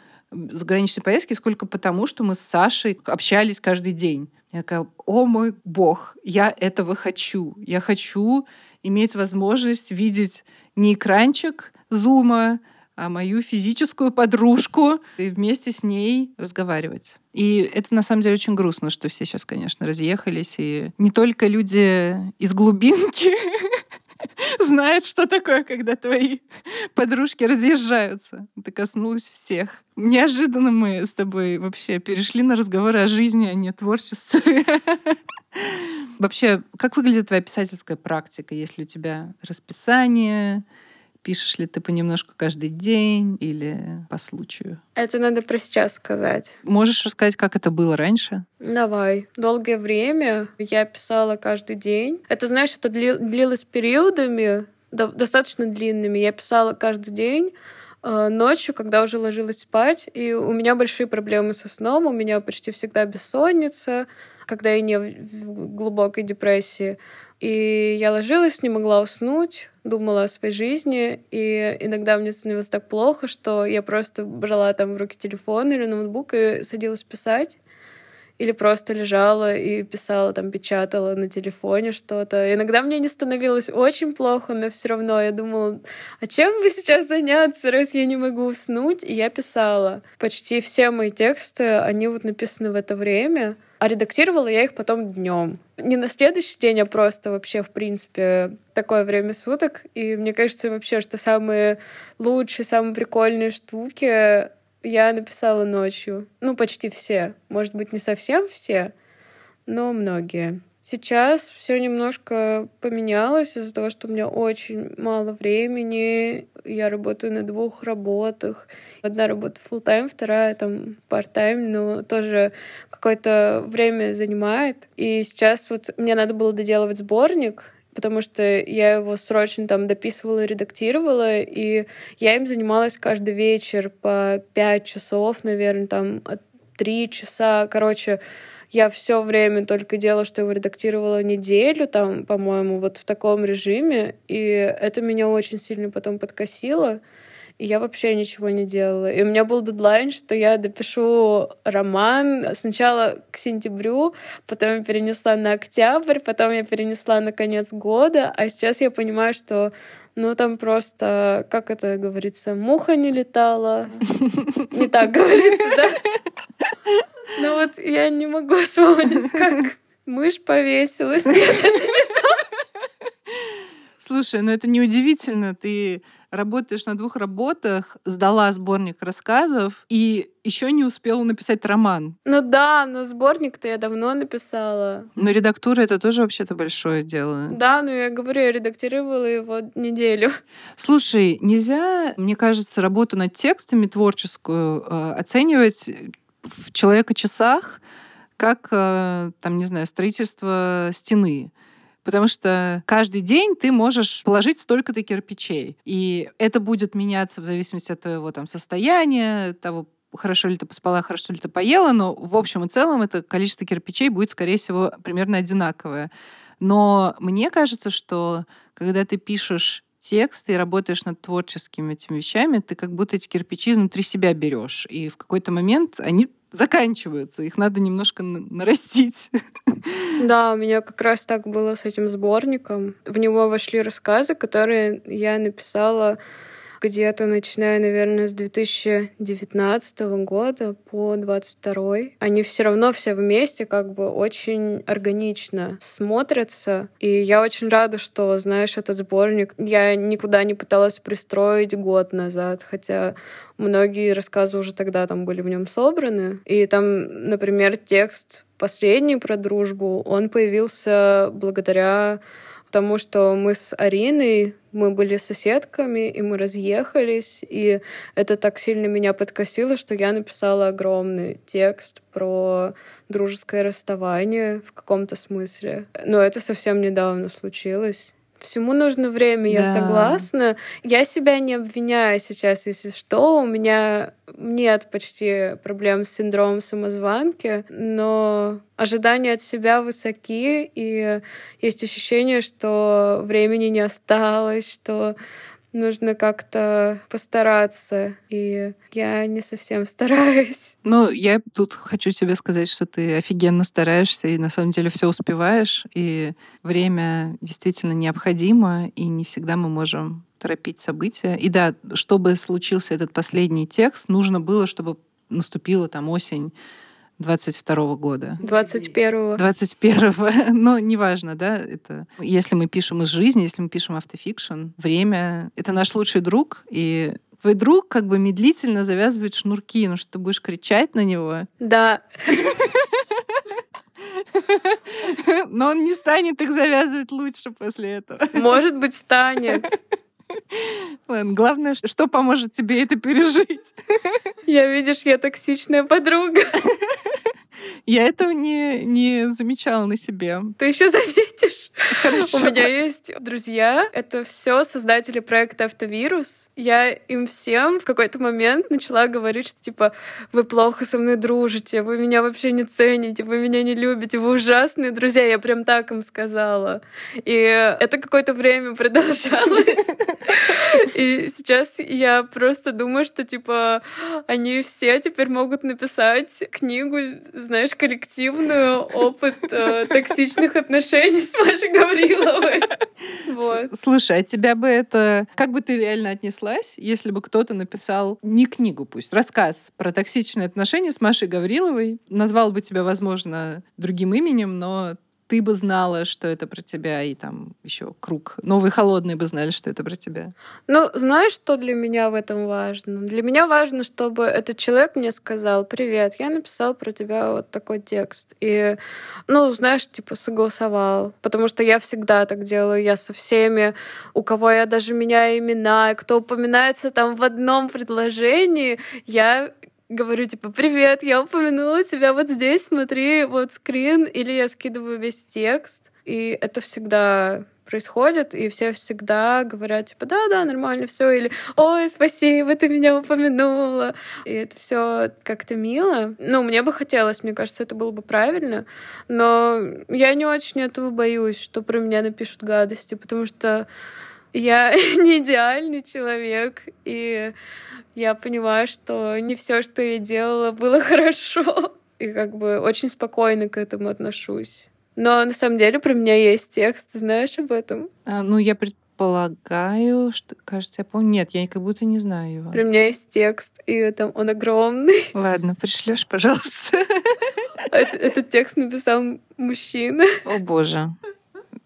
заграничной 0.50 1.02
поездки, 1.02 1.34
сколько 1.34 1.66
потому, 1.66 2.06
что 2.06 2.24
мы 2.24 2.34
с 2.34 2.40
Сашей 2.40 2.98
общались 3.04 3.60
каждый 3.60 3.92
день. 3.92 4.30
Я 4.52 4.62
такая, 4.62 4.86
о 5.06 5.24
мой 5.24 5.54
бог, 5.64 6.16
я 6.24 6.54
этого 6.56 6.94
хочу. 6.94 7.54
Я 7.58 7.80
хочу 7.80 8.46
иметь 8.82 9.14
возможность 9.14 9.90
видеть 9.90 10.44
не 10.76 10.94
экранчик 10.94 11.72
зума, 11.90 12.60
а 12.94 13.08
мою 13.08 13.40
физическую 13.42 14.12
подружку 14.12 15.00
и 15.16 15.30
вместе 15.30 15.72
с 15.72 15.82
ней 15.82 16.34
разговаривать. 16.36 17.16
И 17.32 17.68
это 17.72 17.94
на 17.94 18.02
самом 18.02 18.20
деле 18.20 18.34
очень 18.34 18.54
грустно, 18.54 18.90
что 18.90 19.08
все 19.08 19.24
сейчас, 19.24 19.46
конечно, 19.46 19.86
разъехались. 19.86 20.56
И 20.58 20.90
не 20.98 21.10
только 21.10 21.46
люди 21.46 22.14
из 22.38 22.52
глубинки 22.52 23.30
знают, 24.60 25.04
что 25.04 25.26
такое, 25.26 25.64
когда 25.64 25.96
твои 25.96 26.38
подружки 26.94 27.44
разъезжаются. 27.44 28.46
Это 28.56 28.72
коснулось 28.72 29.28
всех. 29.28 29.82
Неожиданно 29.96 30.70
мы 30.70 31.06
с 31.06 31.14
тобой 31.14 31.58
вообще 31.58 31.98
перешли 31.98 32.42
на 32.42 32.56
разговоры 32.56 33.00
о 33.00 33.08
жизни, 33.08 33.46
а 33.46 33.54
не 33.54 33.72
творчестве. 33.72 34.64
Вообще, 36.18 36.62
как 36.78 36.96
выглядит 36.96 37.28
твоя 37.28 37.42
писательская 37.42 37.96
практика? 37.96 38.54
Есть 38.54 38.78
ли 38.78 38.84
у 38.84 38.86
тебя 38.86 39.34
расписание? 39.42 40.64
Пишешь 41.22 41.58
ли 41.58 41.66
ты 41.66 41.80
понемножку 41.80 42.34
каждый 42.36 42.68
день 42.68 43.36
или 43.40 43.78
по 44.10 44.18
случаю? 44.18 44.80
Это 44.94 45.20
надо 45.20 45.42
про 45.42 45.58
сейчас 45.58 45.94
сказать. 45.94 46.56
Можешь 46.64 47.04
рассказать, 47.06 47.36
как 47.36 47.54
это 47.54 47.70
было 47.70 47.96
раньше? 47.96 48.44
Давай. 48.58 49.28
Долгое 49.36 49.78
время 49.78 50.48
я 50.58 50.84
писала 50.84 51.36
каждый 51.36 51.76
день. 51.76 52.20
Это, 52.28 52.48
знаешь, 52.48 52.74
это 52.76 52.88
длилось 52.88 53.64
периодами, 53.64 54.66
достаточно 54.90 55.66
длинными. 55.66 56.18
Я 56.18 56.32
писала 56.32 56.72
каждый 56.72 57.12
день 57.12 57.52
э, 58.02 58.28
ночью, 58.28 58.74
когда 58.74 59.02
уже 59.02 59.18
ложилась 59.18 59.60
спать, 59.60 60.10
и 60.12 60.32
у 60.32 60.52
меня 60.52 60.74
большие 60.74 61.06
проблемы 61.06 61.52
со 61.52 61.68
сном, 61.68 62.06
у 62.06 62.12
меня 62.12 62.40
почти 62.40 62.72
всегда 62.72 63.04
бессонница, 63.04 64.08
когда 64.46 64.70
я 64.70 64.80
не 64.80 64.98
в 64.98 65.74
глубокой 65.74 66.24
депрессии. 66.24 66.98
И 67.42 67.96
я 67.98 68.12
ложилась, 68.12 68.62
не 68.62 68.68
могла 68.68 69.00
уснуть, 69.00 69.70
думала 69.82 70.22
о 70.22 70.28
своей 70.28 70.54
жизни, 70.54 71.24
и 71.32 71.76
иногда 71.80 72.16
мне 72.16 72.30
становилось 72.30 72.68
так 72.68 72.88
плохо, 72.88 73.26
что 73.26 73.66
я 73.66 73.82
просто 73.82 74.24
брала 74.24 74.72
там 74.74 74.94
в 74.94 74.96
руки 74.96 75.18
телефон 75.18 75.72
или 75.72 75.84
ноутбук 75.84 76.34
и 76.34 76.62
садилась 76.62 77.02
писать. 77.02 77.58
Или 78.38 78.52
просто 78.52 78.92
лежала 78.92 79.56
и 79.56 79.82
писала, 79.82 80.32
там, 80.32 80.52
печатала 80.52 81.16
на 81.16 81.28
телефоне 81.28 81.90
что-то. 81.90 82.54
Иногда 82.54 82.80
мне 82.80 83.00
не 83.00 83.08
становилось 83.08 83.70
очень 83.70 84.12
плохо, 84.12 84.54
но 84.54 84.70
все 84.70 84.90
равно 84.90 85.20
я 85.20 85.32
думала, 85.32 85.80
а 86.20 86.26
чем 86.28 86.62
бы 86.62 86.70
сейчас 86.70 87.08
заняться, 87.08 87.72
раз 87.72 87.92
я 87.92 88.06
не 88.06 88.16
могу 88.16 88.44
уснуть? 88.44 89.02
И 89.02 89.14
я 89.14 89.30
писала. 89.30 90.02
Почти 90.20 90.60
все 90.60 90.92
мои 90.92 91.10
тексты, 91.10 91.70
они 91.78 92.06
вот 92.06 92.22
написаны 92.22 92.70
в 92.70 92.76
это 92.76 92.94
время— 92.94 93.56
а 93.82 93.88
редактировала 93.88 94.46
я 94.46 94.62
их 94.62 94.76
потом 94.76 95.12
днем. 95.12 95.58
Не 95.76 95.96
на 95.96 96.06
следующий 96.06 96.56
день, 96.56 96.78
а 96.78 96.86
просто 96.86 97.32
вообще, 97.32 97.62
в 97.62 97.70
принципе, 97.70 98.56
такое 98.74 99.02
время 99.02 99.34
суток. 99.34 99.84
И 99.96 100.14
мне 100.14 100.32
кажется 100.32 100.70
вообще, 100.70 101.00
что 101.00 101.16
самые 101.16 101.78
лучшие, 102.20 102.64
самые 102.64 102.94
прикольные 102.94 103.50
штуки 103.50 104.50
я 104.84 105.12
написала 105.12 105.64
ночью. 105.64 106.28
Ну, 106.38 106.54
почти 106.54 106.90
все. 106.90 107.34
Может 107.48 107.74
быть, 107.74 107.92
не 107.92 107.98
совсем 107.98 108.46
все, 108.46 108.92
но 109.66 109.92
многие. 109.92 110.60
Сейчас 110.84 111.42
все 111.42 111.78
немножко 111.78 112.68
поменялось 112.80 113.56
из-за 113.56 113.72
того, 113.72 113.88
что 113.88 114.08
у 114.08 114.10
меня 114.10 114.26
очень 114.26 114.92
мало 114.96 115.32
времени. 115.32 116.48
Я 116.64 116.88
работаю 116.88 117.32
на 117.32 117.44
двух 117.44 117.84
работах. 117.84 118.66
Одна 119.00 119.28
работа 119.28 119.60
full 119.70 119.80
time, 119.80 120.08
вторая 120.08 120.56
там 120.56 120.96
part-time, 121.08 121.68
но 121.68 122.02
тоже 122.02 122.50
какое-то 122.90 123.62
время 123.64 124.12
занимает. 124.12 124.88
И 124.96 125.22
сейчас 125.22 125.70
вот 125.70 125.90
мне 125.98 126.16
надо 126.16 126.34
было 126.34 126.52
доделывать 126.52 126.98
сборник, 126.98 127.72
потому 127.94 128.20
что 128.20 128.42
я 128.42 128.94
его 128.94 129.16
срочно 129.16 129.68
там 129.68 129.86
дописывала, 129.86 130.44
редактировала, 130.44 131.38
и 131.38 131.86
я 132.18 132.34
им 132.34 132.48
занималась 132.48 132.98
каждый 132.98 133.34
вечер 133.34 133.88
по 133.88 134.42
пять 134.52 134.84
часов, 134.84 135.44
наверное, 135.44 135.86
там 135.86 136.24
три 136.76 137.08
часа. 137.08 137.68
Короче, 137.68 138.18
я 138.72 138.88
все 138.88 139.22
время 139.22 139.66
только 139.66 139.98
делала, 139.98 140.24
что 140.24 140.40
его 140.40 140.50
редактировала 140.52 141.22
неделю, 141.22 141.86
там, 141.86 142.24
по-моему, 142.24 142.78
вот 142.78 142.96
в 142.96 143.04
таком 143.04 143.44
режиме, 143.44 144.14
и 144.28 144.38
это 144.38 145.02
меня 145.02 145.28
очень 145.28 145.58
сильно 145.58 145.90
потом 145.90 146.18
подкосило, 146.18 147.00
и 147.58 147.66
я 147.66 147.78
вообще 147.78 148.14
ничего 148.14 148.48
не 148.50 148.64
делала. 148.64 149.10
И 149.10 149.22
у 149.22 149.26
меня 149.26 149.44
был 149.44 149.62
дедлайн, 149.62 150.10
что 150.10 150.34
я 150.34 150.56
допишу 150.56 151.48
роман 151.64 152.54
сначала 152.54 153.22
к 153.30 153.36
сентябрю, 153.36 154.14
потом 154.46 154.76
я 154.76 154.82
перенесла 154.82 155.36
на 155.36 155.52
октябрь, 155.52 156.18
потом 156.18 156.52
я 156.52 156.64
перенесла 156.64 157.20
на 157.20 157.32
конец 157.32 157.72
года, 157.72 158.32
а 158.36 158.48
сейчас 158.48 158.80
я 158.80 158.90
понимаю, 158.90 159.34
что 159.34 159.72
ну, 160.14 160.34
там 160.34 160.58
просто, 160.58 161.46
как 161.50 161.70
это 161.70 161.96
говорится, 161.96 162.54
муха 162.54 162.96
не 162.96 163.10
летала. 163.10 163.88
Не 164.70 164.88
так 164.88 165.10
говорится, 165.10 165.68
да? 165.76 165.88
Ну 167.40 167.54
вот 167.54 167.78
я 167.78 168.10
не 168.10 168.26
могу 168.26 168.56
вспомнить, 168.56 169.30
как 169.30 169.78
мышь 170.06 170.42
повесилась. 170.42 171.24
Слушай, 174.04 174.40
ну 174.40 174.50
это 174.50 174.68
неудивительно. 174.68 175.54
Ты 175.54 176.02
работаешь 176.32 176.86
на 176.86 176.96
двух 176.96 177.14
работах, 177.14 177.96
сдала 178.04 178.50
сборник 178.50 179.00
рассказов 179.00 179.86
и 179.88 180.30
еще 180.42 180.72
не 180.72 180.82
успела 180.82 181.22
написать 181.22 181.64
роман. 181.64 182.16
Ну 182.24 182.40
да, 182.40 182.84
но 182.86 183.04
сборник-то 183.04 183.68
я 183.68 183.78
давно 183.78 184.12
написала. 184.14 185.04
Но 185.14 185.30
редактура 185.30 185.82
это 185.82 186.00
тоже 186.00 186.22
вообще-то 186.22 186.56
большое 186.56 187.04
дело. 187.04 187.50
Да, 187.52 187.80
ну 187.82 187.90
я 187.90 188.10
говорю, 188.10 188.40
я 188.40 188.50
редактировала 188.50 189.24
его 189.24 189.60
неделю. 189.76 190.32
Слушай, 190.74 191.38
нельзя, 191.40 192.14
мне 192.16 192.34
кажется, 192.34 192.82
работу 192.82 193.16
над 193.16 193.34
текстами 193.34 193.86
творческую 193.86 194.82
э, 194.82 195.12
оценивать 195.12 195.90
в 196.42 196.72
человека-часах 196.72 197.80
как, 198.36 198.66
э, 198.72 199.30
там, 199.40 199.58
не 199.58 199.64
знаю, 199.64 199.86
строительство 199.86 200.90
стены 200.92 201.52
потому 202.04 202.28
что 202.28 202.82
каждый 202.86 203.20
день 203.20 203.54
ты 203.56 203.72
можешь 203.72 204.22
положить 204.22 204.58
столько-то 204.58 205.02
кирпичей. 205.02 205.76
И 205.84 206.30
это 206.38 206.60
будет 206.60 206.94
меняться 206.94 207.40
в 207.40 207.46
зависимости 207.46 207.92
от 207.92 208.00
твоего 208.00 208.30
там, 208.32 208.46
состояния, 208.46 209.52
того, 209.54 209.88
хорошо 210.14 210.48
ли 210.48 210.56
ты 210.56 210.66
поспала, 210.66 211.02
хорошо 211.02 211.32
ли 211.32 211.38
ты 211.38 211.48
поела, 211.48 211.92
но 211.92 212.14
в 212.14 212.36
общем 212.36 212.64
и 212.64 212.68
целом 212.68 213.02
это 213.02 213.22
количество 213.22 213.66
кирпичей 213.66 214.08
будет, 214.08 214.30
скорее 214.30 214.56
всего, 214.56 214.92
примерно 215.02 215.38
одинаковое. 215.38 216.10
Но 216.60 217.16
мне 217.18 217.50
кажется, 217.50 217.90
что 217.90 218.44
когда 218.74 219.04
ты 219.04 219.16
пишешь 219.16 219.84
текст 219.98 220.48
и 220.50 220.56
работаешь 220.56 221.04
над 221.04 221.20
творческими 221.20 221.94
этими 221.94 222.16
вещами, 222.16 222.58
ты 222.58 222.74
как 222.74 222.92
будто 222.92 223.16
эти 223.16 223.28
кирпичи 223.28 223.74
внутри 223.74 224.02
себя 224.02 224.34
берешь. 224.34 224.86
И 224.90 225.08
в 225.08 225.16
какой-то 225.16 225.52
момент 225.52 226.00
они 226.00 226.28
заканчиваются, 226.52 227.42
их 227.42 227.58
надо 227.58 227.80
немножко 227.80 228.22
нарастить. 228.22 229.30
Да, 230.22 230.52
у 230.52 230.56
меня 230.56 230.82
как 230.82 231.00
раз 231.00 231.24
так 231.24 231.48
было 231.48 231.74
с 231.74 231.84
этим 231.84 232.08
сборником. 232.08 232.94
В 233.04 233.18
него 233.18 233.48
вошли 233.48 233.82
рассказы, 233.82 234.36
которые 234.36 235.02
я 235.06 235.36
написала 235.38 236.18
где-то 236.82 237.26
начиная, 237.26 237.78
наверное, 237.78 238.26
с 238.26 238.32
2019 238.32 240.00
года 240.24 240.74
по 240.90 241.14
22 241.16 241.96
они 242.18 242.42
все 242.42 242.64
равно 242.64 242.92
все 242.92 243.14
вместе 243.14 243.66
как 243.66 243.94
бы 243.94 244.10
очень 244.10 244.82
органично 244.86 245.78
смотрятся. 245.80 246.88
И 246.98 247.08
я 247.08 247.40
очень 247.40 247.68
рада, 247.68 247.98
что, 247.98 248.36
знаешь, 248.38 248.76
этот 248.76 248.96
сборник 248.96 249.54
я 249.58 249.94
никуда 249.94 250.42
не 250.42 250.54
пыталась 250.54 250.98
пристроить 250.98 251.76
год 251.76 252.12
назад, 252.12 252.64
хотя 252.64 253.14
многие 253.58 254.12
рассказы 254.12 254.58
уже 254.58 254.74
тогда 254.74 255.06
там 255.06 255.24
были 255.24 255.40
в 255.40 255.48
нем 255.48 255.68
собраны. 255.68 256.40
И 256.44 256.66
там, 256.66 257.28
например, 257.28 257.76
текст 257.76 258.44
последний 258.58 259.16
про 259.16 259.36
дружбу, 259.36 260.02
он 260.04 260.28
появился 260.28 261.30
благодаря 261.32 262.20
тому, 262.72 262.98
что 262.98 263.36
мы 263.36 263.54
с 263.54 263.74
Ариной, 263.76 264.56
мы 264.72 264.90
были 264.90 265.18
соседками, 265.18 266.08
и 266.08 266.22
мы 266.22 266.38
разъехались, 266.38 267.44
и 267.48 267.80
это 268.16 268.36
так 268.36 268.58
сильно 268.58 268.86
меня 268.86 269.12
подкосило, 269.12 269.76
что 269.76 269.94
я 269.94 270.12
написала 270.12 270.68
огромный 270.68 271.40
текст 271.46 272.02
про 272.12 272.74
дружеское 273.08 273.62
расставание 273.62 274.60
в 274.60 274.72
каком-то 274.72 275.14
смысле. 275.14 275.86
Но 276.04 276.20
это 276.20 276.40
совсем 276.40 276.80
недавно 276.80 277.28
случилось. 277.28 278.14
Всему 278.42 278.72
нужно 278.72 279.08
время, 279.08 279.50
я 279.50 279.62
да. 279.62 279.72
согласна. 279.72 280.56
Я 280.82 281.04
себя 281.04 281.38
не 281.38 281.54
обвиняю 281.54 282.18
сейчас, 282.18 282.66
если 282.66 282.90
что. 282.90 283.40
У 283.40 283.46
меня 283.46 284.14
нет 284.36 284.88
почти 284.90 285.56
проблем 285.62 286.04
с 286.04 286.10
синдромом 286.10 286.60
самозванки, 286.60 287.64
но 287.68 288.58
ожидания 288.76 289.32
от 289.34 289.42
себя 289.42 289.80
высоки, 289.80 290.70
и 290.74 291.20
есть 291.60 291.84
ощущение, 291.84 292.40
что 292.40 293.20
времени 293.24 293.66
не 293.66 293.80
осталось, 293.80 294.72
что 294.72 295.14
нужно 295.72 296.14
как-то 296.14 297.00
постараться, 297.08 298.14
и 298.28 298.72
я 298.92 299.26
не 299.26 299.40
совсем 299.40 299.84
стараюсь. 299.86 300.76
Ну, 300.84 301.10
я 301.10 301.40
тут 301.52 301.74
хочу 301.74 302.10
тебе 302.10 302.36
сказать, 302.36 302.68
что 302.68 302.86
ты 302.86 303.16
офигенно 303.16 303.64
стараешься, 303.64 304.28
и 304.28 304.38
на 304.38 304.50
самом 304.50 304.70
деле 304.70 304.90
все 304.90 305.08
успеваешь, 305.08 305.84
и 305.94 306.32
время 306.62 307.36
действительно 307.40 307.92
необходимо, 307.92 308.88
и 308.94 309.06
не 309.06 309.24
всегда 309.24 309.56
мы 309.56 309.68
можем 309.68 310.24
торопить 310.38 310.80
события. 310.80 311.36
И 311.36 311.48
да, 311.48 311.74
чтобы 311.94 312.36
случился 312.36 312.94
этот 312.94 313.12
последний 313.12 313.66
текст, 313.66 314.08
нужно 314.08 314.40
было, 314.40 314.66
чтобы 314.66 314.96
наступила 315.28 315.88
там 315.88 316.08
осень 316.08 316.52
22 317.22 317.96
года. 317.96 318.38
21-го. 318.42 319.36
21-го. 319.36 320.52
Но 320.52 320.78
неважно, 320.78 321.34
да, 321.34 321.58
это... 321.58 322.06
Если 322.18 322.54
мы 322.54 322.66
пишем 322.66 323.02
из 323.02 323.08
жизни, 323.08 323.42
если 323.42 323.62
мы 323.62 323.68
пишем 323.68 323.96
автофикшн, 323.96 324.68
время— 324.76 325.50
это 325.56 325.72
наш 325.72 325.94
лучший 325.94 326.20
друг, 326.20 326.64
и 326.70 327.14
твой 327.40 327.54
друг 327.54 327.88
как 327.88 328.06
бы 328.06 328.18
медлительно 328.18 328.84
завязывает 328.84 329.34
шнурки, 329.34 329.88
ну 329.88 329.96
что 329.96 330.12
ты 330.12 330.18
будешь 330.18 330.40
кричать 330.40 330.94
на 330.94 331.04
него. 331.04 331.46
Да. 331.58 332.02
Но 335.48 335.68
он 335.68 335.84
не 335.84 335.94
станет 335.94 336.40
их 336.40 336.52
завязывать 336.52 337.10
лучше 337.10 337.50
после 337.50 337.90
этого. 337.90 338.20
Может 338.32 338.76
быть, 338.76 338.94
станет. 338.94 339.66
Ладно, 341.08 341.32
главное, 341.32 341.74
что 341.74 342.06
поможет 342.06 342.52
тебе 342.52 342.82
это 342.82 342.96
пережить. 342.96 343.60
Я, 344.46 344.68
видишь, 344.68 345.02
я 345.02 345.18
токсичная 345.18 345.84
подруга. 345.84 346.42
Я 347.86 348.06
этого 348.06 348.30
не, 348.30 348.84
не 348.84 349.32
замечала 349.32 349.86
на 349.86 349.96
себе. 349.96 350.40
Ты 350.58 350.66
еще 350.66 350.88
заметишь. 350.88 351.70
Хорошо. 352.02 352.38
У 352.38 352.44
меня 352.50 352.66
есть 352.66 353.12
друзья. 353.20 353.88
Это 353.92 354.24
все 354.24 354.64
создатели 354.64 355.20
проекта 355.20 355.64
Автовирус. 355.64 356.50
Я 356.56 356.90
им 356.90 357.26
всем 357.26 357.80
в 357.80 357.84
какой-то 357.84 358.18
момент 358.18 358.70
начала 358.70 359.06
говорить, 359.06 359.48
что 359.48 359.60
типа 359.62 359.92
вы 360.32 360.44
плохо 360.44 360.84
со 360.84 360.98
мной 360.98 361.16
дружите, 361.16 361.82
вы 361.82 361.98
меня 361.98 362.22
вообще 362.22 362.52
не 362.52 362.64
цените, 362.64 363.24
вы 363.24 363.38
меня 363.38 363.62
не 363.62 363.74
любите, 363.74 364.18
вы 364.18 364.30
ужасные 364.30 364.90
друзья. 364.90 365.24
Я 365.24 365.38
прям 365.38 365.64
так 365.64 365.90
им 365.90 366.02
сказала. 366.02 366.82
И 367.14 367.32
это 367.32 367.98
какое-то 367.98 368.34
время 368.34 368.74
продолжалось. 368.76 369.86
И 370.94 371.28
сейчас 371.28 371.78
я 371.78 372.22
просто 372.22 372.72
думаю, 372.72 373.04
что 373.04 373.24
типа 373.24 373.82
они 374.26 374.62
все 374.62 374.98
теперь 375.00 375.28
могут 375.28 375.62
написать 375.62 376.42
книгу, 376.50 376.98
знаешь, 377.52 377.74
коллективную 377.74 378.80
опыт 378.80 379.36
э, 379.50 379.84
токсичных 379.86 380.56
отношений 380.56 381.20
с 381.20 381.34
Машей 381.34 381.70
Гавриловой. 381.70 382.62
Вот. 383.28 383.78
Слушай, 383.78 384.20
а 384.20 384.22
тебя 384.22 384.54
бы 384.54 384.66
это... 384.68 385.26
Как 385.34 385.52
бы 385.52 385.60
ты 385.60 385.76
реально 385.76 386.10
отнеслась, 386.10 386.76
если 386.78 387.10
бы 387.10 387.20
кто-то 387.20 387.52
написал 387.52 388.18
не 388.22 388.46
книгу 388.46 388.86
пусть, 388.86 389.12
рассказ 389.12 389.70
про 389.76 389.92
токсичные 389.92 390.46
отношения 390.46 390.92
с 390.92 391.02
Машей 391.02 391.28
Гавриловой, 391.28 392.00
назвал 392.08 392.52
бы 392.52 392.62
тебя, 392.62 392.84
возможно, 392.84 393.62
другим 393.76 394.14
именем, 394.14 394.58
но 394.58 394.96
ты 395.32 395.40
бы 395.40 395.54
знала, 395.54 396.04
что 396.04 396.28
это 396.28 396.46
про 396.46 396.60
тебя, 396.60 397.02
и 397.02 397.14
там 397.14 397.54
еще 397.64 397.94
круг. 398.00 398.34
Новые 398.42 398.70
холодные 398.70 399.16
бы 399.16 399.24
знали, 399.24 399.48
что 399.48 399.70
это 399.70 399.82
про 399.82 399.96
тебя. 399.96 400.34
Ну, 400.66 400.90
знаешь, 400.92 401.32
что 401.32 401.56
для 401.56 401.74
меня 401.74 402.10
в 402.10 402.14
этом 402.14 402.46
важно? 402.46 403.00
Для 403.00 403.22
меня 403.22 403.46
важно, 403.46 403.82
чтобы 403.82 404.24
этот 404.24 404.58
человек 404.58 404.94
мне 404.94 405.10
сказал, 405.10 405.64
привет, 405.64 406.16
я 406.18 406.28
написал 406.28 406.74
про 406.74 406.92
тебя 406.92 407.30
вот 407.32 407.50
такой 407.50 407.80
текст. 407.80 408.34
И, 408.42 408.76
ну, 409.26 409.50
знаешь, 409.52 409.90
типа 409.90 410.16
согласовал. 410.16 411.14
Потому 411.22 411.48
что 411.48 411.62
я 411.62 411.78
всегда 411.78 412.26
так 412.26 412.42
делаю. 412.42 412.82
Я 412.82 412.96
со 412.96 413.14
всеми, 413.14 413.72
у 414.12 414.22
кого 414.22 414.50
я 414.50 414.66
даже 414.66 414.92
меняю 414.92 415.38
имена, 415.38 415.94
кто 415.94 416.18
упоминается 416.18 416.90
там 416.90 417.16
в 417.16 417.22
одном 417.22 417.70
предложении, 417.70 418.78
я 419.06 419.50
говорю, 419.92 420.26
типа, 420.26 420.50
привет, 420.50 421.02
я 421.02 421.22
упомянула 421.22 421.84
тебя 421.84 422.12
вот 422.12 422.28
здесь, 422.28 422.66
смотри, 422.66 423.24
вот 423.24 423.52
скрин, 423.52 424.04
или 424.04 424.32
я 424.32 424.48
скидываю 424.48 424.98
весь 424.98 425.26
текст, 425.26 425.92
и 426.04 426.36
это 426.40 426.60
всегда 426.60 427.44
происходит, 427.64 428.34
и 428.34 428.48
все 428.48 428.72
всегда 428.72 429.44
говорят, 429.44 429.86
типа, 429.86 430.06
да-да, 430.06 430.44
нормально 430.44 430.86
все, 430.86 431.10
или 431.10 431.30
ой, 431.56 431.88
спасибо, 431.88 432.54
ты 432.54 432.68
меня 432.68 432.98
упомянула. 432.98 433.94
И 434.24 434.32
это 434.32 434.56
все 434.56 435.12
как-то 435.22 435.54
мило. 435.54 436.14
Ну, 436.18 436.42
мне 436.42 436.62
бы 436.62 436.72
хотелось, 436.72 437.22
мне 437.22 437.32
кажется, 437.32 437.62
это 437.62 437.74
было 437.74 437.90
бы 437.90 438.02
правильно, 438.02 438.66
но 439.08 439.58
я 439.88 440.12
не 440.14 440.26
очень 440.26 440.60
этого 440.60 440.90
боюсь, 440.90 441.40
что 441.40 441.62
про 441.62 441.78
меня 441.78 442.02
напишут 442.02 442.42
гадости, 442.42 442.94
потому 442.94 443.26
что 443.26 443.66
я 444.32 444.74
не 445.02 445.18
идеальный 445.18 445.82
человек, 445.82 446.62
и 446.84 447.32
я 447.94 448.14
понимаю, 448.14 448.66
что 448.66 449.18
не 449.18 449.34
все, 449.34 449.62
что 449.62 449.82
я 449.82 449.98
делала, 449.98 450.50
было 450.50 450.80
хорошо. 450.84 451.74
И 451.98 452.12
как 452.12 452.36
бы 452.36 452.58
очень 452.58 452.88
спокойно 452.88 453.48
к 453.48 453.56
этому 453.56 453.88
отношусь. 453.88 454.68
Но 454.96 455.24
на 455.24 455.32
самом 455.32 455.56
деле 455.56 455.78
про 455.78 455.94
меня 455.94 456.16
есть 456.16 456.50
текст, 456.50 456.92
знаешь 456.92 457.38
об 457.38 457.52
этом? 457.52 457.88
А, 458.04 458.22
ну, 458.22 458.38
я 458.38 458.54
предполагаю, 458.54 460.12
что, 460.12 460.34
кажется, 460.44 460.82
я 460.82 460.84
помню. 460.84 461.10
Нет, 461.10 461.30
я 461.30 461.46
как 461.46 461.62
будто 461.62 461.84
не 461.84 461.98
знаю 461.98 462.34
его. 462.34 462.50
Про 462.50 462.64
меня 462.64 462.86
есть 462.86 463.08
текст, 463.08 463.60
и 463.66 463.90
там 463.92 464.12
он 464.14 464.30
огромный. 464.30 465.04
Ладно, 465.14 465.54
пришлешь, 465.54 466.06
пожалуйста. 466.06 466.84
Этот 467.70 468.28
текст 468.28 468.56
написал 468.56 469.18
мужчина. 469.36 470.04
О 470.24 470.38
боже. 470.38 470.90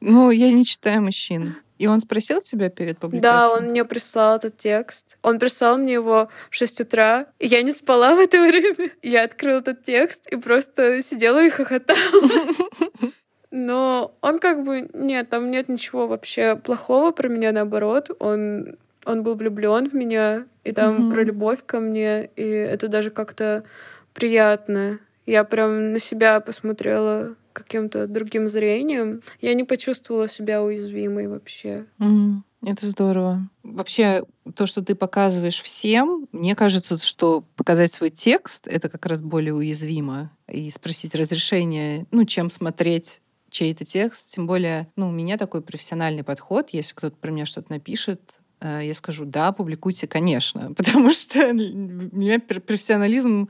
Ну, 0.01 0.31
я 0.31 0.53
не 0.53 0.65
читаю 0.65 1.03
мужчин. 1.03 1.57
И 1.79 1.87
он 1.87 2.01
спросил 2.01 2.41
тебя 2.41 2.71
перед 2.71 2.99
публикацией? 2.99 3.51
Да, 3.51 3.51
он 3.51 3.71
мне 3.71 3.85
прислал 3.85 4.37
этот 4.37 4.57
текст. 4.57 5.19
Он 5.23 5.39
прислал 5.39 5.77
мне 5.77 5.95
его 5.95 6.29
в 6.51 6.55
6 6.55 6.81
утра. 6.83 7.27
И 7.39 7.47
я 7.47 7.63
не 7.63 7.73
спала 7.73 8.15
в 8.17 8.19
это 8.19 8.41
время. 8.41 8.93
Я 9.03 9.25
открыла 9.25 9.59
этот 9.59 9.83
текст 9.83 10.27
и 10.29 10.37
просто 10.37 11.03
сидела 11.03 11.45
и 11.45 11.51
хохотала. 11.51 11.99
Но 13.51 14.15
он 14.21 14.39
как 14.39 14.65
бы... 14.65 14.89
Нет, 14.93 15.31
там 15.31 15.51
нет 15.51 15.69
ничего 15.69 16.07
вообще 16.07 16.57
плохого 16.57 17.13
про 17.13 17.29
меня, 17.29 17.53
наоборот. 17.53 18.11
Он, 18.19 18.77
он 19.05 19.23
был 19.23 19.35
влюблен 19.35 19.89
в 19.89 19.95
меня, 19.95 20.47
и 20.65 20.73
там 20.73 20.97
mm-hmm. 20.97 21.15
про 21.15 21.23
любовь 21.23 21.61
ко 21.65 21.81
мне, 21.81 22.29
и 22.37 22.43
это 22.43 22.89
даже 22.89 23.11
как-то 23.11 23.65
приятно. 24.13 24.99
Я 25.27 25.45
прям 25.45 25.93
на 25.93 25.99
себя 25.99 26.41
посмотрела 26.41 27.35
каким-то 27.63 28.07
другим 28.07 28.49
зрением, 28.49 29.23
я 29.41 29.55
не 29.55 29.65
почувствовала 29.65 30.29
себя 30.29 30.63
уязвимой 30.63 31.29
вообще. 31.29 31.87
Mm, 31.99 32.43
это 32.65 32.87
здорово. 32.87 33.49
Вообще, 33.63 34.25
то, 34.55 34.67
что 34.67 34.83
ты 34.83 34.95
показываешь 34.95 35.61
всем, 35.63 36.27
мне 36.33 36.55
кажется, 36.55 36.99
что 36.99 37.45
показать 37.57 37.93
свой 37.93 38.11
текст— 38.11 38.67
это 38.69 38.89
как 38.89 39.07
раз 39.07 39.21
более 39.21 39.55
уязвимо. 39.55 40.31
И 40.49 40.71
спросить 40.71 41.15
разрешение, 41.15 42.07
ну, 42.11 42.25
чем 42.25 42.51
смотреть 42.51 43.21
чей-то 43.51 43.85
текст. 43.85 44.35
Тем 44.35 44.47
более, 44.47 44.89
ну, 44.97 45.09
у 45.09 45.13
меня 45.13 45.37
такой 45.37 45.63
профессиональный 45.63 46.25
подход. 46.25 46.71
Если 46.71 46.95
кто-то 46.95 47.17
про 47.17 47.31
меня 47.31 47.47
что-то 47.47 47.73
напишет, 47.73 48.41
э, 48.61 48.81
я 48.85 48.95
скажу, 48.95 49.25
да, 49.25 49.53
публикуйте, 49.53 50.07
конечно. 50.07 50.73
Потому 50.77 51.13
что 51.13 51.53
меня 51.53 52.41
профессионализм 52.41 53.49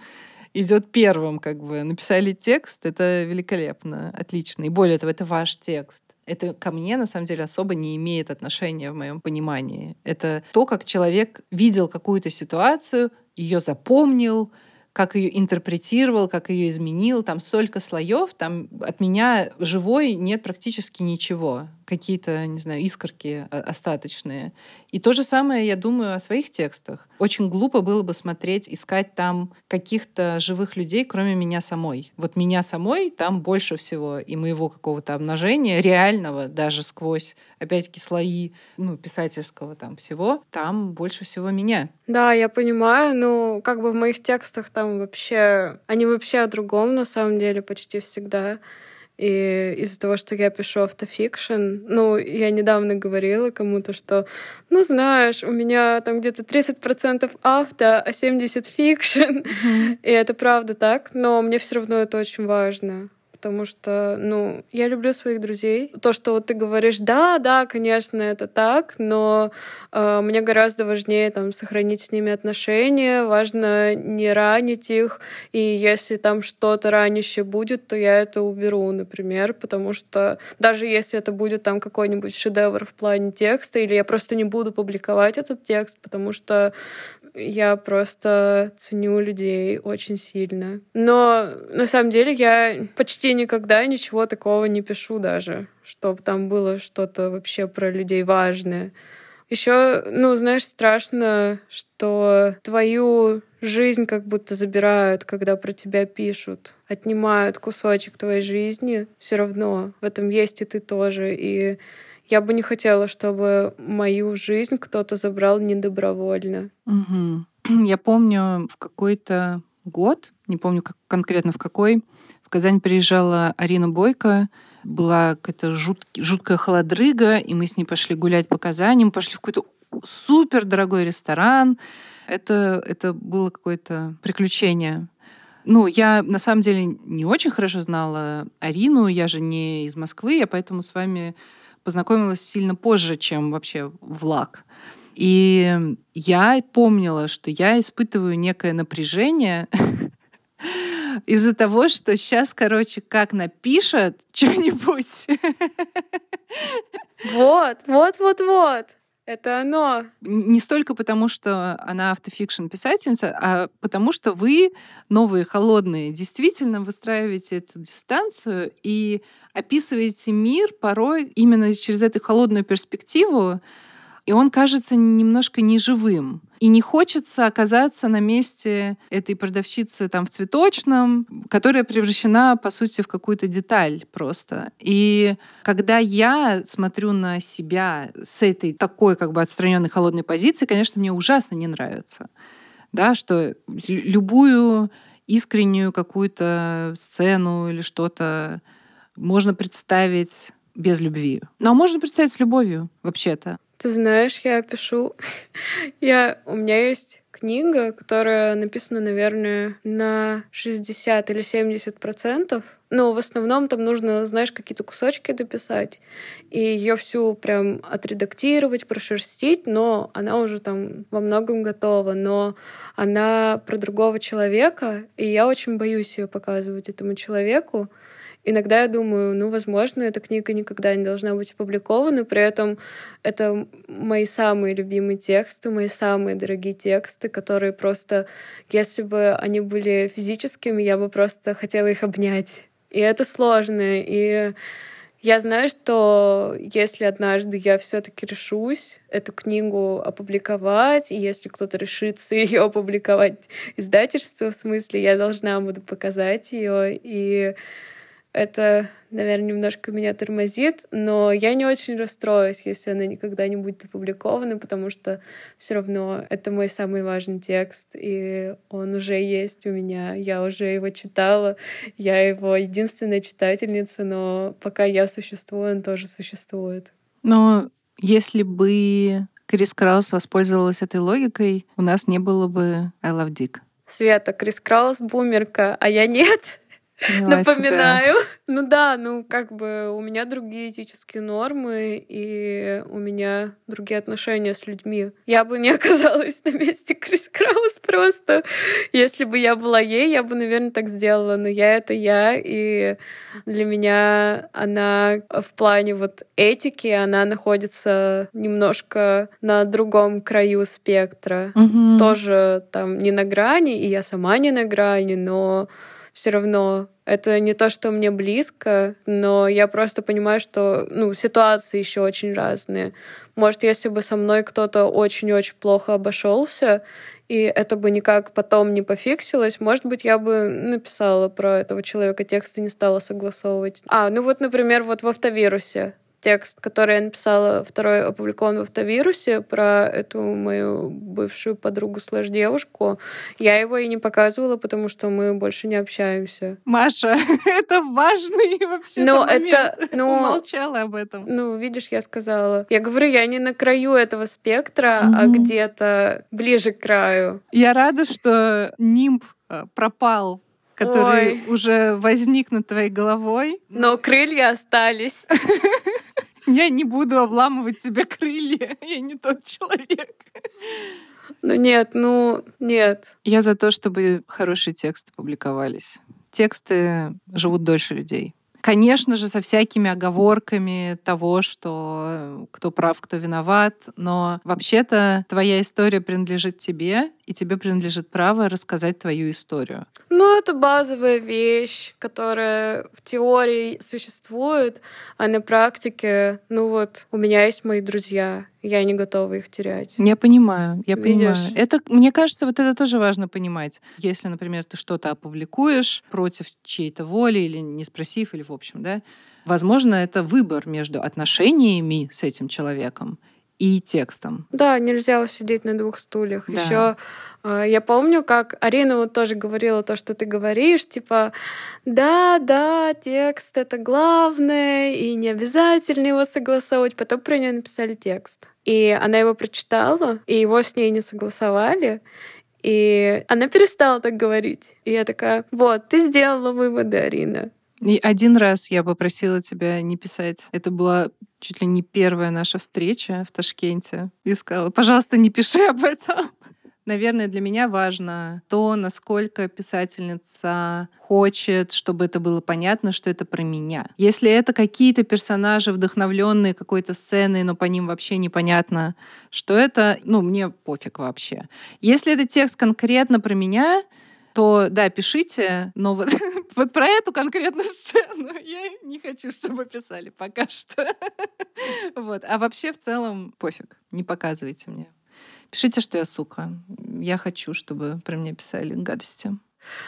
идет 0.61 0.91
первым, 0.91 1.39
как 1.39 1.63
бы. 1.63 1.83
Написали 1.83 2.33
текст, 2.33 2.87
это 2.87 3.25
великолепно, 3.25 4.11
отлично. 4.17 4.65
И 4.65 4.69
более 4.69 4.99
того, 4.99 5.11
это 5.11 5.25
ваш 5.25 5.59
текст. 5.59 6.05
Это 6.25 6.55
ко 6.55 6.73
мне, 6.73 6.97
на 6.97 7.07
самом 7.07 7.27
деле, 7.27 7.45
особо 7.45 7.75
не 7.75 7.95
имеет 7.97 8.31
отношения 8.31 8.91
в 8.91 8.95
моем 8.95 9.21
понимании. 9.21 9.97
Это 10.03 10.43
то, 10.53 10.67
как 10.67 10.85
человек 10.85 11.43
видел 11.51 11.89
какую-то 11.89 12.31
ситуацию, 12.31 13.11
ее 13.37 13.61
запомнил, 13.61 14.51
как 14.93 15.15
ее 15.15 15.39
интерпретировал, 15.39 16.27
как 16.27 16.49
ее 16.49 16.69
изменил. 16.69 17.23
Там 17.23 17.39
столько 17.39 17.79
слоев, 17.81 18.33
там 18.35 18.69
от 18.81 18.99
меня 18.99 19.53
живой 19.59 20.15
нет 20.15 20.43
практически 20.43 21.03
ничего. 21.03 21.69
Какие-то, 21.87 22.47
не 22.47 22.59
знаю, 22.59 22.83
искорки 22.83 23.47
остаточные. 23.51 24.53
И 24.91 25.01
то 25.01 25.13
же 25.13 25.23
самое 25.23 25.67
я 25.67 25.77
думаю 25.77 26.15
о 26.15 26.21
своих 26.21 26.51
текстах. 26.51 27.09
Очень 27.19 27.49
глупо 27.49 27.81
было 27.81 28.03
бы 28.03 28.13
смотреть, 28.13 28.69
искать 28.69 29.15
там 29.15 29.55
каких-то 29.69 30.39
живых 30.41 30.77
людей, 30.77 31.05
кроме 31.05 31.35
меня 31.35 31.61
самой. 31.61 32.13
Вот 32.17 32.37
меня 32.37 32.63
самой 32.63 33.11
там 33.11 33.41
больше 33.41 33.77
всего 33.77 34.19
и 34.19 34.37
моего 34.37 34.69
какого-то 34.69 35.15
обнажения, 35.15 35.81
реального, 35.81 36.49
даже 36.49 36.83
сквозь, 36.83 37.37
опять-таки, 37.59 38.01
слои 38.01 38.51
ну, 38.77 38.97
писательского 38.97 39.77
там 39.77 39.97
всего, 39.97 40.43
там 40.51 40.93
больше 40.93 41.25
всего 41.25 41.51
меня. 41.51 41.89
Да, 42.07 42.33
я 42.33 42.49
понимаю, 42.49 43.15
но 43.15 43.61
как 43.63 43.81
бы 43.81 43.93
в 43.93 43.95
моих 43.95 44.23
текстах 44.23 44.71
там 44.71 44.99
вообще... 44.99 45.81
Они 45.87 46.05
вообще 46.07 46.41
о 46.41 46.47
другом, 46.47 46.95
на 46.95 47.05
самом 47.05 47.39
деле, 47.39 47.63
почти 47.63 48.01
всегда. 48.01 48.59
И 49.19 49.75
из-за 49.79 49.99
того, 49.99 50.17
что 50.17 50.35
я 50.35 50.51
пишу 50.51 50.81
автофикшн, 50.81 51.87
ну, 51.89 52.17
я 52.19 52.51
недавно 52.51 52.95
говорила 52.95 53.51
кому-то, 53.51 53.93
что, 53.93 54.27
ну, 54.69 54.83
знаешь, 54.83 55.43
у 55.43 55.51
меня 55.51 56.01
там 56.03 56.21
где-то 56.21 56.43
30% 56.43 57.31
авто, 57.43 57.85
а 57.99 58.11
70% 58.11 58.67
фикшн. 58.67 59.21
Mm-hmm. 59.21 59.99
И 60.03 60.11
это 60.11 60.35
правда 60.35 60.75
так, 60.75 61.11
но 61.15 61.41
мне 61.41 61.59
все 61.59 61.77
равно 61.77 61.97
это 61.97 62.19
очень 62.19 62.47
важно 62.47 63.09
потому 63.47 63.65
что, 63.65 64.17
ну, 64.19 64.65
я 64.73 64.89
люблю 64.89 65.13
своих 65.13 65.41
друзей. 65.41 65.93
То, 66.03 66.13
что 66.13 66.33
вот 66.33 66.47
ты 66.47 66.55
говоришь, 66.55 66.99
да, 66.99 67.39
да, 67.39 67.65
конечно, 67.67 68.21
это 68.21 68.49
так, 68.49 68.97
но 68.99 69.53
э, 69.93 70.21
мне 70.21 70.41
гораздо 70.41 70.85
важнее 70.85 71.31
там 71.31 71.53
сохранить 71.53 72.01
с 72.01 72.11
ними 72.11 72.33
отношения, 72.33 73.23
важно 73.23 73.95
не 73.95 74.33
ранить 74.33 74.91
их, 74.91 75.21
и 75.53 75.61
если 75.61 76.17
там 76.17 76.43
что-то 76.43 76.91
ранящее 76.91 77.45
будет, 77.45 77.87
то 77.87 77.95
я 77.95 78.21
это 78.21 78.43
уберу, 78.43 78.91
например, 78.91 79.55
потому 79.55 79.93
что 79.93 80.39
даже 80.59 80.89
если 80.89 81.21
это 81.21 81.31
будет 81.31 81.63
там 81.63 81.79
какой-нибудь 81.79 82.35
шедевр 82.35 82.85
в 82.85 82.95
плане 82.95 83.31
текста, 83.31 83.79
или 83.79 83.95
я 83.95 84.03
просто 84.03 84.35
не 84.35 84.43
буду 84.43 84.73
публиковать 84.73 85.39
этот 85.39 85.63
текст, 85.63 86.01
потому 86.03 86.33
что 86.33 86.73
я 87.37 87.77
просто 87.77 88.73
ценю 88.77 89.21
людей 89.21 89.79
очень 89.79 90.17
сильно. 90.17 90.81
Но 90.95 91.51
на 91.71 91.87
самом 91.87 92.11
деле 92.11 92.33
я 92.33 92.87
почти 92.97 93.35
никогда 93.35 93.85
ничего 93.87 94.27
такого 94.27 94.65
не 94.65 94.83
пишу 94.83 95.19
даже, 95.19 95.69
чтобы 95.83 96.23
там 96.23 96.49
было 96.49 96.79
что-то 96.79 97.31
вообще 97.31 97.67
про 97.67 97.91
людей 97.91 98.23
важное. 98.23 98.93
Еще, 99.49 100.03
ну, 100.07 100.35
знаешь, 100.35 100.65
страшно, 100.65 101.61
что 101.69 102.57
твою 102.63 103.43
жизнь 103.61 104.05
как 104.07 104.27
будто 104.27 104.57
забирают, 104.57 105.25
когда 105.25 105.57
про 105.57 105.73
тебя 105.73 106.05
пишут, 106.05 106.75
отнимают 106.89 107.59
кусочек 107.59 108.17
твоей 108.19 108.41
жизни. 108.41 109.07
Все 109.19 109.37
равно 109.37 109.93
в 110.01 110.05
этом 110.05 110.31
есть 110.31 110.63
и 110.63 110.65
ты 110.65 110.81
тоже. 110.81 111.35
И 111.35 111.79
я 112.29 112.41
бы 112.41 112.53
не 112.53 112.63
хотела, 112.63 113.09
чтобы 113.09 113.75
мою 113.79 114.37
жизнь 114.37 114.79
кто-то 114.79 115.17
забрал 115.17 115.61
недобровольно. 115.61 116.71
Угу. 116.87 117.47
Я 117.85 117.97
помню 117.97 118.69
в 118.71 118.77
какой-то 118.79 119.63
год, 119.85 120.33
не 120.47 120.57
помню 120.57 120.83
как, 120.83 120.97
конкретно 121.07 121.53
в 121.53 121.59
какой, 121.59 122.05
в 122.43 122.49
Казань 122.49 122.81
приезжала 122.81 123.55
Арина 123.57 123.89
Бойко, 123.89 124.49
была 124.85 125.35
какая-то 125.35 125.75
жут, 125.75 126.07
жуткая 126.17 126.57
холодрыга, 126.57 127.39
и 127.39 127.55
мы 127.55 127.67
с 127.67 127.77
ней 127.77 127.85
пошли 127.85 128.15
гулять 128.15 128.49
по 128.49 128.59
Казани, 128.59 129.05
мы 129.05 129.11
пошли 129.11 129.35
в 129.35 129.41
какой-то 129.41 129.65
супер 130.05 130.65
дорогой 130.65 131.05
ресторан. 131.05 131.79
Это, 132.29 132.83
это 132.87 133.13
было 133.13 133.51
какое-то 133.51 134.17
приключение. 134.23 135.09
Ну, 135.65 135.89
я 135.89 136.23
на 136.23 136.39
самом 136.39 136.63
деле 136.63 136.85
не 136.87 137.25
очень 137.25 137.51
хорошо 137.51 137.81
знала 137.81 138.47
Арину, 138.61 139.09
я 139.09 139.27
же 139.27 139.41
не 139.41 139.87
из 139.87 139.97
Москвы, 139.97 140.35
я 140.35 140.47
поэтому 140.47 140.83
с 140.83 140.95
вами 140.95 141.35
познакомилась 141.87 142.41
сильно 142.41 142.75
позже, 142.75 143.17
чем 143.17 143.53
вообще 143.53 143.93
влаг. 144.01 144.65
И 145.15 145.73
я 146.15 146.61
помнила, 146.73 147.29
что 147.29 147.49
я 147.49 147.79
испытываю 147.79 148.37
некое 148.37 148.73
напряжение 148.73 149.69
из-за 151.27 151.55
того, 151.55 151.89
что 151.89 152.17
сейчас, 152.17 152.55
короче, 152.55 153.01
как 153.01 153.33
напишет 153.33 154.21
что-нибудь. 154.33 155.29
Вот, 157.33 157.79
вот, 157.87 158.19
вот, 158.19 158.41
вот. 158.41 158.87
Это 159.27 159.61
оно. 159.61 160.05
Не 160.21 160.61
столько 160.61 160.95
потому, 160.95 161.27
что 161.27 161.77
она 161.81 162.13
автофикшн 162.13 162.69
писательница, 162.69 163.37
а 163.43 163.69
потому 163.81 164.13
что 164.13 164.33
вы, 164.33 164.71
новые 165.09 165.45
холодные, 165.45 166.13
действительно 166.13 166.81
выстраиваете 166.81 167.57
эту 167.57 167.81
дистанцию 167.81 168.71
и 168.85 169.23
описываете 169.53 170.31
мир 170.31 170.73
порой 170.81 171.25
именно 171.35 171.75
через 171.75 172.03
эту 172.03 172.23
холодную 172.23 172.65
перспективу, 172.65 173.61
и 174.27 174.33
он 174.33 174.51
кажется 174.51 174.97
немножко 174.97 175.63
неживым. 175.63 176.43
И 176.59 176.69
не 176.69 176.81
хочется 176.81 177.47
оказаться 177.47 178.09
на 178.09 178.19
месте 178.19 178.99
этой 179.09 179.37
продавщицы 179.37 180.09
там 180.09 180.27
в 180.27 180.31
цветочном, 180.31 181.27
которая 181.49 181.85
превращена, 181.85 182.57
по 182.57 182.71
сути, 182.71 183.03
в 183.03 183.09
какую-то 183.09 183.47
деталь 183.47 184.05
просто. 184.11 184.73
И 184.81 185.37
когда 185.63 185.99
я 185.99 186.63
смотрю 186.65 187.13
на 187.13 187.41
себя 187.41 188.11
с 188.21 188.43
этой 188.43 188.73
такой 188.73 189.17
как 189.17 189.33
бы 189.33 189.43
отстраненной 189.43 189.91
холодной 189.91 190.25
позиции, 190.25 190.67
конечно, 190.67 190.99
мне 190.99 191.13
ужасно 191.13 191.55
не 191.55 191.69
нравится. 191.69 192.29
Да, 192.93 193.15
что 193.15 193.55
любую 193.87 194.91
искреннюю 195.27 195.93
какую-то 195.93 196.95
сцену 196.97 197.69
или 197.69 197.83
что-то 197.83 198.61
можно 199.15 199.55
представить 199.55 200.53
без 200.75 201.01
любви. 201.01 201.43
Но 201.59 201.75
можно 201.75 202.01
представить 202.01 202.33
с 202.33 202.41
любовью, 202.41 202.91
вообще-то. 203.03 203.59
Ты 203.79 203.93
знаешь, 203.93 204.41
я 204.45 204.63
пишу... 204.63 205.15
я... 206.01 206.39
У 206.47 206.57
меня 206.57 206.89
есть 206.89 207.23
книга, 207.31 207.93
которая 207.93 208.55
написана, 208.55 209.01
наверное, 209.01 209.77
на 209.85 210.45
60 210.51 211.29
или 211.31 211.41
70 211.43 212.01
процентов. 212.01 212.65
Но 212.89 213.13
в 213.13 213.19
основном 213.19 213.69
там 213.69 213.85
нужно, 213.85 214.25
знаешь, 214.25 214.53
какие-то 214.53 214.85
кусочки 214.85 215.33
дописать 215.33 216.01
и 216.51 216.61
ее 216.61 216.97
всю 216.97 217.35
прям 217.35 217.83
отредактировать, 217.83 218.87
прошерстить, 218.87 219.67
но 219.67 220.11
она 220.15 220.39
уже 220.39 220.61
там 220.61 221.05
во 221.11 221.21
многом 221.21 221.63
готова. 221.63 222.15
Но 222.15 222.55
она 222.95 223.61
про 223.67 223.77
другого 223.77 224.19
человека, 224.19 225.05
и 225.19 225.27
я 225.27 225.47
очень 225.47 225.77
боюсь 225.77 226.17
ее 226.17 226.29
показывать 226.29 226.89
этому 226.89 227.15
человеку. 227.15 227.91
Иногда 228.49 228.83
я 228.83 228.89
думаю, 228.89 229.35
ну, 229.35 229.49
возможно, 229.49 230.05
эта 230.05 230.21
книга 230.21 230.53
никогда 230.53 230.95
не 230.95 231.05
должна 231.05 231.35
быть 231.35 231.51
опубликована, 231.51 232.25
при 232.25 232.41
этом 232.41 232.79
это 233.25 233.67
мои 233.89 234.25
самые 234.25 234.73
любимые 234.73 235.19
тексты, 235.19 235.69
мои 235.71 235.89
самые 235.89 236.37
дорогие 236.37 236.73
тексты, 236.73 237.29
которые 237.29 237.73
просто, 237.73 238.29
если 238.71 239.03
бы 239.03 239.35
они 239.35 239.59
были 239.59 240.09
физическими, 240.15 240.81
я 240.81 240.97
бы 240.97 241.09
просто 241.09 241.55
хотела 241.55 241.89
их 241.89 242.05
обнять. 242.05 242.69
И 242.91 243.01
это 243.01 243.25
сложно, 243.25 244.01
и 244.01 244.53
я 245.23 245.41
знаю, 245.41 245.69
что 245.69 246.55
если 246.57 247.05
однажды 247.05 247.57
я 247.57 247.79
все-таки 247.79 248.27
решусь 248.27 249.01
эту 249.09 249.33
книгу 249.33 250.01
опубликовать, 250.05 251.11
и 251.11 251.17
если 251.17 251.49
кто-то 251.49 251.79
решится 251.79 252.35
ее 252.37 252.61
опубликовать 252.61 253.49
издательство, 253.77 254.51
в 254.51 254.55
смысле, 254.55 255.03
я 255.03 255.17
должна 255.17 255.61
буду 255.61 255.81
показать 255.81 256.53
ее 256.53 256.97
и 257.03 257.57
это, 258.37 258.91
наверное, 259.11 259.47
немножко 259.47 259.93
меня 259.93 260.13
тормозит, 260.13 260.85
но 260.91 261.33
я 261.33 261.55
не 261.55 261.65
очень 261.65 261.97
расстроюсь, 261.97 262.67
если 262.67 262.91
она 262.91 263.07
никогда 263.07 263.49
не 263.49 263.57
будет 263.57 263.87
опубликована, 263.87 264.59
потому 264.59 264.91
что 264.91 265.23
все 265.57 265.75
равно 265.75 266.23
это 266.29 266.51
мой 266.51 266.69
самый 266.69 267.03
важный 267.03 267.41
текст, 267.41 267.97
и 267.99 268.55
он 268.69 268.95
уже 268.95 269.15
есть 269.15 269.65
у 269.67 269.71
меня, 269.71 270.15
я 270.15 270.43
уже 270.43 270.67
его 270.67 270.91
читала, 270.91 271.57
я 271.97 272.29
его 272.29 272.55
единственная 272.57 273.23
читательница, 273.23 274.05
но 274.05 274.55
пока 274.61 274.85
я 274.85 275.07
существую, 275.07 275.77
он 275.77 275.83
тоже 275.83 276.07
существует. 276.07 276.93
Но 277.23 277.71
если 277.99 278.43
бы 278.43 279.27
Крис 279.47 279.73
Краус 279.73 280.13
воспользовалась 280.13 280.83
этой 280.83 281.01
логикой, 281.01 281.67
у 281.79 281.83
нас 281.83 282.07
не 282.07 282.19
было 282.19 282.49
бы 282.49 282.93
I 283.01 283.13
Love 283.13 283.31
Dick. 283.31 283.57
Света, 283.87 284.35
Крис 284.35 284.61
Краус 284.61 285.01
бумерка, 285.01 285.75
а 285.81 285.89
я 285.89 286.07
нет. 286.07 286.61
Напоминаю. 287.21 288.17
Ну 288.47 288.67
да, 288.67 288.97
ну 288.97 289.25
как 289.25 289.53
бы 289.53 289.91
у 289.91 290.01
меня 290.01 290.25
другие 290.25 290.71
этические 290.71 291.23
нормы, 291.23 292.05
и 292.09 292.83
у 292.89 292.99
меня 292.99 293.53
другие 293.67 293.99
отношения 293.99 294.55
с 294.55 294.67
людьми. 294.67 295.11
Я 295.27 295.45
бы 295.45 295.59
не 295.59 295.71
оказалась 295.75 296.43
на 296.45 296.51
месте 296.51 296.95
Крис 296.95 297.29
Краус 297.29 297.79
просто. 297.85 298.43
Если 298.93 299.25
бы 299.25 299.39
я 299.39 299.57
была 299.57 299.81
ей, 299.81 300.11
я 300.11 300.23
бы, 300.23 300.35
наверное, 300.37 300.71
так 300.71 300.89
сделала. 300.89 301.37
Но 301.37 301.49
я— 301.49 301.75
это 301.77 301.93
я, 301.93 302.35
и 302.37 302.97
для 303.45 303.65
меня 303.65 304.49
она 304.53 305.17
в 305.29 305.53
плане 305.55 305.95
вот 305.95 306.23
этики, 306.37 306.89
она 306.89 307.25
находится 307.25 308.29
немножко 308.33 309.29
на 309.41 309.65
другом 309.65 310.21
краю 310.21 310.65
спектра. 310.65 311.53
Мгм. 311.55 311.99
Тоже 311.99 312.65
там 312.71 312.99
не 312.99 313.11
на 313.11 313.25
грани, 313.25 313.79
и 313.79 313.87
я 313.87 314.03
сама 314.03 314.39
не 314.39 314.51
на 314.51 314.65
грани, 314.65 315.15
но 315.15 315.69
все 316.17 316.31
равно 316.31 316.89
это 317.05 317.39
не 317.41 317.53
то, 317.53 317.69
что 317.69 317.91
мне 317.91 318.11
близко, 318.11 318.95
но 319.05 319.49
я 319.49 319.69
просто 319.69 320.01
понимаю, 320.01 320.41
что 320.41 320.89
ну, 320.91 321.13
ситуации 321.13 321.79
еще 321.79 322.01
очень 322.01 322.33
разные. 322.33 322.95
Может, 323.35 323.65
если 323.65 323.91
бы 323.91 324.01
со 324.01 324.17
мной 324.17 324.43
кто-то 324.43 324.87
очень-очень 324.87 325.57
плохо 325.61 325.93
обошелся, 325.93 326.83
и 327.29 327.41
это 327.41 327.77
бы 327.77 327.91
никак 327.91 328.33
потом 328.33 328.73
не 328.73 328.81
пофиксилось, 328.81 329.61
может 329.61 329.85
быть, 329.85 330.07
я 330.07 330.17
бы 330.17 330.49
написала 330.49 331.29
про 331.29 331.59
этого 331.59 331.83
человека 331.83 332.25
текст 332.25 332.57
и 332.57 332.63
не 332.63 332.71
стала 332.71 332.99
согласовывать. 332.99 333.83
А, 333.87 334.09
ну 334.09 334.23
вот, 334.23 334.41
например, 334.41 334.85
вот 334.85 335.03
в 335.03 335.09
автовирусе 335.09 335.97
текст, 336.27 336.61
который 336.61 336.97
я 336.97 337.01
написала, 337.03 337.63
второй 337.63 338.03
опубликован 338.03 338.59
в 338.59 338.63
автовирусе 338.63 339.43
про 339.43 339.87
эту 339.87 340.21
мою 340.21 340.91
бывшую 340.91 341.55
подругу 341.55 342.01
слэш 342.01 342.31
девушку. 342.31 342.99
Я 343.39 343.61
его 343.61 343.77
и 343.77 343.87
не 343.87 343.97
показывала, 343.97 344.57
потому 344.57 344.89
что 344.89 345.09
мы 345.09 345.35
больше 345.35 345.69
не 345.69 345.77
общаемся. 345.77 346.57
Маша, 346.65 347.17
это 347.47 347.81
важный 347.83 348.59
вообще 348.67 349.05
Но 349.05 349.25
момент. 349.25 349.53
это, 349.53 349.77
ну, 349.93 350.09
Умолчала 350.19 350.81
об 350.81 350.97
этом. 350.97 351.27
ну, 351.29 351.57
видишь, 351.57 351.89
я 351.93 352.01
сказала. 352.01 352.67
Я 352.71 352.81
говорю, 352.81 353.07
я 353.07 353.25
не 353.27 353.39
на 353.39 353.55
краю 353.55 353.93
этого 353.95 354.25
спектра, 354.25 355.03
а 355.03 355.27
Мгм. 355.29 355.45
где-то 355.45 356.25
ближе 356.33 356.73
к 356.73 356.81
краю. 356.81 357.41
Я 357.53 357.73
рада, 357.73 358.05
что 358.05 358.75
нимб 358.79 359.23
э, 359.49 359.63
пропал, 359.77 360.41
который 360.75 361.29
Ой. 361.29 361.45
уже 361.49 361.97
возник 361.97 362.51
над 362.51 362.67
твоей 362.67 362.91
головой. 362.91 363.61
Но 363.71 363.97
крылья 363.97 364.51
остались. 364.51 365.27
Я 366.47 366.69
не 366.69 366.85
буду 366.85 367.19
обламывать 367.19 367.81
тебе 367.81 368.05
крылья. 368.05 368.77
Я 368.83 369.01
не 369.01 369.17
тот 369.17 369.45
человек. 369.45 370.15
Ну 371.43 371.55
нет, 371.55 371.91
ну 371.95 372.45
нет. 372.61 373.17
Я 373.25 373.43
за 373.43 373.57
то, 373.57 373.71
чтобы 373.71 374.23
хорошие 374.27 374.75
тексты 374.75 375.13
публиковались. 375.15 375.99
Тексты 376.31 377.15
живут 377.33 377.65
дольше 377.65 377.95
людей. 377.95 378.35
Конечно 378.67 379.15
же, 379.15 379.29
со 379.29 379.41
всякими 379.41 379.89
оговорками 379.89 380.99
того, 381.05 381.41
что 381.41 382.07
э, 382.09 382.47
кто 382.51 382.73
прав, 382.73 383.01
кто 383.01 383.17
виноват, 383.17 383.89
но 383.97 384.41
вообще-то 384.43 385.25
твоя 385.29 385.61
история 385.61 386.01
принадлежит 386.01 386.59
тебе, 386.59 387.13
и 387.27 387.35
тебе 387.35 387.57
принадлежит 387.57 388.09
право 388.09 388.49
рассказать 388.49 388.99
твою 388.99 389.31
историю. 389.31 389.87
Ну, 390.11 390.39
это 390.39 390.55
базовая 390.55 391.19
вещь, 391.19 391.95
которая 391.99 392.89
в 392.93 393.03
теории 393.03 393.79
существует, 393.81 394.81
а 395.17 395.27
на 395.27 395.41
практике, 395.41 396.41
ну 396.49 396.69
вот, 396.69 397.09
у 397.11 397.17
меня 397.17 397.45
есть 397.45 397.65
мои 397.65 397.81
друзья, 397.81 398.47
я 398.63 398.83
не 398.85 398.95
готова 398.95 399.35
их 399.35 399.49
терять. 399.51 399.97
Я 399.99 400.17
понимаю, 400.17 400.83
я 400.87 400.97
понимаю. 400.97 401.35
Видишь? 401.35 401.53
Это, 401.57 401.81
мне 401.87 402.13
кажется, 402.13 402.47
вот 402.47 402.59
это 402.59 402.75
тоже 402.75 402.99
важно 402.99 403.29
понимать. 403.29 403.81
Если, 403.99 404.29
например, 404.29 404.65
ты 404.65 404.77
что-то 404.77 405.11
опубликуешь 405.11 406.05
против 406.11 406.47
чьей-то 406.63 407.05
воли 407.05 407.41
или 407.41 407.59
не 407.59 407.85
спросив, 407.85 408.35
или 408.35 408.43
в 408.43 408.53
общем, 408.53 408.83
да, 408.83 409.03
возможно, 409.45 409.97
это 409.97 410.23
выбор 410.23 410.69
между 410.69 411.03
отношениями 411.03 412.09
с 412.13 412.23
этим 412.23 412.49
человеком 412.49 413.19
и 413.59 413.81
текстом. 413.81 414.47
Да, 414.53 414.79
нельзя 414.79 415.21
усидеть 415.21 415.65
на 415.65 415.77
двух 415.77 415.99
стульях. 415.99 416.47
Да. 416.49 416.61
Еще 416.61 416.97
я 417.45 417.81
помню, 417.81 418.25
как 418.25 418.57
Арина 418.61 418.97
вот 418.97 419.13
тоже 419.13 419.37
говорила 419.37 419.85
то, 419.85 419.95
что 419.95 420.15
ты 420.15 420.25
говоришь, 420.25 420.89
типа, 420.89 421.33
да, 421.85 422.41
да, 422.41 422.93
текст 422.93 423.57
это 423.57 423.79
главное, 423.79 424.93
и 424.93 425.15
не 425.15 425.29
обязательно 425.29 426.09
его 426.09 426.25
согласовывать. 426.25 426.97
Потом 426.97 427.21
про 427.21 427.39
нее 427.39 427.53
написали 427.53 427.95
текст. 427.95 428.51
И 428.65 428.91
она 428.91 429.19
его 429.19 429.35
прочитала, 429.35 430.19
и 430.27 430.41
его 430.41 430.61
с 430.61 430.75
ней 430.75 430.91
не 430.91 431.01
согласовали. 431.01 432.01
И 432.63 433.25
она 433.29 433.47
перестала 433.47 434.01
так 434.01 434.17
говорить. 434.17 434.75
И 434.85 434.91
я 434.91 435.05
такая, 435.05 435.45
вот, 435.53 435.89
ты 435.89 436.01
сделала 436.01 436.53
выводы, 436.53 436.97
Арина. 436.97 437.53
И 437.81 438.01
один 438.03 438.37
раз 438.37 438.71
я 438.73 438.83
попросила 438.83 439.41
тебя 439.41 439.81
не 439.83 439.97
писать. 439.97 440.47
Это 440.51 440.73
была 440.73 441.11
чуть 441.41 441.61
ли 441.61 441.67
не 441.67 441.83
первая 441.83 442.31
наша 442.31 442.59
встреча 442.59 443.25
в 443.27 443.33
Ташкенте. 443.33 444.11
И 444.25 444.35
сказала, 444.35 444.71
пожалуйста, 444.71 445.17
не 445.17 445.31
пиши 445.31 445.67
об 445.67 445.85
этом. 445.85 446.31
Наверное, 446.87 447.27
для 447.27 447.41
меня 447.41 447.69
важно 447.69 448.43
то, 448.49 448.77
насколько 448.77 449.49
писательница 449.49 450.89
хочет, 450.99 451.73
чтобы 451.73 452.05
это 452.05 452.21
было 452.21 452.41
понятно, 452.41 452.93
что 452.93 453.11
это 453.11 453.25
про 453.25 453.43
меня. 453.43 453.91
Если 453.97 454.31
это 454.31 454.53
какие-то 454.53 455.03
персонажи, 455.03 455.73
вдохновленные 455.73 456.55
какой-то 456.55 456.95
сценой, 456.95 457.43
но 457.43 457.57
по 457.57 457.65
ним 457.65 457.89
вообще 457.89 458.19
непонятно, 458.19 458.95
что 459.31 459.55
это, 459.55 459.99
ну, 460.05 460.23
мне 460.23 460.49
пофиг 460.49 461.01
вообще. 461.01 461.49
Если 461.81 462.15
это 462.15 462.25
текст 462.25 462.55
конкретно 462.55 463.19
про 463.19 463.35
меня, 463.35 463.83
то 464.37 464.69
да, 464.69 464.91
пишите, 464.91 465.73
но 465.75 465.95
вот, 465.95 466.09
вот 466.57 466.71
про 466.71 466.87
эту 466.87 467.11
конкретную 467.11 467.67
сцену 467.67 468.37
я 468.45 468.69
не 468.83 469.01
хочу, 469.01 469.33
чтобы 469.33 469.65
писали 469.65 470.11
пока 470.11 470.47
что. 470.49 470.87
Вот. 471.97 472.23
А 472.29 472.37
вообще 472.37 472.71
в 472.75 472.79
целом 472.79 473.33
пофиг, 473.39 473.79
не 473.91 474.05
показывайте 474.05 474.71
мне. 474.71 474.93
Пишите, 475.51 475.81
что 475.81 475.97
я 475.97 476.05
сука. 476.05 476.51
Я 477.01 477.17
хочу, 477.17 477.55
чтобы 477.55 477.99
про 478.05 478.17
меня 478.17 478.35
писали 478.35 478.75
гадости. 478.75 479.31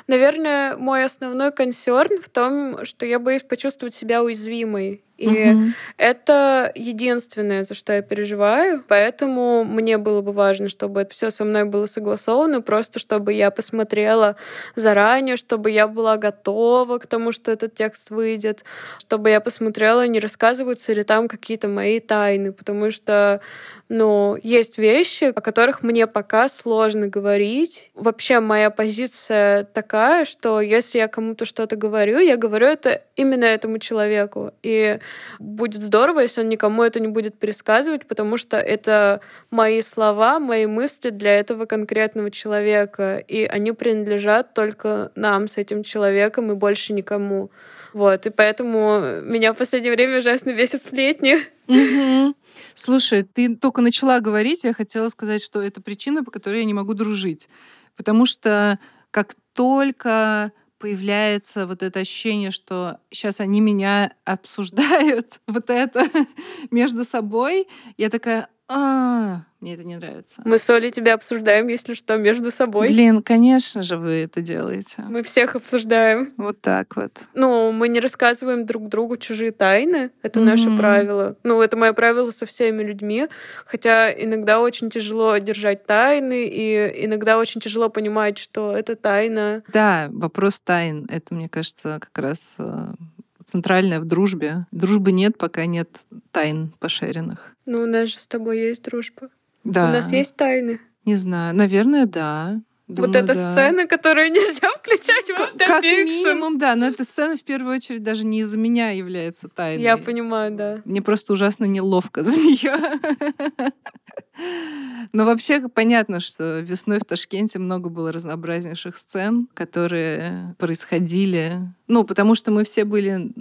Наверное, 0.06 0.78
мой 0.78 1.04
основной 1.04 1.52
консерн 1.52 2.22
в 2.22 2.30
том, 2.30 2.86
что 2.86 3.04
я 3.04 3.18
боюсь 3.18 3.42
почувствовать 3.42 3.92
себя 3.92 4.22
уязвимой. 4.22 5.04
И 5.18 5.52
Мгм. 5.52 5.76
это 5.96 6.70
единственное, 6.74 7.64
за 7.64 7.74
что 7.74 7.92
я 7.92 8.02
переживаю. 8.02 8.84
Поэтому 8.88 9.64
мне 9.64 9.98
было 9.98 10.20
бы 10.22 10.32
важно, 10.32 10.68
чтобы 10.68 11.00
это 11.02 11.12
все 11.12 11.30
со 11.30 11.44
мной 11.44 11.64
было 11.64 11.86
согласовано, 11.86 12.62
просто 12.62 12.98
чтобы 13.00 13.32
я 13.32 13.50
посмотрела 13.50 14.36
заранее, 14.76 15.36
чтобы 15.36 15.70
я 15.72 15.88
была 15.88 16.16
готова 16.16 16.98
к 16.98 17.06
тому, 17.06 17.32
что 17.32 17.50
этот 17.50 17.74
текст 17.74 18.10
выйдет, 18.10 18.64
чтобы 19.00 19.30
я 19.30 19.40
посмотрела, 19.40 20.06
не 20.06 20.20
рассказываются 20.20 20.92
ли 20.92 21.02
там 21.02 21.28
какие-то 21.28 21.68
мои 21.68 22.00
тайны, 22.00 22.52
потому 22.52 22.90
что, 22.92 23.40
ну, 23.88 24.36
есть 24.42 24.78
вещи, 24.78 25.24
о 25.24 25.40
которых 25.40 25.82
мне 25.82 26.06
пока 26.06 26.48
сложно 26.48 27.08
говорить. 27.08 27.90
Вообще 27.94 28.40
моя 28.40 28.70
позиция 28.70 29.64
такая, 29.64 30.24
что 30.24 30.60
если 30.60 30.98
я 30.98 31.08
кому-то 31.08 31.44
что-то 31.44 31.76
говорю, 31.76 32.18
я 32.20 32.36
говорю 32.36 32.66
это 32.66 33.02
именно 33.16 33.44
этому 33.44 33.78
человеку. 33.78 34.52
И 34.62 34.98
будет 35.38 35.82
здорово, 35.82 36.20
если 36.20 36.42
он 36.42 36.48
никому 36.48 36.82
это 36.82 37.00
не 37.00 37.08
будет 37.08 37.38
пересказывать, 37.38 38.06
потому 38.06 38.36
что 38.36 38.56
это 38.56 39.20
мои 39.50 39.80
слова, 39.80 40.38
мои 40.38 40.66
мысли 40.66 41.10
для 41.10 41.38
этого 41.38 41.66
конкретного 41.66 42.30
человека, 42.30 43.18
и 43.18 43.44
они 43.44 43.72
принадлежат 43.72 44.54
только 44.54 45.12
нам 45.14 45.48
с 45.48 45.58
этим 45.58 45.82
человеком 45.82 46.50
и 46.52 46.54
больше 46.54 46.92
никому. 46.92 47.50
Вот, 47.92 48.26
и 48.26 48.30
поэтому 48.30 49.20
меня 49.22 49.52
в 49.52 49.56
последнее 49.56 49.92
время 49.92 50.18
ужасно 50.18 50.52
бесит 50.52 50.82
сплетни. 50.82 51.38
Слушай, 52.74 53.22
ты 53.22 53.56
только 53.56 53.80
начала 53.80 54.20
говорить, 54.20 54.64
я 54.64 54.72
хотела 54.72 55.08
сказать, 55.08 55.42
что 55.42 55.62
это 55.62 55.80
причина, 55.80 56.22
по 56.22 56.30
которой 56.30 56.60
я 56.60 56.64
не 56.64 56.74
могу 56.74 56.94
дружить. 56.94 57.48
Потому 57.96 58.26
что 58.26 58.78
как 59.10 59.34
только 59.54 60.52
появляется 60.78 61.66
вот 61.66 61.82
это 61.82 62.00
ощущение, 62.00 62.50
что 62.50 63.00
сейчас 63.10 63.40
они 63.40 63.60
меня 63.60 64.12
обсуждают, 64.24 65.40
вот 65.46 65.70
это 65.70 66.04
между 66.70 67.04
собой, 67.04 67.68
я 67.96 68.08
такая, 68.10 68.48
а, 68.68 69.40
мне 69.60 69.74
это 69.74 69.84
не 69.84 69.96
нравится. 69.96 70.42
Мы 70.44 70.58
с 70.58 70.68
Олей 70.70 70.90
тебя 70.90 71.14
обсуждаем, 71.14 71.68
если 71.68 71.94
что, 71.94 72.16
между 72.16 72.50
собой. 72.50 72.88
Блин, 72.88 73.22
конечно 73.22 73.82
же 73.82 73.96
вы 73.96 74.10
это 74.24 74.40
делаете. 74.40 75.02
Мы 75.08 75.22
всех 75.22 75.56
обсуждаем. 75.56 76.32
Вот 76.36 76.60
так 76.60 76.94
вот. 76.94 77.12
Ну, 77.34 77.72
мы 77.72 77.88
не 77.88 77.98
рассказываем 77.98 78.66
друг 78.66 78.88
другу 78.88 79.16
чужие 79.16 79.50
тайны. 79.50 80.10
Это 80.22 80.40
наше 80.40 80.68
Мгм. 80.68 80.78
правило. 80.78 81.36
Ну, 81.42 81.60
это 81.62 81.76
мое 81.76 81.92
правило 81.92 82.30
со 82.30 82.46
всеми 82.46 82.82
людьми. 82.82 83.28
Хотя 83.66 84.12
иногда 84.12 84.60
очень 84.60 84.90
тяжело 84.90 85.36
держать 85.38 85.86
тайны, 85.86 86.46
и 86.46 87.04
иногда 87.06 87.38
очень 87.38 87.60
тяжело 87.60 87.88
понимать, 87.88 88.38
что 88.38 88.76
это 88.76 88.94
тайна. 88.96 89.62
Да, 89.72 90.08
вопрос 90.12 90.60
тайн. 90.60 91.06
Это, 91.10 91.34
мне 91.34 91.48
кажется, 91.48 91.98
как 92.00 92.16
раз 92.18 92.54
э, 92.58 92.88
центральное 93.48 94.00
в 94.00 94.04
дружбе. 94.04 94.66
Дружбы 94.70 95.10
нет, 95.10 95.38
пока 95.38 95.66
нет 95.66 95.88
тайн 96.30 96.72
пошеренных. 96.78 97.56
Ну, 97.66 97.82
у 97.82 97.86
нас 97.86 98.10
же 98.10 98.18
с 98.18 98.26
тобой 98.26 98.58
есть 98.60 98.82
дружба. 98.82 99.30
Да. 99.64 99.88
У 99.88 99.92
нас 99.92 100.12
есть 100.12 100.36
тайны. 100.36 100.80
Не 101.04 101.16
знаю. 101.16 101.56
Наверное, 101.56 102.06
да. 102.06 102.60
Думаю, 102.88 103.08
вот 103.08 103.16
эта 103.16 103.34
да. 103.34 103.52
сцена, 103.52 103.86
которую 103.86 104.30
нельзя 104.32 104.68
включать 104.70 105.26
в 105.26 105.32
автофикшн. 105.32 105.66
Как 105.66 105.82
минимум, 105.82 106.58
да. 106.58 106.74
Но 106.74 106.86
эта 106.86 107.04
сцена 107.04 107.36
в 107.36 107.44
первую 107.44 107.76
очередь 107.76 108.02
даже 108.02 108.24
не 108.24 108.40
из-за 108.40 108.56
меня 108.56 108.90
является 108.90 109.48
тайной. 109.48 109.82
Я 109.82 109.98
понимаю, 109.98 110.56
да. 110.56 110.80
Мне 110.86 111.02
просто 111.02 111.34
ужасно 111.34 111.66
неловко 111.66 112.22
за 112.24 112.32
нее. 112.32 112.76
Но 115.12 115.26
вообще 115.26 115.68
понятно, 115.68 116.20
что 116.20 116.60
весной 116.60 116.98
в 116.98 117.04
Ташкенте 117.04 117.58
много 117.58 117.90
было 117.90 118.10
разнообразнейших 118.10 118.96
сцен, 118.96 119.48
которые 119.52 120.54
происходили. 120.58 121.58
Ну, 121.88 122.04
потому 122.04 122.34
что 122.34 122.50
мы 122.50 122.64
все 122.64 122.84
были 122.84 123.32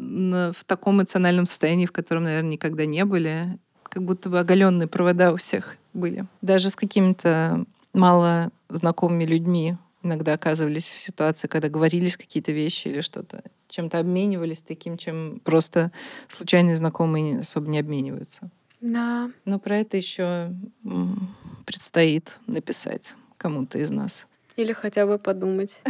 в 0.51 0.63
таком 0.65 0.95
эмоциональном 0.97 1.45
состоянии, 1.45 1.85
в 1.85 1.91
котором, 1.93 2.23
наверное, 2.23 2.51
никогда 2.51 2.85
не 2.85 3.05
были. 3.05 3.59
Как 3.83 4.03
будто 4.03 4.29
бы 4.29 4.39
оголенные 4.39 4.87
провода 4.87 5.31
у 5.31 5.37
всех 5.37 5.77
были. 5.93 6.25
Даже 6.41 6.69
с 6.69 6.75
какими-то 6.75 7.65
мало 7.97 8.51
знакомыми 8.69 9.25
людьми 9.25 9.77
иногда 10.03 10.33
оказывались 10.33 10.87
в 10.87 10.99
ситуации, 10.99 11.47
когда 11.47 11.69
говорились 11.69 12.17
какие-то 12.17 12.51
вещи 12.51 12.87
или 12.87 13.01
что-то, 13.01 13.43
чем-то 13.67 13.99
обменивались 13.99 14.61
таким, 14.61 14.97
чем 14.97 15.41
просто 15.43 15.91
случайные 16.27 16.75
знакомые 16.75 17.39
особо 17.39 17.67
не 17.67 17.79
обмениваются. 17.79 18.49
Да. 18.79 19.31
Но 19.45 19.59
про 19.59 19.77
это 19.77 19.97
еще 19.97 20.53
предстоит 21.65 22.39
написать 22.45 23.15
кому-то 23.37 23.79
из 23.79 23.89
нас. 23.91 24.27
Или 24.55 24.73
хотя 24.73 25.05
бы 25.05 25.19
подумать. 25.19 25.83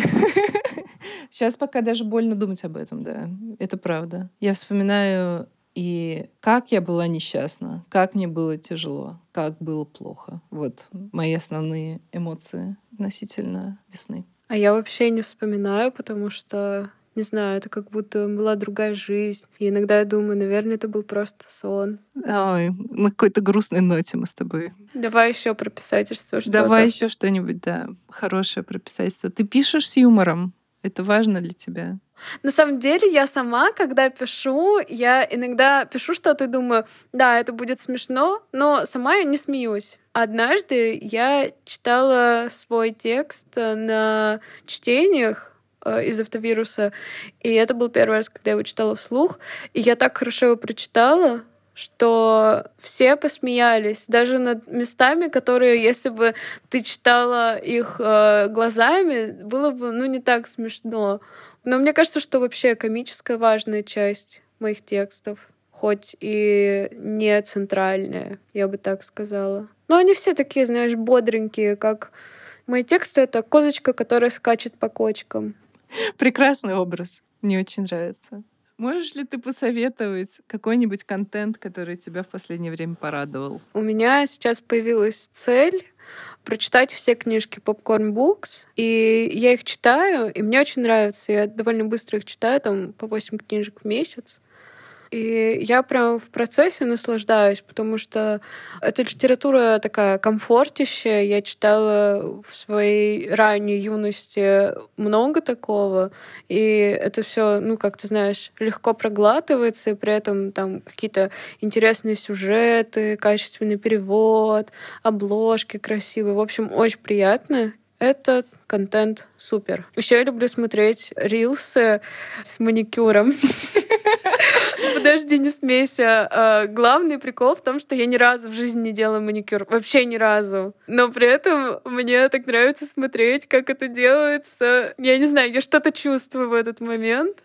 Сейчас 1.30 1.56
пока 1.56 1.82
даже 1.82 2.04
больно 2.04 2.36
думать 2.36 2.64
об 2.64 2.78
этом, 2.78 3.04
да. 3.04 3.30
Это 3.60 3.78
правда. 3.78 4.30
Я 4.40 4.54
вспоминаю 4.54 5.48
и 5.78 6.32
как 6.40 6.72
я 6.72 6.82
была 6.82 7.06
несчастна, 7.06 7.86
как 7.90 8.16
мне 8.16 8.28
было 8.28 8.58
тяжело, 8.58 9.22
как 9.32 9.60
было 9.60 9.86
плохо. 9.86 10.42
Вот 10.50 10.88
мои 11.12 11.36
основные 11.36 12.02
эмоции 12.12 12.78
относительно 12.94 13.78
весны. 13.94 14.26
А 14.48 14.58
я 14.58 14.74
вообще 14.74 15.12
не 15.12 15.22
вспоминаю, 15.22 15.92
потому 15.92 16.32
что 16.32 16.90
не 17.14 17.22
знаю, 17.22 17.58
это 17.58 17.70
как 17.70 17.92
будто 17.92 18.28
была 18.28 18.56
другая 18.56 18.96
жизнь. 18.96 19.46
И 19.60 19.70
иногда 19.70 20.00
я 20.00 20.06
думаю, 20.06 20.36
наверное, 20.38 20.76
это 20.76 20.88
был 20.88 21.04
просто 21.04 21.46
сон. 21.48 22.00
Ой, 22.16 22.72
на 22.90 23.12
какой-то 23.12 23.42
грустной 23.42 23.82
ноте 23.82 24.18
мы 24.18 24.26
с 24.26 24.34
тобой. 24.34 24.74
Давай 24.96 25.30
еще 25.30 25.54
про 25.54 25.70
писательство 25.70 26.42
что-то. 26.42 26.64
Давай 26.64 26.88
еще 26.88 27.08
что-нибудь, 27.08 27.62
да, 27.62 27.88
хорошее 28.10 28.64
про 28.64 28.80
писательство. 28.80 29.30
Ты 29.30 29.44
пишешь 29.44 29.88
с 29.88 29.98
юмором? 29.98 30.54
Это 30.82 31.04
важно 31.04 31.40
для 31.40 31.54
тебя? 31.54 32.00
На 32.44 32.52
самом 32.52 32.80
деле, 32.80 33.10
я 33.12 33.28
сама, 33.28 33.72
когда 33.72 34.10
пишу, 34.10 34.80
я 34.88 35.28
иногда 35.30 35.86
пишу 35.86 36.14
что-то 36.14 36.46
и 36.46 36.48
думаю, 36.48 36.86
да, 37.14 37.40
это 37.40 37.52
будет 37.52 37.80
смешно, 37.80 38.42
но 38.52 38.86
сама 38.86 39.16
я 39.16 39.24
не 39.24 39.38
смеюсь. 39.38 40.00
Однажды 40.14 40.98
я 41.02 41.52
читала 41.66 42.48
свой 42.50 42.92
текст 42.92 43.56
на 43.56 44.40
чтениях 44.66 45.56
э, 45.86 46.06
из 46.06 46.20
автовируса, 46.20 46.92
и 47.42 47.54
это 47.54 47.74
был 47.74 47.90
первый 47.90 48.18
раз, 48.18 48.30
когда 48.30 48.52
я 48.52 48.54
его 48.54 48.64
читала 48.64 48.96
вслух, 48.96 49.40
и 49.74 49.82
я 49.82 49.96
так 49.96 50.18
хорошо 50.18 50.48
его 50.48 50.56
прочитала, 50.56 51.44
что 51.78 52.72
все 52.80 53.16
посмеялись, 53.16 54.06
даже 54.08 54.40
над 54.40 54.66
местами, 54.66 55.28
которые, 55.28 55.84
если 55.84 56.10
бы 56.10 56.34
ты 56.70 56.82
читала 56.82 57.56
их 57.56 57.98
э, 58.00 58.48
глазами, 58.48 59.30
было 59.44 59.70
бы, 59.70 59.92
ну, 59.92 60.06
не 60.08 60.20
так 60.20 60.48
смешно. 60.48 61.22
Но 61.68 61.80
мне 61.80 61.92
кажется, 61.92 62.22
что 62.22 62.40
вообще 62.40 62.76
комическая 62.76 63.38
важная 63.38 63.84
часть 63.84 64.42
моих 64.60 64.82
текстов, 64.86 65.50
хоть 65.70 66.16
и 66.22 66.88
не 66.94 67.42
центральная, 67.42 68.40
я 68.54 68.70
бы 68.70 68.78
так 68.78 69.04
сказала. 69.04 69.68
Но 69.90 69.98
они 69.98 70.14
все 70.14 70.34
такие, 70.34 70.66
знаешь, 70.66 70.96
бодренькие, 70.96 71.76
как 71.76 72.14
мои 72.68 72.86
тексты— 72.86 73.20
это 73.24 73.42
козочка, 73.42 73.92
которая 73.92 74.30
скачет 74.30 74.76
по 74.76 74.88
кочкам. 74.88 75.56
Прекрасный 76.18 76.76
образ. 76.76 77.22
Мне 77.42 77.60
очень 77.60 77.84
нравится. 77.84 78.44
Можешь 78.78 79.16
ли 79.16 79.26
ты 79.26 79.38
посоветовать 79.38 80.40
какой-нибудь 80.48 81.04
контент, 81.04 81.58
который 81.58 81.98
тебя 81.98 82.24
в 82.24 82.28
последнее 82.28 82.72
время 82.72 82.96
порадовал? 82.96 83.60
У 83.74 83.82
меня 83.82 84.26
сейчас 84.26 84.62
появилась 84.62 85.28
цель 85.34 85.86
прочитать 86.48 86.94
все 86.94 87.14
книжки 87.14 87.60
Popcorn 87.60 88.14
Books, 88.14 88.68
и 88.78 89.30
я 89.34 89.52
их 89.52 89.66
читаю, 89.66 90.32
и 90.34 90.42
мне 90.42 90.62
очень 90.62 90.82
нравится. 90.82 91.34
Я 91.34 91.46
довольно 91.46 91.84
быстро 91.84 92.20
их 92.20 92.26
читаю, 92.26 92.62
там 92.62 92.94
по 92.94 93.06
8 93.06 93.38
книжек 93.38 93.82
в 93.82 93.86
месяц. 93.86 94.40
И 95.12 95.58
я 95.62 95.84
прям 95.84 96.20
в 96.20 96.30
процессе 96.30 96.86
наслаждаюсь, 96.86 97.62
потому 97.62 97.98
что 97.98 98.42
эта 98.82 99.04
литература 99.04 99.80
такая 99.80 100.18
комфортищая. 100.18 101.24
Я 101.24 101.42
читала 101.42 102.42
в 102.46 102.54
своей 102.54 103.30
ранней 103.34 103.78
юности 103.78 104.74
много 104.98 105.42
такого, 105.42 106.12
и 106.50 106.58
это 106.58 107.22
все, 107.24 107.60
ну, 107.60 107.78
как 107.78 107.98
ты 107.98 108.08
знаешь, 108.08 108.52
легко 108.60 108.94
проглатывается, 108.94 109.92
и 109.92 109.96
при 109.96 110.14
этом 110.14 110.52
там 110.52 110.82
какие-то 110.82 111.32
интересные 111.62 112.16
сюжеты, 112.16 113.16
качественный 113.18 113.78
перевод, 113.78 114.72
обложки 115.04 115.78
красивые. 115.78 116.34
В 116.34 116.40
общем, 116.40 116.72
очень 116.74 117.00
приятно. 117.00 117.74
Это 118.00 118.46
контент 118.68 119.28
супер. 119.38 119.88
Еще 119.96 120.18
я 120.18 120.24
люблю 120.24 120.48
смотреть 120.48 121.14
рилсы 121.16 122.02
с 122.44 122.60
маникюром. 122.60 123.34
Подожди, 124.98 125.38
не 125.38 125.50
смейся. 125.50 126.28
А, 126.30 126.68
главный 126.68 127.20
прикол 127.20 127.56
в 127.56 127.62
том, 127.62 127.80
что 127.80 127.96
я 127.96 128.06
ни 128.06 128.16
разу 128.16 128.50
в 128.50 128.54
жизни 128.54 128.82
не 128.82 128.92
делала 128.92 129.20
маникюр. 129.20 129.66
Вообще 129.70 130.06
ни 130.06 130.16
разу. 130.16 130.74
Но 130.88 131.12
при 131.12 131.28
этом 131.28 131.80
мне 131.86 132.28
так 132.30 132.48
нравится 132.48 132.86
смотреть, 132.86 133.48
как 133.48 133.70
это 133.70 133.88
делается. 133.88 134.94
Я 134.98 135.18
не 135.18 135.26
знаю, 135.26 135.52
я 135.52 135.62
что-то 135.62 135.92
чувствую 135.92 136.50
в 136.50 136.54
этот 136.54 136.80
момент. 136.82 137.44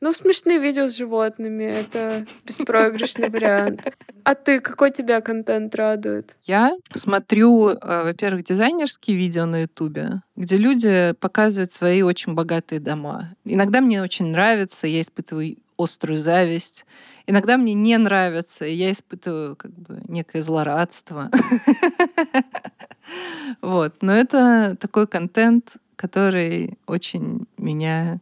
Ну, 0.00 0.12
смешные 0.12 0.58
видео 0.58 0.86
с 0.86 0.96
животными— 0.96 1.64
это 1.64 2.26
беспроигрышный 2.44 3.30
вариант. 3.30 3.90
А 4.22 4.34
ты, 4.34 4.60
какой 4.60 4.90
тебя 4.90 5.20
контент 5.20 5.74
радует? 5.74 6.36
Я 6.42 6.76
смотрю, 6.94 7.70
э, 7.70 7.76
во-первых, 8.04 8.44
дизайнерские 8.44 9.16
видео 9.16 9.46
на 9.46 9.62
Ютубе, 9.62 10.22
где 10.36 10.58
люди 10.58 11.14
показывают 11.20 11.72
свои 11.72 12.02
очень 12.02 12.34
богатые 12.34 12.80
дома. 12.80 13.34
Иногда 13.44 13.80
мне 13.80 14.02
очень 14.02 14.26
нравится, 14.26 14.86
я 14.86 15.00
испытываю 15.00 15.56
острую 15.76 16.18
зависть. 16.18 16.86
Иногда 17.26 17.56
мне 17.56 17.74
не 17.74 17.96
нравится, 17.96 18.64
и 18.66 18.74
я 18.74 18.92
испытываю 18.92 19.56
как 19.56 19.72
бы 19.72 20.02
некое 20.08 20.42
злорадство. 20.42 21.30
Вот. 23.60 23.96
Но 24.00 24.14
это 24.14 24.76
такой 24.80 25.06
контент, 25.06 25.76
который 25.96 26.78
очень 26.86 27.46
меня 27.58 28.20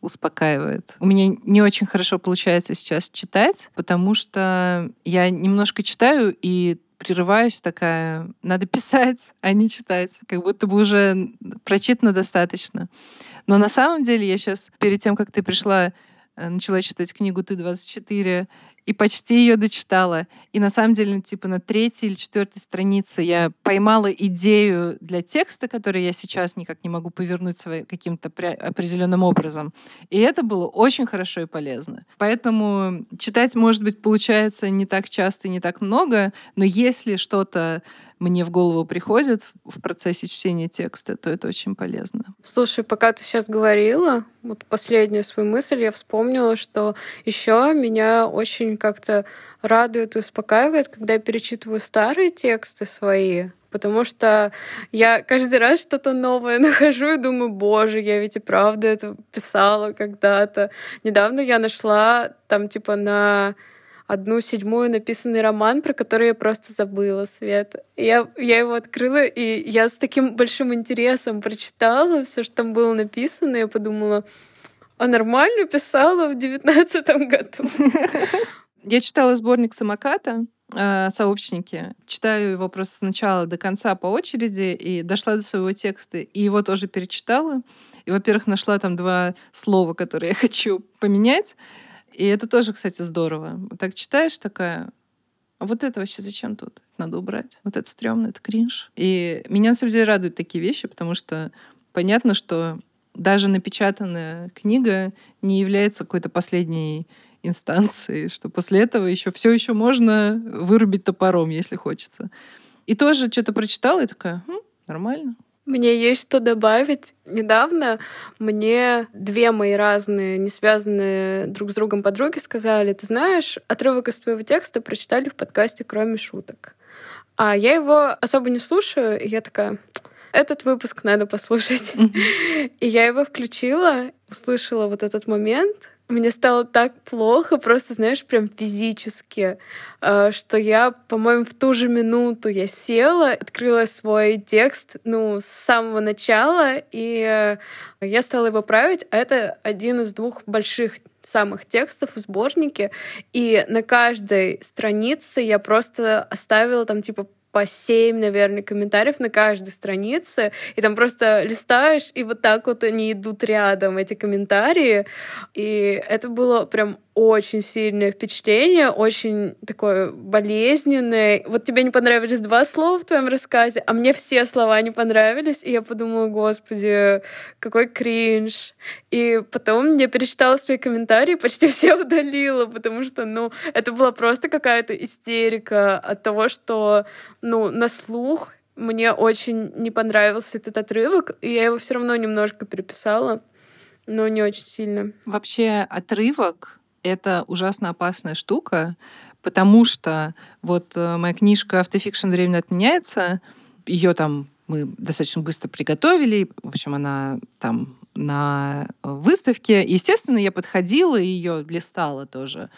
успокаивает. 0.00 0.96
У 1.00 1.06
меня 1.06 1.36
не 1.44 1.62
очень 1.62 1.86
хорошо 1.86 2.18
получается 2.18 2.74
сейчас 2.74 3.08
читать, 3.10 3.70
потому 3.74 4.14
что 4.14 4.90
я 5.04 5.30
немножко 5.30 5.82
читаю 5.82 6.36
и 6.42 6.78
прерываюсь 6.98 7.60
такая, 7.60 8.28
надо 8.42 8.66
писать, 8.66 9.18
а 9.40 9.52
не 9.52 9.68
читать. 9.68 10.20
Как 10.26 10.42
будто 10.42 10.66
бы 10.66 10.80
уже 10.80 11.30
прочитано 11.64 12.12
достаточно. 12.12 12.88
Но 13.46 13.58
на 13.58 13.68
самом 13.68 14.04
деле 14.04 14.28
я 14.28 14.38
сейчас, 14.38 14.70
перед 14.78 15.00
тем, 15.00 15.16
как 15.16 15.32
ты 15.32 15.42
пришла, 15.42 15.92
начала 16.36 16.82
читать 16.82 17.12
книгу 17.12 17.42
«Ты-24», 17.42 18.46
и 18.84 18.92
почти 18.92 19.36
ее 19.36 19.56
дочитала. 19.56 20.26
И 20.52 20.60
на 20.60 20.70
самом 20.70 20.94
деле, 20.94 21.20
типа 21.20 21.48
на 21.48 21.60
третьей 21.60 22.08
или 22.08 22.16
четвертой 22.16 22.60
странице 22.60 23.22
я 23.22 23.52
поймала 23.62 24.10
идею 24.10 24.98
для 25.00 25.22
текста, 25.22 25.68
который 25.68 26.02
я 26.02 26.12
сейчас 26.12 26.56
никак 26.56 26.82
не 26.82 26.90
могу 26.90 27.10
повернуть 27.10 27.56
своим 27.56 27.86
каким-то 27.86 28.28
определенным 28.28 29.22
образом. 29.22 29.72
И 30.10 30.18
это 30.18 30.42
было 30.42 30.66
очень 30.66 31.06
хорошо 31.06 31.42
и 31.42 31.46
полезно. 31.46 32.04
Поэтому 32.18 33.06
читать, 33.18 33.54
может 33.54 33.82
быть, 33.82 34.02
получается 34.02 34.68
не 34.68 34.86
так 34.86 35.08
часто 35.08 35.48
и 35.48 35.50
не 35.50 35.60
так 35.60 35.80
много, 35.80 36.32
но 36.56 36.64
если 36.64 37.16
что-то 37.16 37.82
мне 38.22 38.44
в 38.44 38.50
голову 38.50 38.86
приходит 38.86 39.42
в 39.64 39.80
процессе 39.80 40.26
чтения 40.26 40.68
текста, 40.68 41.16
то 41.16 41.28
это 41.28 41.48
очень 41.48 41.74
полезно. 41.74 42.34
Слушай, 42.44 42.84
пока 42.84 43.12
ты 43.12 43.24
сейчас 43.24 43.48
говорила, 43.48 44.24
вот 44.42 44.64
последнюю 44.64 45.24
свою 45.24 45.50
мысль 45.50 45.82
я 45.82 45.90
вспомнила, 45.90 46.54
что 46.56 46.94
еще 47.24 47.74
меня 47.74 48.28
очень 48.28 48.76
как-то 48.76 49.24
радует 49.60 50.14
и 50.14 50.20
успокаивает, 50.20 50.88
когда 50.88 51.14
я 51.14 51.18
перечитываю 51.18 51.80
старые 51.80 52.30
тексты 52.30 52.86
свои, 52.86 53.48
потому 53.70 54.04
что 54.04 54.52
я 54.92 55.22
каждый 55.22 55.58
раз 55.58 55.80
что-то 55.80 56.12
новое 56.12 56.58
нахожу 56.60 57.14
и 57.14 57.16
думаю, 57.16 57.50
боже, 57.50 58.00
я 58.00 58.20
ведь 58.20 58.36
и 58.36 58.40
правда 58.40 58.86
это 58.86 59.16
писала 59.32 59.92
когда-то. 59.92 60.70
Недавно 61.02 61.40
я 61.40 61.58
нашла 61.58 62.34
там 62.46 62.68
типа 62.68 62.94
на 62.94 63.56
одну 64.12 64.40
седьмую 64.40 64.90
написанный 64.90 65.40
роман, 65.40 65.80
про 65.80 65.94
который 65.94 66.28
я 66.28 66.34
просто 66.34 66.72
забыла, 66.72 67.24
Свет. 67.24 67.76
Я, 67.96 68.28
я 68.36 68.58
его 68.58 68.74
открыла, 68.74 69.24
и 69.24 69.70
я 69.70 69.88
с 69.88 69.96
таким 69.96 70.36
большим 70.36 70.74
интересом 70.74 71.40
прочитала 71.40 72.22
все, 72.26 72.42
что 72.42 72.56
там 72.56 72.74
было 72.74 72.92
написано, 72.92 73.56
и 73.56 73.60
я 73.60 73.68
подумала, 73.68 74.24
а 74.98 75.06
нормально 75.06 75.66
писала 75.66 76.28
в 76.28 76.36
девятнадцатом 76.36 77.26
году. 77.26 77.64
Я 78.84 79.00
читала 79.00 79.36
сборник 79.36 79.74
«Самоката», 79.74 80.44
э, 80.74 81.10
сообщники. 81.10 81.94
Читаю 82.04 82.50
его 82.50 82.68
просто 82.68 82.96
с 82.96 83.00
начала 83.00 83.46
до 83.46 83.56
конца 83.56 83.94
по 83.94 84.08
очереди 84.08 84.74
и 84.74 85.02
дошла 85.02 85.36
до 85.36 85.42
своего 85.42 85.70
текста. 85.72 86.18
И 86.18 86.40
его 86.42 86.62
тоже 86.62 86.88
перечитала. 86.88 87.62
И, 88.06 88.10
во-первых, 88.10 88.48
нашла 88.48 88.78
там 88.80 88.96
два 88.96 89.34
слова, 89.52 89.94
которые 89.94 90.30
я 90.30 90.34
хочу 90.40 90.80
поменять. 90.98 91.56
И 92.14 92.24
это 92.24 92.46
тоже, 92.46 92.72
кстати, 92.72 93.02
здорово. 93.02 93.60
Так 93.78 93.94
читаешь 93.94 94.38
такая, 94.38 94.90
а 95.58 95.66
вот 95.66 95.82
это 95.84 96.00
вообще 96.00 96.22
зачем 96.22 96.56
тут? 96.56 96.82
надо 97.02 97.18
убрать. 97.18 97.60
Вот 97.64 97.76
это 97.76 97.88
стрёмно, 97.88 98.28
это 98.28 98.40
кринж. 98.40 98.90
И 98.96 99.44
меня, 99.48 99.70
на 99.70 99.74
самом 99.74 99.92
деле, 99.92 100.04
радуют 100.04 100.34
такие 100.34 100.62
вещи, 100.62 100.88
потому 100.88 101.14
что 101.14 101.52
понятно, 101.92 102.34
что 102.34 102.78
даже 103.14 103.48
напечатанная 103.48 104.50
книга 104.50 105.12
не 105.42 105.60
является 105.60 106.04
какой-то 106.04 106.28
последней 106.28 107.06
инстанцией, 107.42 108.28
что 108.28 108.48
после 108.48 108.80
этого 108.80 109.06
еще 109.06 109.30
все 109.30 109.50
еще 109.50 109.72
можно 109.72 110.40
вырубить 110.44 111.04
топором, 111.04 111.50
если 111.50 111.76
хочется. 111.76 112.30
И 112.86 112.94
тоже 112.94 113.30
что-то 113.30 113.52
прочитала 113.52 114.02
и 114.02 114.06
такая, 114.06 114.42
хм, 114.46 114.60
нормально. 114.86 115.34
Мне 115.72 115.98
есть 115.98 116.20
что 116.20 116.38
добавить. 116.38 117.14
Недавно 117.24 117.98
мне 118.38 119.08
две 119.14 119.52
мои 119.52 119.72
разные, 119.72 120.36
не 120.36 120.48
связанные 120.48 121.46
друг 121.46 121.70
с 121.70 121.74
другом 121.74 122.02
подруги 122.02 122.38
сказали, 122.40 122.92
ты 122.92 123.06
знаешь, 123.06 123.58
отрывок 123.68 124.08
из 124.08 124.20
твоего 124.20 124.42
текста 124.42 124.82
прочитали 124.82 125.30
в 125.30 125.34
подкасте 125.34 125.82
«Кроме 125.82 126.18
шуток». 126.18 126.76
А 127.38 127.56
я 127.56 127.72
его 127.72 128.14
особо 128.20 128.50
не 128.50 128.58
слушаю, 128.58 129.18
и 129.18 129.26
я 129.26 129.40
такая, 129.40 129.78
этот 130.32 130.66
выпуск 130.66 131.04
надо 131.04 131.24
послушать. 131.24 131.96
И 132.80 132.86
я 132.86 133.06
его 133.06 133.24
включила, 133.24 134.10
услышала 134.28 134.88
вот 134.88 135.02
этот 135.02 135.26
момент, 135.26 135.88
мне 136.12 136.30
стало 136.30 136.64
так 136.64 136.94
плохо, 137.02 137.58
просто, 137.58 137.94
знаешь, 137.94 138.24
прям 138.24 138.48
физически, 138.48 139.58
э, 140.00 140.30
что 140.30 140.58
я, 140.58 140.92
по-моему, 140.92 141.44
в 141.44 141.54
ту 141.54 141.72
же 141.72 141.88
минуту 141.88 142.48
я 142.48 142.66
села, 142.66 143.32
открыла 143.32 143.84
свой 143.86 144.38
текст, 144.38 144.96
ну, 145.04 145.40
с 145.40 145.46
самого 145.46 146.00
начала, 146.00 146.76
и 146.92 147.26
э, 147.28 147.56
я 148.00 148.22
стала 148.22 148.46
его 148.46 148.62
править, 148.62 149.06
это 149.10 149.58
один 149.62 150.02
из 150.02 150.12
двух 150.14 150.42
больших 150.46 150.98
самых 151.22 151.66
текстов 151.66 152.10
в 152.14 152.18
сборнике, 152.20 152.90
и 153.32 153.64
на 153.68 153.82
каждой 153.82 154.58
странице 154.62 155.40
я 155.40 155.58
просто 155.58 156.22
оставила 156.22 156.84
там 156.84 157.00
типа 157.02 157.26
по 157.52 157.66
семь, 157.66 158.18
наверное, 158.18 158.62
комментариев 158.62 159.20
на 159.20 159.28
каждой 159.28 159.68
странице, 159.68 160.52
и 160.74 160.80
там 160.80 160.96
просто 160.96 161.42
листаешь, 161.42 162.10
и 162.14 162.24
вот 162.24 162.40
так 162.40 162.66
вот 162.66 162.82
они 162.82 163.12
идут 163.12 163.44
рядом, 163.44 163.98
эти 163.98 164.14
комментарии, 164.14 165.06
и 165.54 166.02
это 166.08 166.28
было 166.28 166.64
прям 166.64 166.98
очень 167.14 167.60
сильное 167.60 168.10
впечатление, 168.10 168.88
очень 168.88 169.54
такое 169.66 170.10
болезненное. 170.10 171.44
Вот 171.46 171.64
тебе 171.64 171.82
не 171.82 171.90
понравились 171.90 172.40
два 172.40 172.64
слова 172.64 172.98
в 172.98 173.04
твоем 173.04 173.28
рассказе, 173.28 173.82
а 173.86 173.92
мне 173.92 174.12
все 174.14 174.46
слова 174.46 174.80
не 174.80 174.90
понравились, 174.90 175.62
и 175.62 175.72
я 175.72 175.82
подумала, 175.82 176.28
господи, 176.28 177.22
какой 177.58 177.86
кринж. 177.88 178.74
И 179.10 179.42
потом 179.50 179.98
я 179.98 180.08
перечитала 180.08 180.56
свои 180.56 180.78
комментарии, 180.78 181.34
почти 181.34 181.66
все 181.68 181.96
удалила, 181.96 182.66
потому 182.66 183.04
что, 183.04 183.26
ну, 183.26 183.52
это 183.74 183.92
была 183.92 184.12
просто 184.12 184.48
какая-то 184.48 184.94
истерика 184.94 185.98
от 185.98 186.22
того, 186.22 186.48
что, 186.48 187.04
ну, 187.42 187.70
на 187.70 187.88
слух 187.88 188.48
мне 188.74 189.12
очень 189.12 189.72
не 189.76 189.90
понравился 189.90 190.56
этот 190.56 190.78
отрывок, 190.78 191.32
и 191.42 191.52
я 191.52 191.64
его 191.64 191.78
все 191.78 191.94
равно 191.94 192.16
немножко 192.16 192.64
переписала, 192.64 193.42
но 194.06 194.28
не 194.28 194.42
очень 194.42 194.64
сильно. 194.64 195.12
Вообще 195.26 195.86
отрывок 195.90 196.80
это 197.02 197.44
ужасно 197.46 197.90
опасная 197.90 198.34
штука, 198.34 198.96
потому 199.42 199.84
что 199.84 200.34
вот 200.62 200.92
э, 200.96 201.16
моя 201.16 201.34
книжка 201.34 201.80
«Автофикшн. 201.80 202.28
Временно 202.28 202.58
отменяется», 202.58 203.40
ее 203.86 204.14
там 204.14 204.48
мы 204.68 204.86
достаточно 204.86 205.42
быстро 205.42 205.68
приготовили. 205.68 206.48
В 206.62 206.68
общем, 206.68 206.94
она 206.94 207.38
там 207.58 207.96
на 208.14 208.88
выставке. 209.02 209.84
Естественно, 209.84 210.38
я 210.38 210.52
подходила 210.52 211.20
и 211.20 211.26
ее 211.26 211.64
листала 211.68 212.26
тоже 212.26 212.70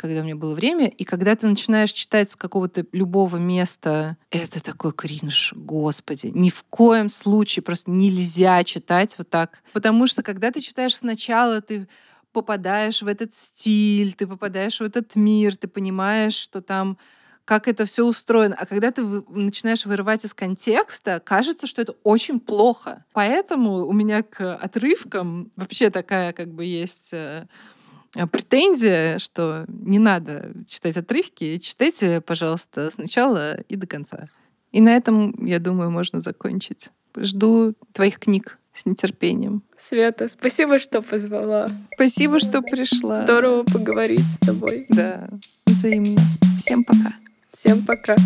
когда 0.00 0.22
у 0.22 0.24
меня 0.24 0.34
было 0.34 0.54
время. 0.54 0.88
И 0.88 1.04
когда 1.04 1.36
ты 1.36 1.46
начинаешь 1.46 1.92
читать 1.92 2.30
с 2.30 2.36
какого-то 2.36 2.86
любого 2.92 3.36
места, 3.36 4.16
это 4.30 4.62
такой 4.62 4.94
кринж, 4.94 5.52
господи. 5.54 6.30
Ни 6.34 6.48
в 6.48 6.64
коем 6.70 7.10
случае 7.10 7.62
просто 7.62 7.90
нельзя 7.90 8.64
читать 8.64 9.16
вот 9.18 9.28
так. 9.28 9.62
Потому 9.74 10.06
что 10.06 10.22
когда 10.22 10.50
ты 10.50 10.60
читаешь 10.60 10.96
сначала, 10.96 11.60
ты 11.60 11.86
попадаешь 12.32 13.02
в 13.02 13.08
этот 13.08 13.34
стиль, 13.34 14.14
ты 14.14 14.26
попадаешь 14.26 14.80
в 14.80 14.84
этот 14.84 15.16
мир, 15.16 15.56
ты 15.56 15.68
понимаешь, 15.68 16.34
что 16.34 16.60
там 16.60 16.98
как 17.44 17.66
это 17.66 17.84
все 17.84 18.06
устроено. 18.06 18.54
А 18.56 18.64
когда 18.64 18.92
ты 18.92 19.02
начинаешь 19.02 19.84
вырывать 19.84 20.24
из 20.24 20.34
контекста, 20.34 21.20
кажется, 21.24 21.66
что 21.66 21.82
это 21.82 21.96
очень 22.04 22.38
плохо. 22.38 23.04
Поэтому 23.12 23.86
у 23.86 23.92
меня 23.92 24.22
к 24.22 24.54
отрывкам 24.54 25.50
вообще 25.56 25.90
такая 25.90 26.32
как 26.32 26.54
бы 26.54 26.64
есть 26.64 27.12
э, 27.12 27.48
претензия, 28.30 29.18
что 29.18 29.64
не 29.66 29.98
надо 29.98 30.52
читать 30.68 30.96
отрывки, 30.96 31.58
читайте, 31.58 32.20
пожалуйста, 32.20 32.88
сначала 32.92 33.60
и 33.62 33.74
до 33.74 33.88
конца. 33.88 34.28
И 34.70 34.80
на 34.80 34.94
этом, 34.94 35.44
я 35.44 35.58
думаю, 35.58 35.90
можно 35.90 36.20
закончить. 36.20 36.90
Жду 37.16 37.74
твоих 37.92 38.20
книг 38.20 38.59
с 38.72 38.86
нетерпением. 38.86 39.62
Света, 39.76 40.28
спасибо, 40.28 40.78
что 40.78 41.02
позвала. 41.02 41.68
Спасибо, 41.94 42.38
что 42.38 42.62
пришла. 42.62 43.22
Здорово 43.22 43.64
поговорить 43.64 44.26
с 44.26 44.38
тобой. 44.38 44.86
Да, 44.88 45.28
взаимно. 45.66 46.20
Всем 46.58 46.84
пока. 46.84 47.14
Всем 47.52 47.84
пока. 47.84 48.16